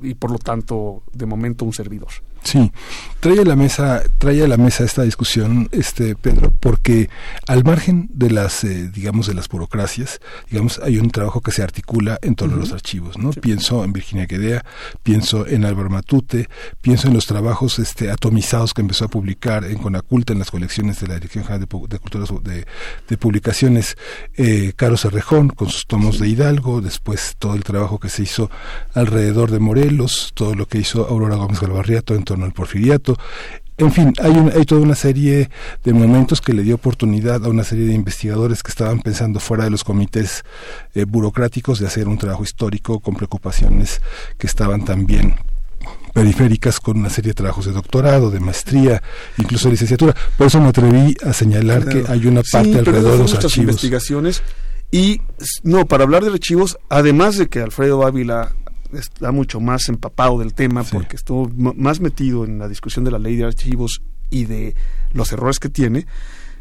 [0.00, 2.10] y por lo tanto de momento un servidor.
[2.44, 2.72] Sí,
[3.20, 7.10] trae a la mesa, trae a la mesa esta discusión, este Pedro, porque
[7.46, 10.20] al margen de las, eh, digamos, de las burocracias,
[10.50, 13.30] digamos, hay un trabajo que se articula en todos los archivos, ¿no?
[13.30, 14.64] Pienso en Virginia Quedea,
[15.02, 16.48] pienso en Álvaro Matute,
[16.80, 21.00] pienso en los trabajos, este, atomizados que empezó a publicar en Conaculta en las colecciones
[21.00, 22.66] de la Dirección General de, de Culturas de,
[23.08, 23.96] de, Publicaciones,
[24.36, 28.50] eh, Carlos Arrejón con sus tomos de Hidalgo, después todo el trabajo que se hizo
[28.94, 33.16] alrededor de Morelos, todo lo que hizo Aurora Gómez Galvarriato en torno al porfiriato.
[33.78, 35.50] En fin, hay, hay toda una serie
[35.84, 39.64] de momentos que le dio oportunidad a una serie de investigadores que estaban pensando fuera
[39.64, 40.44] de los comités
[40.94, 44.02] eh, burocráticos de hacer un trabajo histórico con preocupaciones
[44.36, 45.36] que estaban también
[46.12, 49.00] periféricas con una serie de trabajos de doctorado, de maestría,
[49.38, 50.14] incluso de licenciatura.
[50.36, 53.58] Por eso me atreví a señalar que hay una parte alrededor de los archivos.
[53.58, 54.42] investigaciones
[54.90, 55.20] y
[55.62, 58.56] no, para hablar de archivos, además de que Alfredo Ávila
[58.92, 63.18] está mucho más empapado del tema porque estuvo más metido en la discusión de la
[63.18, 64.74] ley de archivos y de
[65.12, 66.06] los errores que tiene.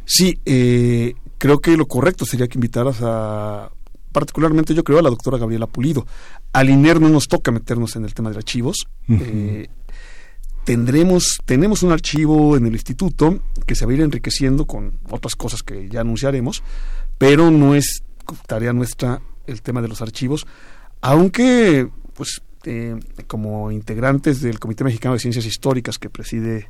[0.06, 3.72] Sí, eh, creo que lo correcto sería que invitaras a,
[4.12, 6.06] particularmente yo creo, a la doctora Gabriela Pulido.
[6.54, 8.88] Al INER no nos toca meternos en el tema de archivos.
[9.10, 9.68] Eh,
[10.64, 15.36] tendremos, tenemos un archivo en el instituto que se va a ir enriqueciendo con otras
[15.36, 16.64] cosas que ya anunciaremos,
[17.18, 18.04] pero no es
[18.48, 20.46] tarea nuestra el tema de los archivos,
[21.02, 26.68] aunque pues eh, como integrantes del Comité Mexicano de Ciencias Históricas que preside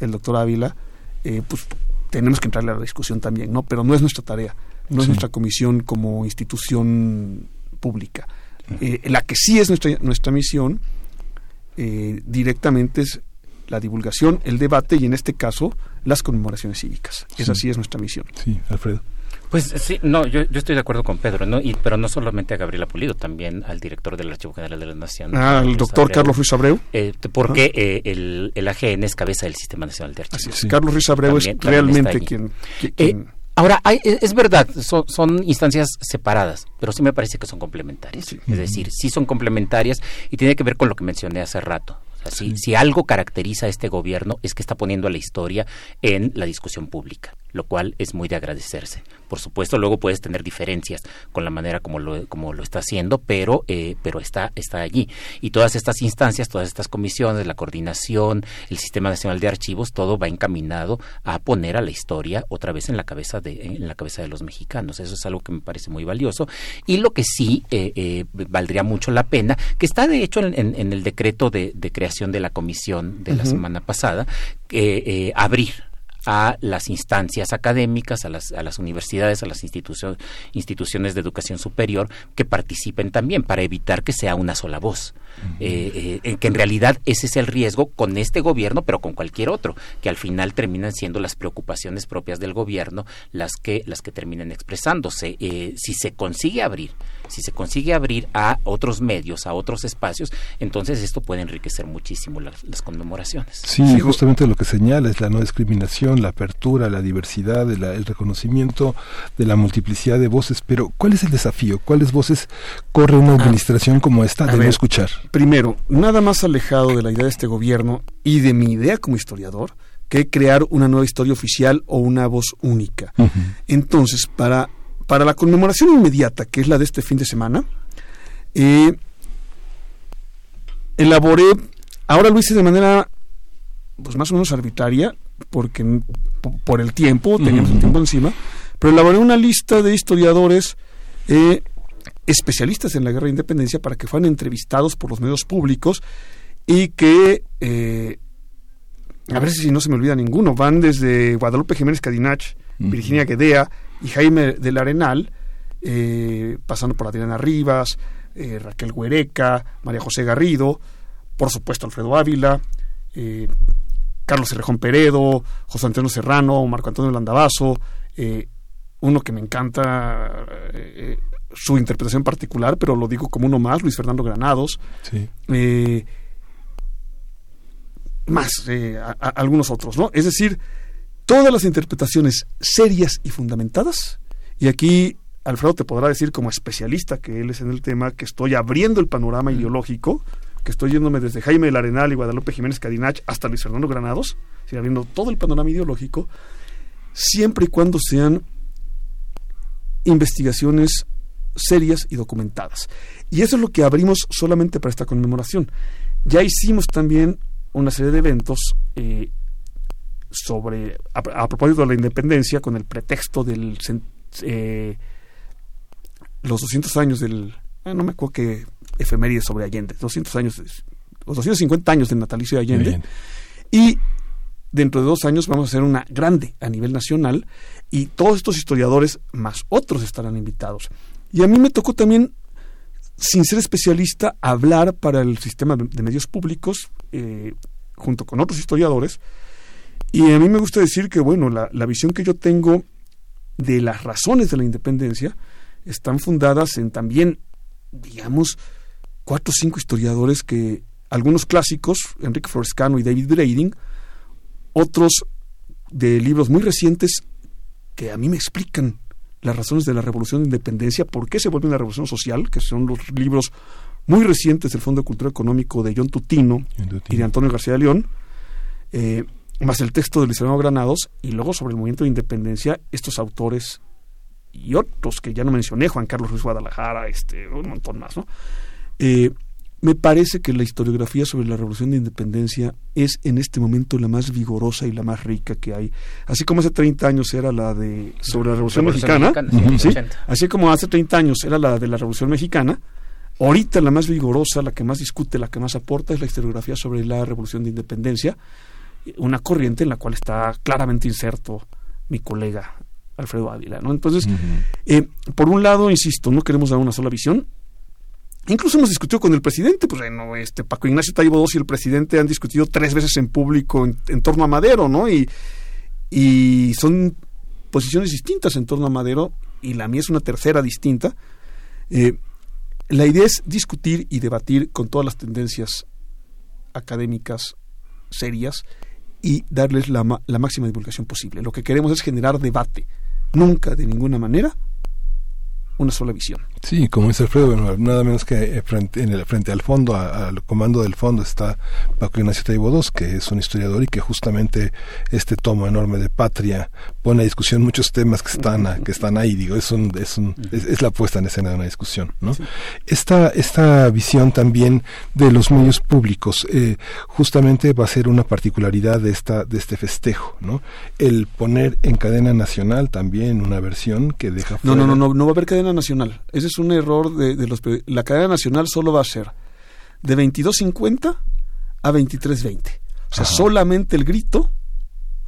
[0.00, 0.74] el doctor Ávila,
[1.22, 1.66] eh, pues
[2.08, 3.62] tenemos que entrarle a la discusión también, ¿no?
[3.62, 4.56] Pero no es nuestra tarea,
[4.88, 7.48] no es nuestra comisión como institución
[7.78, 8.26] pública.
[8.80, 10.80] Eh, la que sí es nuestra, nuestra misión
[11.76, 13.20] directamente es
[13.68, 17.26] la divulgación, el debate y en este caso las conmemoraciones cívicas.
[17.36, 18.26] Esa sí es nuestra misión.
[18.34, 19.00] Sí, Alfredo.
[19.50, 21.60] Pues sí, no, yo, yo estoy de acuerdo con Pedro, ¿no?
[21.60, 24.94] Y, pero no solamente a Gabriela Pulido, también al director del Archivo General de la
[24.94, 25.34] Nación.
[25.34, 26.78] Ah, el doctor Carlos Ruiz Abreu.
[26.92, 30.48] Eh, porque eh, el, el, AGN es cabeza del Sistema Nacional de Archivos.
[30.48, 30.70] Así es.
[30.70, 32.52] Carlos Ruiz Abreu es realmente quien...
[32.96, 37.58] Eh, ahora, hay, es verdad, son, son, instancias separadas, pero sí me parece que son
[37.58, 38.34] complementarias.
[38.46, 40.00] Es decir, sí son complementarias
[40.30, 41.98] y tiene que ver con lo que mencioné hace rato.
[42.30, 45.66] si, algo caracteriza a este gobierno es que está poniendo a la historia
[46.02, 49.02] en la discusión pública lo cual es muy de agradecerse.
[49.28, 51.02] Por supuesto, luego puedes tener diferencias
[51.32, 55.08] con la manera como lo, como lo está haciendo, pero, eh, pero está, está allí.
[55.40, 60.18] Y todas estas instancias, todas estas comisiones, la coordinación, el Sistema Nacional de Archivos, todo
[60.18, 63.94] va encaminado a poner a la historia otra vez en la cabeza de, en la
[63.94, 64.98] cabeza de los mexicanos.
[64.98, 66.48] Eso es algo que me parece muy valioso.
[66.86, 70.92] Y lo que sí eh, eh, valdría mucho la pena, que está de hecho en,
[70.92, 74.26] el decreto de, creación de la comisión de la semana pasada,
[75.34, 75.87] abrir
[76.30, 82.10] a las instancias académicas, a las, a las universidades, a las instituciones de educación superior
[82.34, 85.14] que participen también para evitar que sea una sola voz.
[85.60, 89.48] Eh, eh, que en realidad ese es el riesgo con este gobierno, pero con cualquier
[89.48, 94.12] otro, que al final terminan siendo las preocupaciones propias del gobierno las que, las que
[94.12, 95.36] terminan expresándose.
[95.40, 96.90] Eh, si se consigue abrir,
[97.28, 102.40] si se consigue abrir a otros medios, a otros espacios, entonces esto puede enriquecer muchísimo
[102.40, 103.62] las, conmemoraciones.
[103.64, 108.94] Sí, justamente lo que señala es la no discriminación la apertura, la diversidad, el reconocimiento
[109.36, 111.78] de la multiplicidad de voces, pero ¿cuál es el desafío?
[111.84, 112.48] ¿Cuáles voces
[112.92, 115.10] corre una ah, administración como esta de no escuchar?
[115.30, 119.16] Primero, nada más alejado de la idea de este gobierno y de mi idea como
[119.16, 119.74] historiador
[120.08, 123.12] que crear una nueva historia oficial o una voz única.
[123.66, 124.70] Entonces, para,
[125.08, 127.64] para la conmemoración inmediata, que es la de este fin de semana,
[128.54, 128.92] eh,
[130.98, 131.50] elaboré,
[132.06, 133.08] ahora lo hice de manera
[134.02, 135.16] pues más o menos arbitraria,
[135.48, 136.02] porque
[136.62, 138.34] por el tiempo, teníamos el tiempo encima,
[138.78, 140.76] pero elaboré una lista de historiadores
[141.26, 141.62] eh,
[142.26, 146.02] especialistas en la guerra de independencia para que fueran entrevistados por los medios públicos
[146.66, 148.18] y que, eh,
[149.32, 152.44] a ver si no se me olvida ninguno, van desde Guadalupe Jiménez Cadinach,
[152.78, 155.30] Virginia Guedea y Jaime del Arenal,
[155.82, 157.98] eh, pasando por Adriana Rivas,
[158.60, 160.78] Raquel Huereca, María José Garrido,
[161.36, 162.60] por supuesto Alfredo Ávila,
[164.28, 167.80] Carlos Serrejón Peredo, José Antonio Serrano, Marco Antonio Landavaso,
[168.14, 168.46] eh,
[169.00, 170.44] uno que me encanta
[170.74, 171.18] eh,
[171.54, 174.78] su interpretación particular, pero lo digo como uno más, Luis Fernando Granados.
[175.48, 176.04] Eh,
[178.26, 178.50] más,
[179.18, 180.10] algunos otros, ¿no?
[180.12, 180.58] Es decir,
[181.28, 184.18] todas las interpretaciones serias y fundamentadas,
[184.58, 188.24] y aquí Alfredo te podrá decir como especialista que él es en el tema, que
[188.24, 190.24] estoy abriendo el panorama ideológico,
[190.64, 194.38] que estoy yéndome desde Jaime del Arenal y Guadalupe Jiménez Cadinach hasta Luis Fernando Granados,
[194.72, 196.30] abriendo todo el panorama ideológico,
[197.12, 198.42] siempre y cuando sean
[200.04, 201.04] investigaciones
[201.56, 202.88] serias y documentadas.
[203.28, 205.70] Y eso es lo que abrimos solamente para esta conmemoración.
[206.24, 207.38] Ya hicimos también
[207.74, 209.30] una serie de eventos eh,
[210.30, 213.78] sobre, a, propósito de la independencia, con el pretexto del
[214.42, 214.96] eh,
[216.42, 218.66] los 200 años del, ah, no me acuerdo qué
[218.98, 220.58] efemérides sobre Allende, 200 años,
[221.26, 223.02] los 250 años del natalicio de Allende.
[223.70, 223.98] Y
[224.72, 227.46] dentro de dos años vamos a hacer una grande a nivel nacional
[227.90, 230.88] y todos estos historiadores más otros estarán invitados.
[231.32, 232.34] Y a mí me tocó también,
[233.16, 237.54] sin ser especialista, hablar para el sistema de medios públicos eh,
[237.96, 239.20] junto con otros historiadores.
[240.12, 242.84] Y a mí me gusta decir que, bueno, la, la visión que yo tengo
[243.56, 245.36] de las razones de la independencia
[245.84, 247.38] están fundadas en también,
[247.92, 248.58] digamos,
[249.24, 253.74] cuatro o cinco historiadores que, algunos clásicos, Enrique Florescano y David Brading,
[254.72, 255.24] otros
[255.90, 257.22] de libros muy recientes
[257.94, 258.98] que a mí me explican
[259.40, 262.60] las razones de la revolución de independencia, por qué se vuelve una revolución social, que
[262.60, 263.52] son los libros
[264.06, 266.64] muy recientes del Fondo de Cultura Económico de John Tutino,
[267.08, 268.06] y de Antonio García de León,
[268.92, 269.24] eh,
[269.60, 273.80] más el texto de Luis Granados, y luego sobre el movimiento de independencia, estos autores
[274.52, 278.26] y otros que ya no mencioné, Juan Carlos Ruiz Guadalajara, este, un montón más, ¿no?
[278.98, 279.30] Eh,
[279.80, 284.08] me parece que la historiografía sobre la Revolución de Independencia es en este momento la
[284.08, 285.92] más vigorosa y la más rica que hay.
[286.26, 289.32] Así como hace 30 años era la de sobre la Revolución, Mexicana,
[290.26, 292.80] así como hace 30 años era la de la Revolución Mexicana,
[293.38, 296.74] ahorita la más vigorosa, la que más discute, la que más aporta es la historiografía
[296.74, 298.36] sobre la Revolución de Independencia,
[299.16, 301.66] una corriente en la cual está claramente inserto
[302.08, 302.74] mi colega
[303.16, 303.80] Alfredo Ávila.
[303.80, 303.90] ¿no?
[303.90, 304.28] Entonces,
[304.86, 307.46] eh, por un lado, insisto, no queremos dar una sola visión,
[308.48, 311.66] Incluso hemos discutido con el presidente, pues bueno, este Paco Ignacio Taibo II y el
[311.66, 315.06] presidente han discutido tres veces en público en, torno a Madero, ¿no?
[315.06, 315.28] Y,
[316.08, 317.14] y son
[317.70, 321.14] posiciones distintas en torno a Madero, y la mía es una tercera distinta.
[321.90, 322.18] Eh,
[322.88, 325.84] la idea es discutir y debatir con todas las tendencias
[326.72, 327.54] académicas
[328.10, 328.64] serias
[329.22, 331.42] y darles la, la máxima divulgación posible.
[331.42, 332.86] Lo que queremos es generar debate,
[333.32, 334.56] nunca de ninguna manera
[335.78, 336.40] una sola visión.
[336.62, 340.42] Sí, como dice Alfredo, nada menos que eh, frente, en el, frente al fondo, al
[340.42, 341.58] comando del fondo está
[341.98, 344.72] Paco Ignacio Taibo II, que es un historiador y que justamente
[345.10, 346.70] este tomo enorme de Patria
[347.02, 350.34] pone a discusión muchos temas que están, que están ahí, digo, es, un, es, un,
[350.52, 352.12] es, la puesta en escena de una discusión.
[352.20, 352.32] ¿no?
[352.86, 354.82] Esta, esta visión también
[355.14, 356.76] de los medios públicos eh,
[357.06, 360.62] justamente va a ser una particularidad de, esta, de este festejo, ¿no?
[360.98, 364.76] el poner en cadena nacional también una versión que deja fuera...
[364.76, 366.20] No, no, no, no, va a haber cadena nacional.
[366.48, 369.30] Es un error de, los la cadena nacional solo va a ser
[370.02, 371.16] de 22.50
[371.82, 372.80] a 23.20.
[373.10, 374.50] O sea, solamente el grito,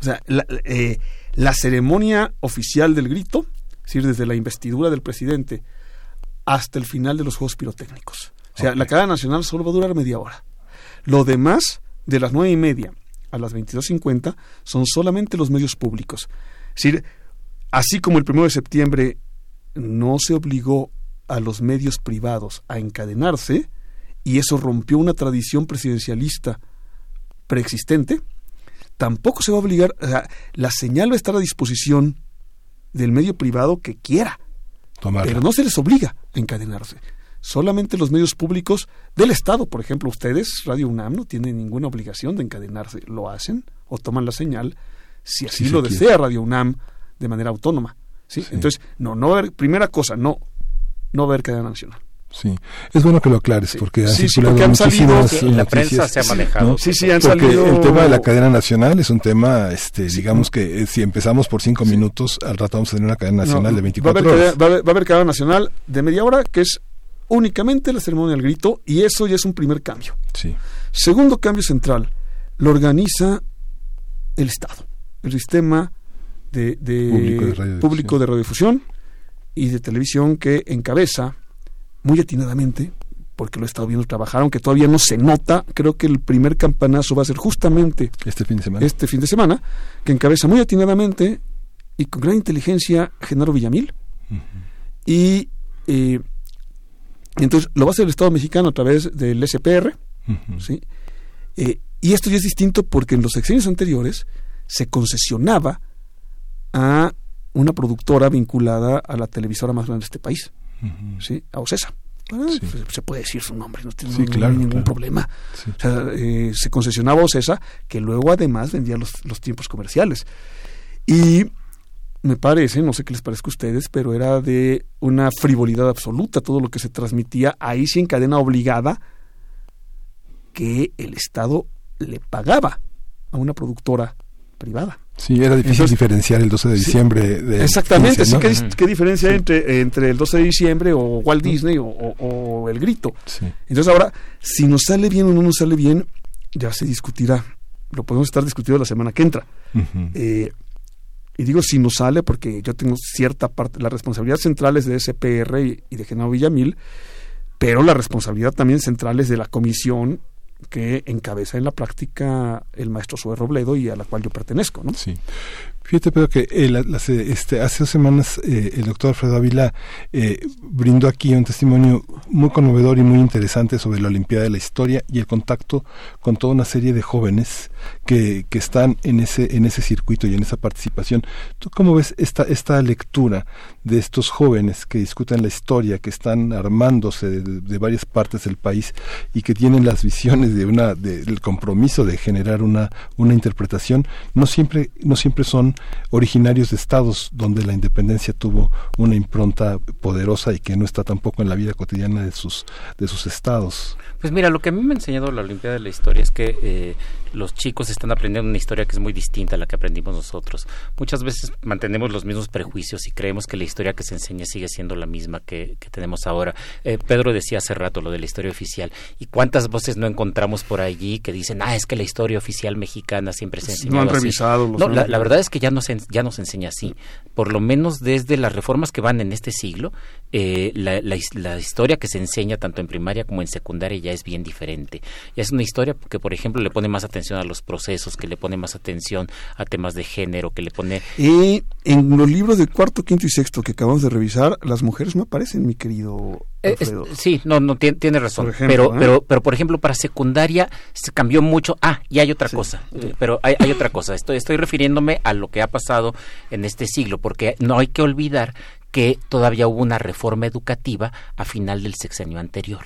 [0.01, 0.21] o sea,
[0.65, 0.99] eh,
[1.35, 3.47] la, ceremonia oficial del grito,
[3.79, 5.63] es decir, desde la investidura del presidente
[6.45, 8.33] hasta el final de los juegos pirotécnicos.
[8.55, 10.45] O sea, la cadena nacional solo va a durar media hora.
[11.05, 12.93] Lo demás, de las nueve y media
[13.31, 16.29] a las 22.50, son solamente los medios públicos.
[16.77, 17.05] Es decir,
[17.71, 19.19] así como el primero de septiembre
[19.75, 20.91] no se obligó
[21.31, 23.71] a los medios privados a encadenarse
[24.25, 26.61] y eso rompió una tradición presidencialista
[27.47, 28.21] preexistente,
[28.97, 32.21] tampoco se va a obligar, o sea, la señal va a estar a disposición
[32.93, 34.41] del medio privado que quiera,
[35.01, 36.97] pero no se les obliga a encadenarse.
[37.41, 42.37] Solamente los medios públicos del Estado, por ejemplo, ustedes, Radio UNAM, no tienen ninguna obligación
[42.37, 43.01] de encadenarse.
[43.07, 44.77] Lo hacen o toman la señal
[45.23, 46.77] si así lo desea Radio UNAM
[47.19, 47.97] de manera autónoma.
[48.27, 48.45] ¿sí?
[48.51, 50.39] Entonces, no, no primera cosa, no,
[51.13, 51.99] no va a haber cadena nacional.
[52.33, 52.55] Sí,
[52.93, 55.65] es bueno que lo aclares porque han Sí, sí, circulado porque han muchísimas salido- la
[55.65, 56.69] prensa se ha manejado.
[56.69, 56.79] ¿no?
[56.79, 60.05] Sí, sí, han Porque salido- el tema de la cadena nacional es un tema, este,
[60.05, 63.39] digamos que eh, si empezamos por cinco minutos, al rato vamos a tener una cadena
[63.39, 64.39] nacional No, de va a, 24 haber, horas.
[64.53, 66.81] cadena- va, a haber, va a haber cadena nacional de media hora, que es
[67.27, 70.17] únicamente la ceremonia del grito, y eso ya es un primer cambio.
[70.33, 70.55] Sí.
[70.93, 72.13] Segundo cambio central,
[72.59, 73.41] lo organiza
[74.37, 74.87] el Estado,
[75.25, 75.91] el sistema
[76.53, 77.81] de, de- Público de radiodifusión.
[77.81, 78.83] público de radiodifusión
[79.55, 81.37] y de televisión que encabeza
[82.03, 82.93] muy atinadamente,
[83.37, 86.57] porque lo he estado viendo trabajar, aunque todavía no se nota, creo que el primer
[86.57, 89.63] campanazo va a ser justamente este fin de semana, este fin de semana
[90.05, 91.41] que encabeza muy atinadamente
[91.97, 93.93] y con gran inteligencia Genaro Villamil.
[95.05, 95.49] Y
[95.87, 96.21] eh,
[97.37, 99.97] entonces lo va a hacer el Estado mexicano a través del SPR.
[100.59, 100.81] ¿sí?
[101.57, 104.27] Eh, y esto ya es distinto porque en los sexenios anteriores
[104.67, 105.81] se concesionaba
[106.73, 107.13] a
[107.53, 110.53] una productora vinculada a la televisora más grande de este país,
[111.21, 111.43] ¿sí?
[111.53, 111.93] a OCESA.
[112.33, 112.61] Ah, pues,
[112.93, 114.85] Se puede decir su nombre, no tiene Sí, no- no claro, hay ningún claro.
[114.85, 115.29] problema.
[115.55, 115.71] Sí.
[115.71, 120.27] O sea, eh, se concesionaba a OCESA, que luego además vendía los, los tiempos comerciales.
[121.07, 121.51] Y
[122.23, 126.41] me parece, no sé qué les parezca a ustedes, pero era de una frivolidad absoluta
[126.41, 129.01] todo lo que se transmitía ahí sí en cadena obligada
[130.53, 131.67] que el Estado
[131.99, 132.81] le pagaba
[133.33, 134.17] a una productora
[134.59, 134.99] privada.
[135.21, 138.65] Sí, era difícil Entonces, diferenciar el 12 de sí, diciembre de Exactamente, 15, sí.
[138.71, 142.17] ¿qué, qué diferencia hay entre, entre el 12 de diciembre o Walt Disney o, o-
[142.63, 143.13] o El Grito?
[143.69, 146.07] Entonces ahora, si nos sale bien o no nos sale bien,
[146.55, 147.45] ya se discutirá.
[147.93, 149.45] Lo podemos estar discutiendo la semana que entra.
[150.15, 150.51] Eh,
[151.37, 155.61] y digo si nos sale porque yo tengo cierta parte, las responsabilidades centrales de SPR
[155.61, 156.77] y, y de Genaro Villamil,
[157.59, 160.21] pero la responsabilidad también central es de la comisión
[160.69, 164.83] que encabeza en la práctica el maestro Sue Robledo y a la cual yo pertenezco,
[164.85, 164.93] ¿no?
[164.95, 165.15] Sí.
[165.83, 169.75] Fíjate, pero que eh, la- eh, este, hace dos semanas eh, el doctor Alfredo Ávila
[170.63, 175.03] brindó aquí un testimonio muy conmovedor y muy interesante sobre la Olimpiada de la Historia
[175.11, 175.85] y el contacto
[176.21, 177.71] con toda una serie de jóvenes
[178.07, 181.23] que, que están en ese, en ese circuito y en esa participación.
[181.59, 183.47] ¿Tú cómo ves esta, esta lectura
[183.83, 188.57] de estos jóvenes que discuten la historia, que están armándose de, de varias partes del
[188.57, 188.95] país
[189.33, 194.07] y que tienen las visiones de una, de- del compromiso de generar una, una interpretación?
[194.35, 195.75] No siempre, no siempre son
[196.11, 201.43] originarios de estados donde la independencia tuvo una impronta poderosa y que no está tampoco
[201.43, 202.67] en la vida cotidiana de sus,
[202.99, 203.97] de sus estados.
[204.21, 206.31] Pues mira, lo que a mí me ha enseñado la Olimpiada de la Historia es
[206.31, 206.95] que eh,
[207.33, 210.67] los chicos están aprendiendo una historia que es muy distinta a la que aprendimos nosotros.
[210.99, 214.69] Muchas veces mantenemos los mismos prejuicios y creemos que la historia que se enseña sigue
[214.69, 216.55] siendo la misma que, que tenemos ahora.
[216.85, 218.93] Eh, Pedro decía hace rato lo de la historia oficial.
[219.19, 222.77] ¿Y cuántas voces no encontramos por allí que dicen, ah, es que la historia oficial
[222.77, 224.15] mexicana siempre se No enseñó han así"?
[224.19, 226.95] revisado los No, la verdad es que ya no se, ya no se enseña así.
[227.35, 229.93] Por lo menos desde las reformas que van en este siglo,
[230.33, 234.13] eh, la, la la historia que se enseña tanto en primaria como en secundaria ya
[234.13, 235.03] es bien diferente.
[235.37, 238.27] Ya es una historia que, por ejemplo, le pone más atención a los procesos, que
[238.29, 241.03] le pone más atención a temas de género, que le pone...
[241.19, 245.17] Y en los libros de cuarto, quinto y sexto que acabamos de revisar, las mujeres
[245.17, 248.51] no aparecen, mi querido Eh, es- sí, no, no tiene, tiene razón.
[248.51, 248.97] Ejemplo, pero, ¿eh?
[248.99, 251.77] pero, pero por ejemplo, para secundaria se cambió mucho.
[251.83, 252.83] Ah, y hay otra cosa.
[252.95, 254.15] eh, Pero hay, hay otra cosa.
[254.15, 256.15] Estoy, estoy refiriéndome a lo que ha pasado
[256.51, 258.55] en este siglo, porque no hay que olvidar
[258.91, 262.85] que todavía hubo una reforma educativa a final del sexenio anterior.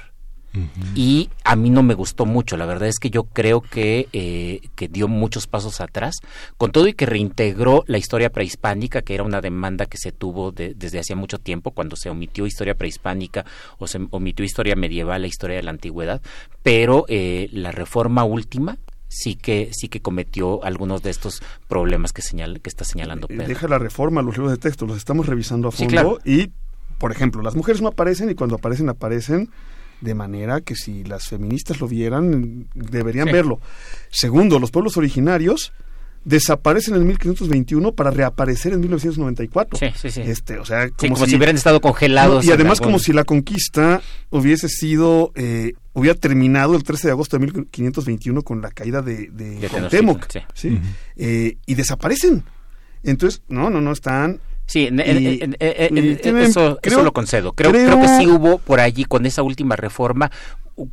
[0.94, 4.60] Y a mí no me gustó mucho, la verdad es que yo creo que, eh,
[4.76, 6.14] que dio muchos pasos atrás,
[6.56, 10.52] con todo y que reintegró la historia prehispánica, que era una demanda que se tuvo
[10.52, 13.44] de- desde hacía mucho tiempo, cuando se omitió historia prehispánica
[13.78, 16.22] o se omitió historia medieval, la historia de la antigüedad,
[16.62, 18.78] pero eh, la reforma última
[19.08, 23.46] sí que sí que cometió algunos de estos problemas que señala, que está señalando Pedro.
[23.46, 26.18] Deja la reforma, los libros de texto, los estamos revisando a Sí, fondo claro.
[26.24, 26.50] y,
[26.98, 29.50] por ejemplo, las mujeres no aparecen y cuando aparecen, aparecen
[30.00, 33.32] de manera que si las feministas lo vieran, deberían Sí.
[33.32, 33.60] verlo.
[34.10, 35.72] Segundo, los pueblos originarios
[36.24, 39.78] desaparecen en 1521 para reaparecer en 1994.
[39.78, 40.22] Sí, sí, sí.
[40.22, 44.00] Este, o sea, Sí, como si hubieran estado congelados y además como si la conquista
[44.30, 49.28] hubiese sido, eh, hubiera terminado el 13 de agosto de 1521 con la caída de,
[49.28, 50.80] de De Cuauhtémoc, Tenochtitlan, ¿sí?
[51.16, 52.42] Eh, y desaparecen.
[53.02, 54.40] Entonces, no, no, no están.
[54.66, 55.02] Sí, en- Y-
[55.42, 57.52] en- en- en- y en- tienen- eso, creo- eso lo concedo.
[57.52, 60.30] Creo, creo- creo que sí hubo por allí con esa última reforma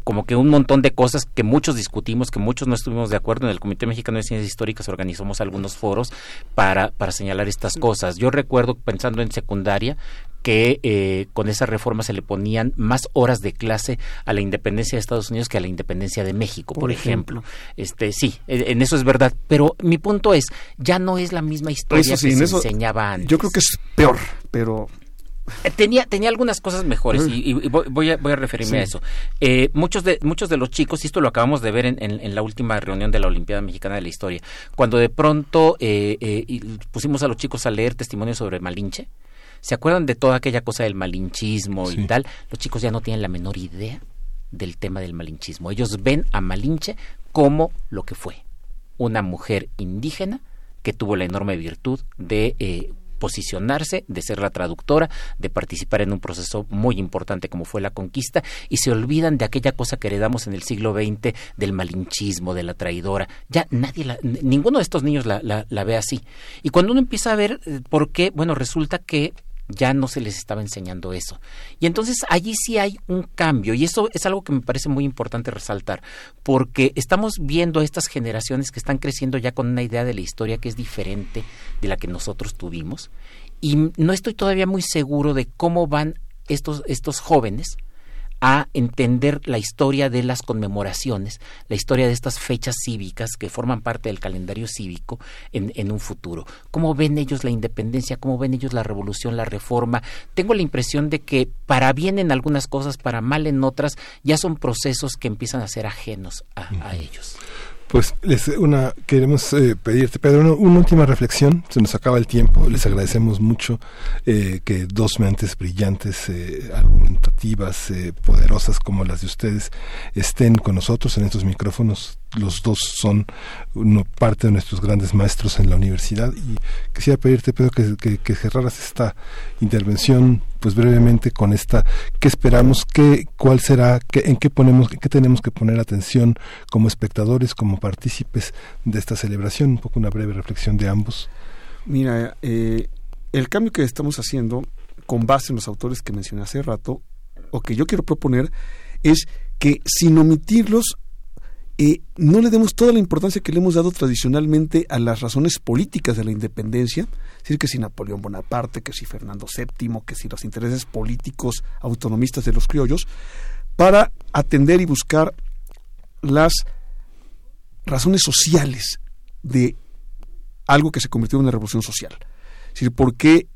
[0.03, 3.48] como que un montón de cosas que muchos discutimos, que muchos no estuvimos de acuerdo.
[3.48, 6.12] En el Comité Mexicano de Ciencias Históricas organizamos algunos foros
[6.56, 8.18] para, para señalar estas cosas.
[8.18, 9.98] Yo recuerdo, pensando en secundaria,
[10.41, 14.95] que eh, con esa reforma se le ponían más horas de clase a la independencia
[14.95, 17.44] de Estados Unidos que a la independencia de México, por, ejemplo.
[17.78, 19.34] Este, sí, en eso es verdad.
[19.48, 20.45] Pero mi punto es,
[20.78, 23.30] ya no es la misma historia que se enseñaba antes.
[23.30, 24.18] Yo creo que es peor,
[24.49, 24.88] pero
[25.76, 29.01] Tenía, tenía algunas cosas mejores y, voy, a, voy a referirme a eso.
[29.39, 32.35] Eh, muchos, de, muchos de los chicos, y esto lo acabamos de ver en, en,
[32.35, 34.41] la última reunión de la Olimpiada Mexicana de la Historia,
[34.76, 36.59] cuando de pronto eh,
[36.91, 39.07] pusimos a los chicos a leer testimonios sobre Malinche,
[39.61, 42.26] ¿se acuerdan de toda aquella cosa del malinchismo y tal?
[42.49, 43.99] Los chicos ya no tienen la menor idea
[44.51, 45.72] del tema del malinchismo.
[45.72, 46.97] Ellos ven a Malinche
[47.31, 48.43] como lo que fue,
[48.97, 50.41] una mujer indígena
[50.84, 52.55] que tuvo la enorme virtud de
[53.22, 57.91] posicionarse, de ser la traductora, de participar en un proceso muy importante como fue la
[57.91, 62.56] conquista, y se olvidan de aquella cosa que heredamos en el siglo XX del malinchismo,
[62.56, 63.30] de la traidora.
[63.48, 66.22] Ya nadie, la, ninguno de estos niños la, la, la ve así.
[66.64, 69.34] Y cuando uno empieza a ver eh, por qué, bueno, resulta que
[69.72, 71.39] ya no se les estaba enseñando eso.
[71.80, 75.03] Y entonces allí sí hay un cambio y eso es algo que me parece muy
[75.03, 76.02] importante resaltar,
[76.43, 80.57] porque estamos viendo estas generaciones que están creciendo ya con una idea de la historia
[80.57, 81.43] que es diferente
[81.81, 83.11] de la que nosotros tuvimos
[83.61, 87.77] y no estoy todavía muy seguro de cómo van estos, estos jóvenes
[88.41, 91.39] a entender la historia de las conmemoraciones,
[91.69, 95.19] la historia de estas fechas cívicas que forman parte del calendario cívico
[95.51, 96.45] en, en, un futuro.
[96.72, 98.18] ¿Cómo ven ellos la independencia?
[98.18, 100.01] ¿Cómo ven ellos la revolución, la reforma?
[100.34, 104.38] Tengo la impresión de que para bien en algunas cosas, para mal en otras, ya
[104.38, 107.38] son procesos que empiezan a ser ajenos a ellos.
[107.91, 111.65] Pues les, una, queremos eh, pedirte, Pedro, una, última reflexión.
[111.68, 112.69] Se nos acaba el tiempo.
[112.69, 113.81] Les agradecemos mucho
[114.26, 117.91] eh, que dos mentes brillantes, eh, argumentativas,
[118.26, 119.72] poderosas como las de ustedes
[120.15, 123.26] estén con nosotros en estos micrófonos los dos son
[123.74, 126.34] uno, parte de nuestros grandes maestros en la universidad.
[126.34, 126.58] Y
[126.94, 129.16] quisiera pedirte Pedro que, cerraras esta
[129.60, 131.86] intervención pues brevemente con esta.
[132.20, 136.36] Qué esperamos qué cuál será qué, en qué ponemos qué tenemos que poner atención
[136.70, 138.53] como espectadores como partícipes
[138.86, 141.30] de esta celebración un poco una breve reflexión de ambos.
[141.86, 142.88] Mira eh,
[143.32, 144.64] el cambio que estamos haciendo
[145.06, 147.02] con base en los autores que mencioné hace rato
[147.49, 148.52] o que yo quiero proponer
[149.03, 149.26] es
[149.58, 150.95] que sin omitirlos
[151.77, 155.60] eh, no le demos toda la importancia que le hemos dado tradicionalmente a las razones
[155.60, 157.03] políticas de la independencia,
[157.38, 161.64] es decir, que si Napoleón Bonaparte, que si Fernando VII, que si los intereses políticos
[161.80, 163.07] autonomistas de los criollos,
[163.76, 165.34] para atender y buscar
[166.22, 166.53] las
[167.85, 168.99] razones sociales
[169.41, 169.76] de
[170.68, 172.15] algo que se convirtió en una revolución social.
[172.68, 173.48] Es decir, por qué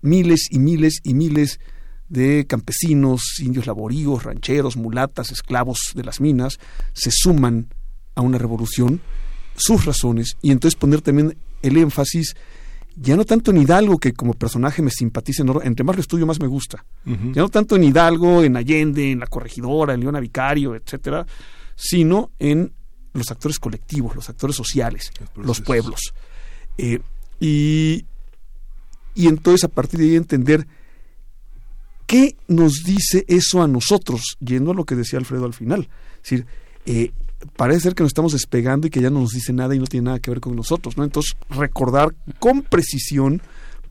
[0.00, 1.60] miles y miles y miles
[2.08, 6.58] de campesinos, indios laboríos, rancheros, mulatas, esclavos de las minas,
[6.92, 7.68] se suman
[8.14, 9.00] a una revolución,
[9.56, 12.34] sus razones, y entonces poner también el énfasis
[12.96, 16.40] ya no tanto en Hidalgo, que como personaje me simpatiza, entre más lo estudio más
[16.40, 20.76] me gusta, ya no tanto en Hidalgo, en Allende, en La Corregidora, en Leona Vicario,
[20.76, 21.26] etcétera,
[21.74, 22.72] sino en
[23.12, 26.14] los actores colectivos, los actores sociales, los pueblos.
[26.78, 27.00] Eh,
[27.40, 28.04] y,
[29.14, 30.66] y entonces a partir de ahí entender
[32.14, 34.36] ¿Qué nos dice eso a nosotros?
[34.38, 35.88] Yendo a lo que decía Alfredo al final.
[36.22, 36.46] Es decir,
[36.86, 37.10] eh,
[37.56, 39.86] parece ser que nos estamos despegando y que ya no nos dice nada y no
[39.86, 41.02] tiene nada que ver con nosotros, ¿no?
[41.02, 43.42] Entonces, recordar con precisión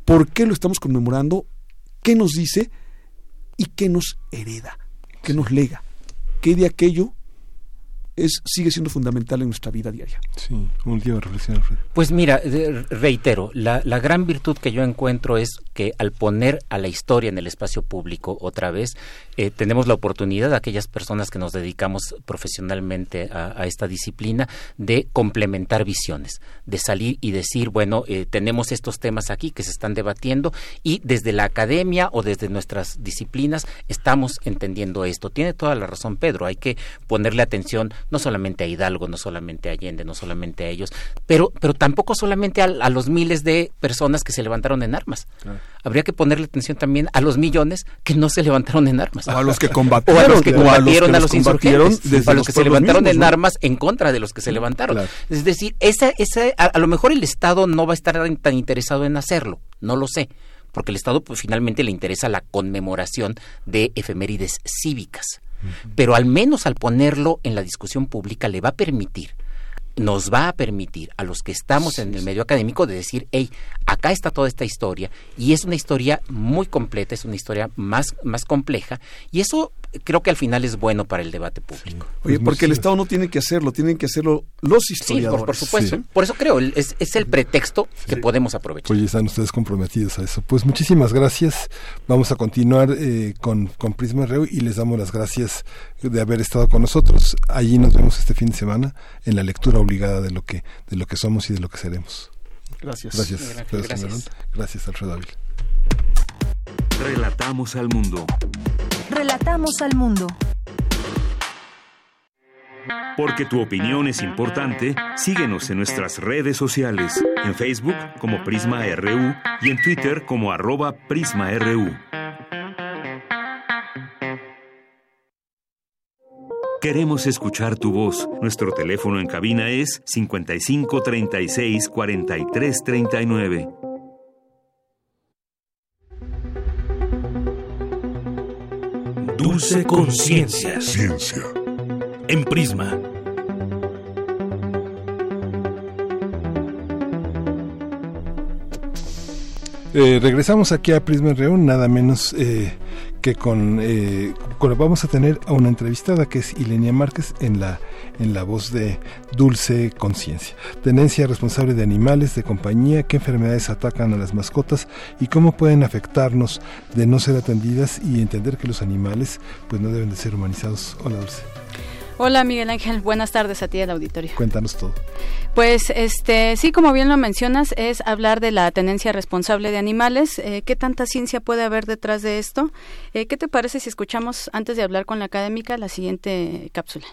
[0.05, 1.45] por qué lo estamos conmemorando,
[2.01, 2.71] qué nos dice
[3.57, 4.79] y qué nos hereda,
[5.21, 5.83] qué nos lega,
[6.39, 7.13] qué de aquello
[8.15, 10.19] es, sigue siendo fundamental en nuestra vida diaria.
[10.35, 11.61] Sí, última reflexión,
[11.93, 12.41] Pues mira,
[12.89, 17.29] reitero, la, la, gran virtud que yo encuentro es que al poner a la historia
[17.29, 18.93] en el espacio público otra vez,
[19.37, 25.85] eh, tenemos la oportunidad, aquellas personas que nos dedicamos profesionalmente a, esta disciplina, de complementar
[25.85, 30.53] visiones, de salir y decir, bueno, eh, tenemos estos temas aquí que se están debatiendo
[30.83, 35.29] y desde la academia o desde nuestras disciplinas estamos entendiendo esto.
[35.29, 36.77] Tiene toda la razón Pedro, hay que
[37.07, 40.91] ponerle atención no solamente a Hidalgo, no solamente a Allende, no solamente a ellos,
[41.25, 45.27] pero, pero tampoco solamente a, los miles de personas que se levantaron en armas.
[45.83, 49.27] Habría que ponerle atención también a los millones que no se levantaron en armas.
[49.27, 50.23] O a los que combatieron.
[50.23, 52.27] O a los que combatieron a los, insurgentes.
[52.27, 54.99] a los, que se levantaron en armas en contra de los que se levantaron.
[55.29, 59.05] Es decir, esa, esa, a, lo mejor el Estado no va a estar tan interesado
[59.05, 60.29] en hacerlo, no lo sé
[60.71, 63.35] porque el Estado pues finalmente le interesa la conmemoración
[63.67, 65.42] de efemérides cívicas
[65.95, 69.31] pero al menos al ponerlo en la discusión pública le va a permitir
[69.95, 73.49] nos va a permitir a los que estamos en el medio académico de decir, hey,
[73.85, 78.15] acá está toda esta historia y es una historia muy completa, es una historia más,
[78.23, 78.99] más compleja
[79.31, 79.71] y eso
[80.03, 82.07] creo que al final es bueno para el debate público.
[82.23, 85.41] Oye, porque el Estado no tiene que hacerlo, tienen que hacerlo los historiadores.
[85.41, 86.01] Sí, por, supuesto.
[86.13, 88.95] Por eso creo, es, es el pretexto que podemos aprovechar.
[88.95, 90.41] Oye, están ustedes comprometidos a eso.
[90.41, 91.69] Pues muchísimas gracias.
[92.07, 95.63] Vamos a continuar eh, con, con Prisma Reu y les damos las gracias
[96.01, 97.35] de haber estado con nosotros.
[97.47, 98.95] Allí nos vemos este fin de semana
[99.25, 101.77] en la lectura obligada de lo que, de lo que somos y de lo que
[101.77, 102.31] seremos.
[102.81, 103.15] Gracias.
[103.15, 103.55] Gracias.
[103.71, 104.29] Gracias, gracias.
[104.53, 105.31] gracias Alfredo Ávila.
[106.99, 108.25] Relatamos al mundo.
[109.09, 110.27] Relatamos al mundo.
[113.15, 119.35] Porque tu opinión es importante, síguenos en nuestras redes sociales, en Facebook como Prisma RU
[119.61, 121.95] y en Twitter como arroba PrismaRU.
[126.83, 128.27] Queremos escuchar tu voz.
[128.41, 133.69] Nuestro teléfono en cabina es 55 36 43 39.
[139.37, 140.81] Dulce Conciencia.
[140.81, 141.43] Ciencia.
[142.27, 143.12] En Prisma.
[149.95, 152.73] Eh, regresamos aquí a Prisma Reun, nada menos eh,
[153.21, 157.59] que con, eh, con- vamos a tener a una entrevistada que es Ilenia Márquez en
[157.59, 157.79] la
[158.19, 158.97] en la voz de
[159.37, 160.55] Dulce Conciencia.
[160.83, 164.87] Tenencia responsable de animales de compañía, qué enfermedades atacan a las mascotas
[165.19, 166.59] y cómo pueden afectarnos
[166.95, 170.97] de no ser atendidas y entender que los animales pues no deben de ser humanizados.
[171.03, 171.43] Hola Dulce,
[172.25, 174.31] Hola Miguel Ángel, buenas tardes a ti al auditorio.
[174.37, 174.93] cuéntanos todo.
[175.53, 180.39] Pues este, sí, como bien lo mencionas, es hablar de la tenencia responsable de animales.
[180.39, 182.71] Eh, ¿Qué tanta ciencia puede haber detrás de esto?
[183.13, 187.07] Eh, ¿Qué te parece si escuchamos, antes de hablar con la académica, la siguiente cápsula?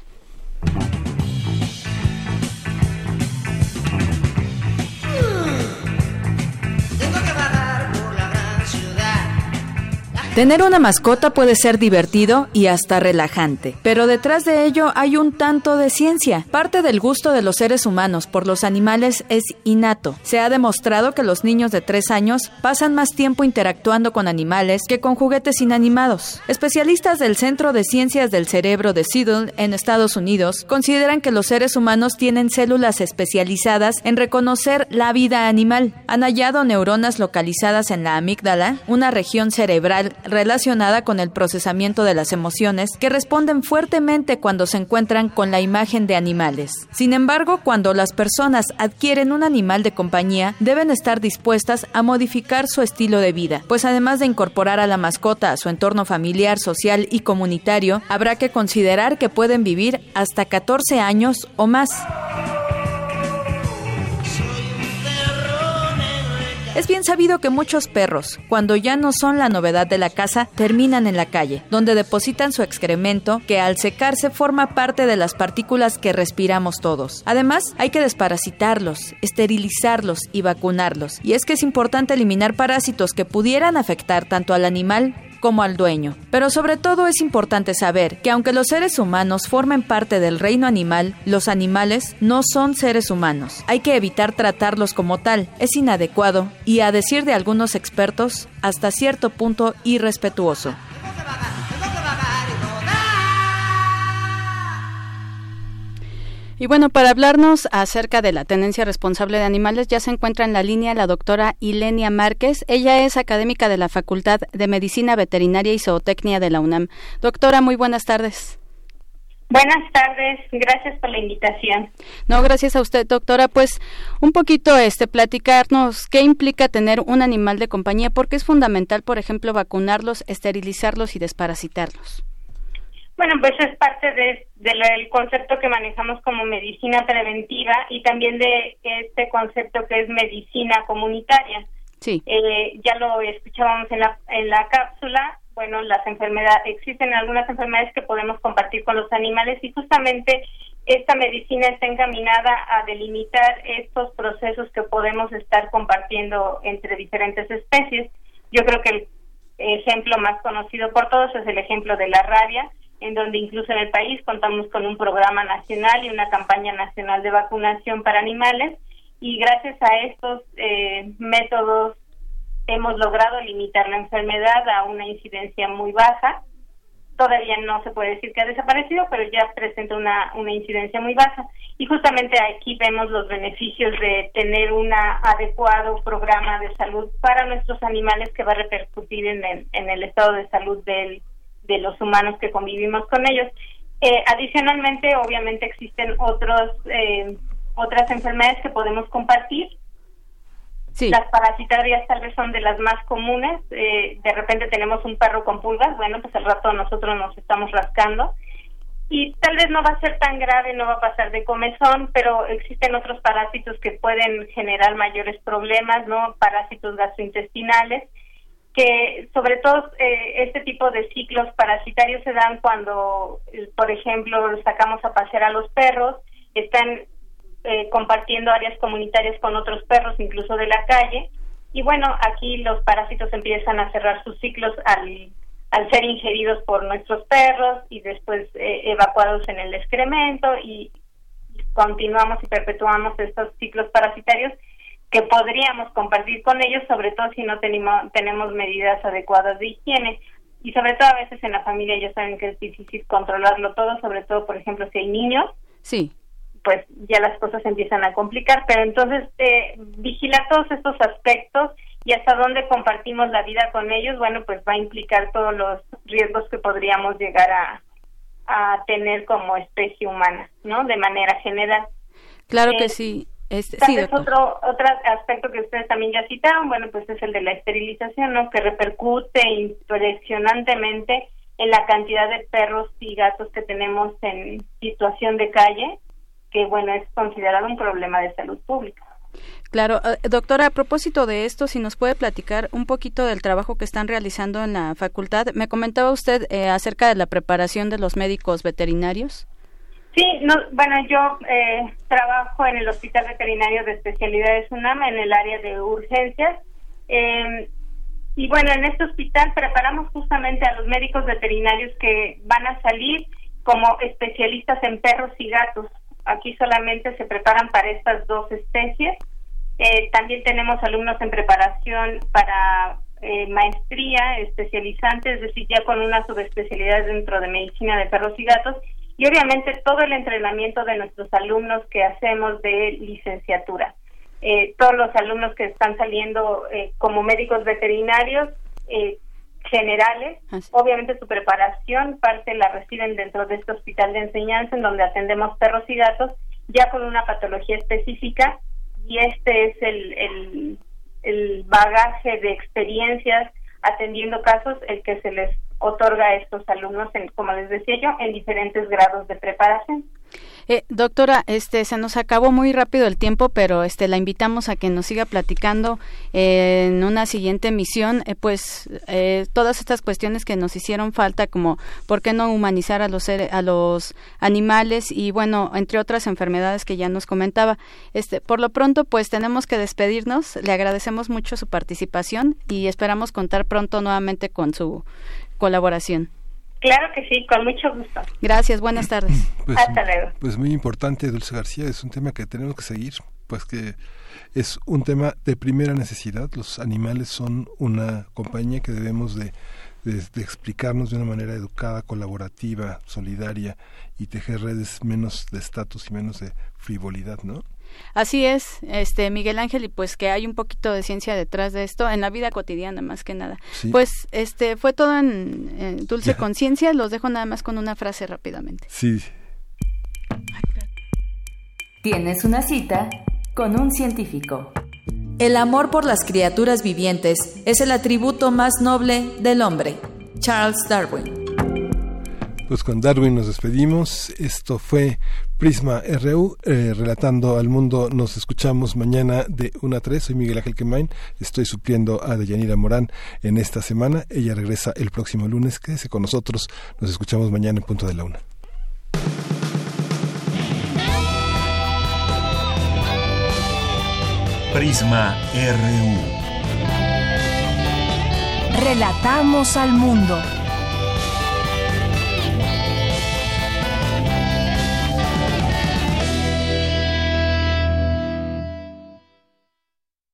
[10.41, 15.33] Tener una mascota puede ser divertido y hasta relajante, pero detrás de ello hay un
[15.33, 16.47] tanto de ciencia.
[16.51, 20.17] Parte del gusto de los seres humanos por los animales es innato.
[20.23, 24.81] Se ha demostrado que los niños de 3 años pasan más tiempo interactuando con animales
[24.89, 26.41] que con juguetes inanimados.
[26.49, 31.49] Especialistas del Centro de Ciencias del Cerebro de Seattle en Estados Unidos consideran que los
[31.49, 35.93] seres humanos tienen células especializadas en reconocer la vida animal.
[36.07, 42.15] Han hallado neuronas localizadas en la amígdala, una región cerebral relacionada con el procesamiento de
[42.15, 46.73] las emociones que responden fuertemente cuando se encuentran con la imagen de animales.
[46.93, 52.67] Sin embargo, cuando las personas adquieren un animal de compañía, deben estar dispuestas a modificar
[52.69, 56.59] su estilo de vida, pues además de incorporar a la mascota a su entorno familiar,
[56.59, 61.91] social y comunitario, habrá que considerar que pueden vivir hasta 14 años o más.
[66.77, 70.49] Es bien sabido que muchos perros, cuando ya no son la novedad de la casa,
[70.55, 75.35] terminan en la calle, donde depositan su excremento, que al secarse forma parte de las
[75.35, 77.25] partículas que respiramos todos.
[77.27, 81.19] Además, hay que desparasitarlos, esterilizarlos y vacunarlos.
[81.25, 85.77] Y es que es importante eliminar parásitos que pudieran afectar tanto al animal como al
[85.77, 86.15] dueño.
[86.31, 90.67] Pero sobre todo es importante saber que aunque los seres humanos formen parte del reino
[90.67, 93.65] animal, los animales no son seres humanos.
[93.67, 95.49] Hay que evitar tratarlos como tal.
[95.59, 100.75] Es inadecuado y, a decir de algunos expertos, hasta cierto punto irrespetuoso.
[106.61, 110.53] Y bueno, para hablarnos acerca de la tenencia responsable de animales, ya se encuentra en
[110.53, 112.67] la línea la doctora Ilenia Márquez.
[112.69, 116.89] Ella es académica de la Facultad de Medicina Veterinaria y Zootecnia de la UNAM.
[117.23, 118.59] Doctora, muy buenas tardes.
[119.49, 121.89] Buenas tardes, gracias por la invitación.
[122.29, 123.49] No, gracias a usted, doctora.
[123.49, 123.81] Pues
[124.21, 129.17] un poquito este platicarnos qué implica tener un animal de compañía, porque es fundamental, por
[129.17, 132.23] ejemplo, vacunarlos, esterilizarlos y desparasitarlos.
[133.21, 138.79] Bueno, pues es parte de, del concepto que manejamos como medicina preventiva y también de
[138.83, 141.67] este concepto que es medicina comunitaria.
[142.01, 142.23] Sí.
[142.25, 145.39] Eh, ya lo escuchábamos en la, en la cápsula.
[145.53, 150.43] Bueno, las enfermedades, existen algunas enfermedades que podemos compartir con los animales y justamente
[150.87, 158.11] esta medicina está encaminada a delimitar estos procesos que podemos estar compartiendo entre diferentes especies.
[158.51, 159.09] Yo creo que el
[159.59, 162.71] ejemplo más conocido por todos es el ejemplo de la rabia,
[163.01, 167.23] en donde incluso en el país contamos con un programa nacional y una campaña nacional
[167.23, 168.79] de vacunación para animales
[169.21, 171.97] y gracias a estos eh, métodos
[172.67, 176.43] hemos logrado limitar la enfermedad a una incidencia muy baja.
[177.17, 181.13] todavía no se puede decir que ha desaparecido, pero ya presenta una, una incidencia muy
[181.13, 181.45] baja.
[181.77, 187.83] Y justamente aquí vemos los beneficios de tener un adecuado programa de salud para nuestros
[187.83, 191.23] animales que va a repercutir en el, en el estado de salud del,
[191.71, 193.49] de los humanos que convivimos con ellos.
[194.01, 197.37] Eh, adicionalmente, obviamente existen otros, eh,
[197.75, 199.69] otras enfermedades que podemos compartir
[200.99, 203.61] las parasitarias tal vez son de las más comunes.
[203.71, 207.71] Eh, de repente tenemos un perro con pulgas, bueno, pues al rato nosotros nos estamos
[207.71, 208.35] rascando.
[209.09, 212.11] Y tal vez no va a ser tan grave, no va a pasar de comezón,
[212.13, 216.37] pero existen otros parásitos que pueden generar mayores problemas, ¿no?
[216.39, 218.09] Parásitos gastrointestinales,
[218.75, 223.41] que sobre todo eh, este tipo de ciclos parasitarios se dan cuando,
[223.77, 226.17] por ejemplo, sacamos a pasear a los perros,
[226.55, 227.01] están
[227.65, 231.31] eh, compartiendo áreas comunitarias con otros perros, incluso de la calle.
[231.73, 235.31] Y bueno, aquí los parásitos empiezan a cerrar sus ciclos al,
[235.71, 240.91] al ser ingeridos por nuestros perros y después eh, evacuados en el excremento y
[241.73, 244.53] continuamos y perpetuamos estos ciclos parasitarios
[245.11, 250.21] que podríamos compartir con ellos, sobre todo si no tenemos, tenemos medidas adecuadas de higiene.
[250.63, 253.99] Y sobre todo a veces en la familia ya saben que es difícil controlarlo todo,
[254.01, 255.51] sobre todo, por ejemplo, si hay niños.
[255.83, 256.13] Sí
[256.63, 261.71] pues ya las cosas empiezan a complicar, pero entonces eh, vigilar todos estos aspectos
[262.05, 265.81] y hasta dónde compartimos la vida con ellos, bueno, pues va a implicar todos los
[266.07, 267.83] riesgos que podríamos llegar a,
[268.47, 270.85] a tener como especie humana, ¿no?
[270.85, 271.87] De manera general.
[272.49, 273.29] Claro que eh, sí.
[273.51, 277.43] Este, sí, otro, otro aspecto que ustedes también ya citaron, bueno, pues es el de
[277.43, 278.49] la esterilización, ¿no?
[278.49, 281.29] Que repercute impresionantemente
[281.59, 285.99] en la cantidad de perros y gatos que tenemos en situación de calle
[286.51, 289.05] que bueno, es considerado un problema de salud pública.
[289.71, 293.77] Claro, eh, doctora, a propósito de esto, si nos puede platicar un poquito del trabajo
[293.77, 295.47] que están realizando en la facultad.
[295.55, 299.47] Me comentaba usted eh, acerca de la preparación de los médicos veterinarios.
[300.21, 305.33] Sí, no, bueno, yo eh, trabajo en el Hospital Veterinario de Especialidades UNAM en el
[305.33, 306.59] área de urgencias.
[307.09, 307.67] Em,
[308.37, 313.29] y bueno, en este hospital preparamos justamente a los médicos veterinarios que van a salir
[313.63, 315.87] como especialistas en perros y gatos
[316.27, 319.17] aquí solamente se preparan para estas dos especies.
[319.79, 326.27] Eh, también tenemos alumnos en preparación para eh, maestría, especializante, es decir, ya con una
[326.27, 328.77] subespecialidad dentro de medicina de perros y gatos.
[329.21, 333.95] Y obviamente todo el entrenamiento de nuestros alumnos que hacemos de licenciatura.
[334.41, 336.63] Eh, todos los alumnos que están saliendo
[336.97, 338.49] como médicos veterinarios
[339.69, 340.39] generales.
[340.71, 345.59] Obviamente su preparación parte la reciben dentro de este hospital de enseñanza en donde atendemos
[345.59, 346.33] perros y gatos
[346.69, 348.59] ya con una patología específica
[349.07, 350.79] y este es el, el,
[351.25, 353.53] el bagaje de experiencias
[353.83, 358.11] atendiendo casos el que se les otorga a estos alumnos, en, como les decía yo,
[358.21, 360.05] en diferentes grados de preparación.
[360.69, 364.77] Eh, doctora, este se nos acabó muy rápido el tiempo, pero este la invitamos a
[364.77, 365.99] que nos siga platicando
[366.33, 371.49] eh, en una siguiente emisión, eh, pues eh, todas estas cuestiones que nos hicieron falta,
[371.49, 371.77] como
[372.07, 376.97] por qué no humanizar a los a los animales y bueno, entre otras enfermedades que
[376.97, 377.77] ya nos comentaba.
[378.13, 380.55] Este, por lo pronto, pues tenemos que despedirnos.
[380.63, 385.05] Le agradecemos mucho su participación y esperamos contar pronto nuevamente con su
[385.61, 386.31] colaboración.
[386.81, 388.23] Claro que sí, con mucho gusto.
[388.41, 389.53] Gracias, buenas tardes.
[389.67, 390.33] Pues, Hasta luego.
[390.41, 393.13] Pues muy importante, Dulce García, es un tema que tenemos que seguir,
[393.47, 393.95] pues que
[394.55, 396.51] es un tema de primera necesidad.
[396.57, 399.53] Los animales son una compañía que debemos de,
[400.03, 403.77] de explicarnos de una manera educada, colaborativa, solidaria
[404.19, 407.63] y tejer redes menos de estatus y menos de frivolidad, ¿no?
[408.15, 411.85] Así es, este Miguel Ángel, y pues que hay un poquito de ciencia detrás de
[411.85, 413.59] esto, en la vida cotidiana más que nada.
[413.93, 418.87] Pues este fue todo en, Dulce Conciencia, los dejo nada más con una frase rápidamente.
[418.89, 419.23] Sí.
[422.03, 423.11] Tienes una cita
[423.55, 424.73] con un científico.
[425.39, 429.97] El amor por las criaturas vivientes es el atributo más noble del hombre.
[430.39, 431.40] Charles Darwin.
[432.71, 434.31] Pues con Darwin nos despedimos.
[434.39, 435.19] Esto fue
[435.59, 438.09] Prisma RU, eh, relatando al mundo.
[438.13, 440.23] Nos escuchamos mañana de 1 a 3.
[440.23, 441.11] Soy Miguel Ángel Quemain.
[441.41, 443.11] Estoy supliendo a Deyanira Morán
[443.43, 444.25] en esta semana.
[444.31, 445.81] Ella regresa el próximo lunes.
[445.81, 446.69] Quédese con nosotros.
[447.01, 448.39] Nos escuchamos mañana en punto de la 1.
[454.73, 456.15] Prisma RU.
[458.81, 460.60] Relatamos al mundo.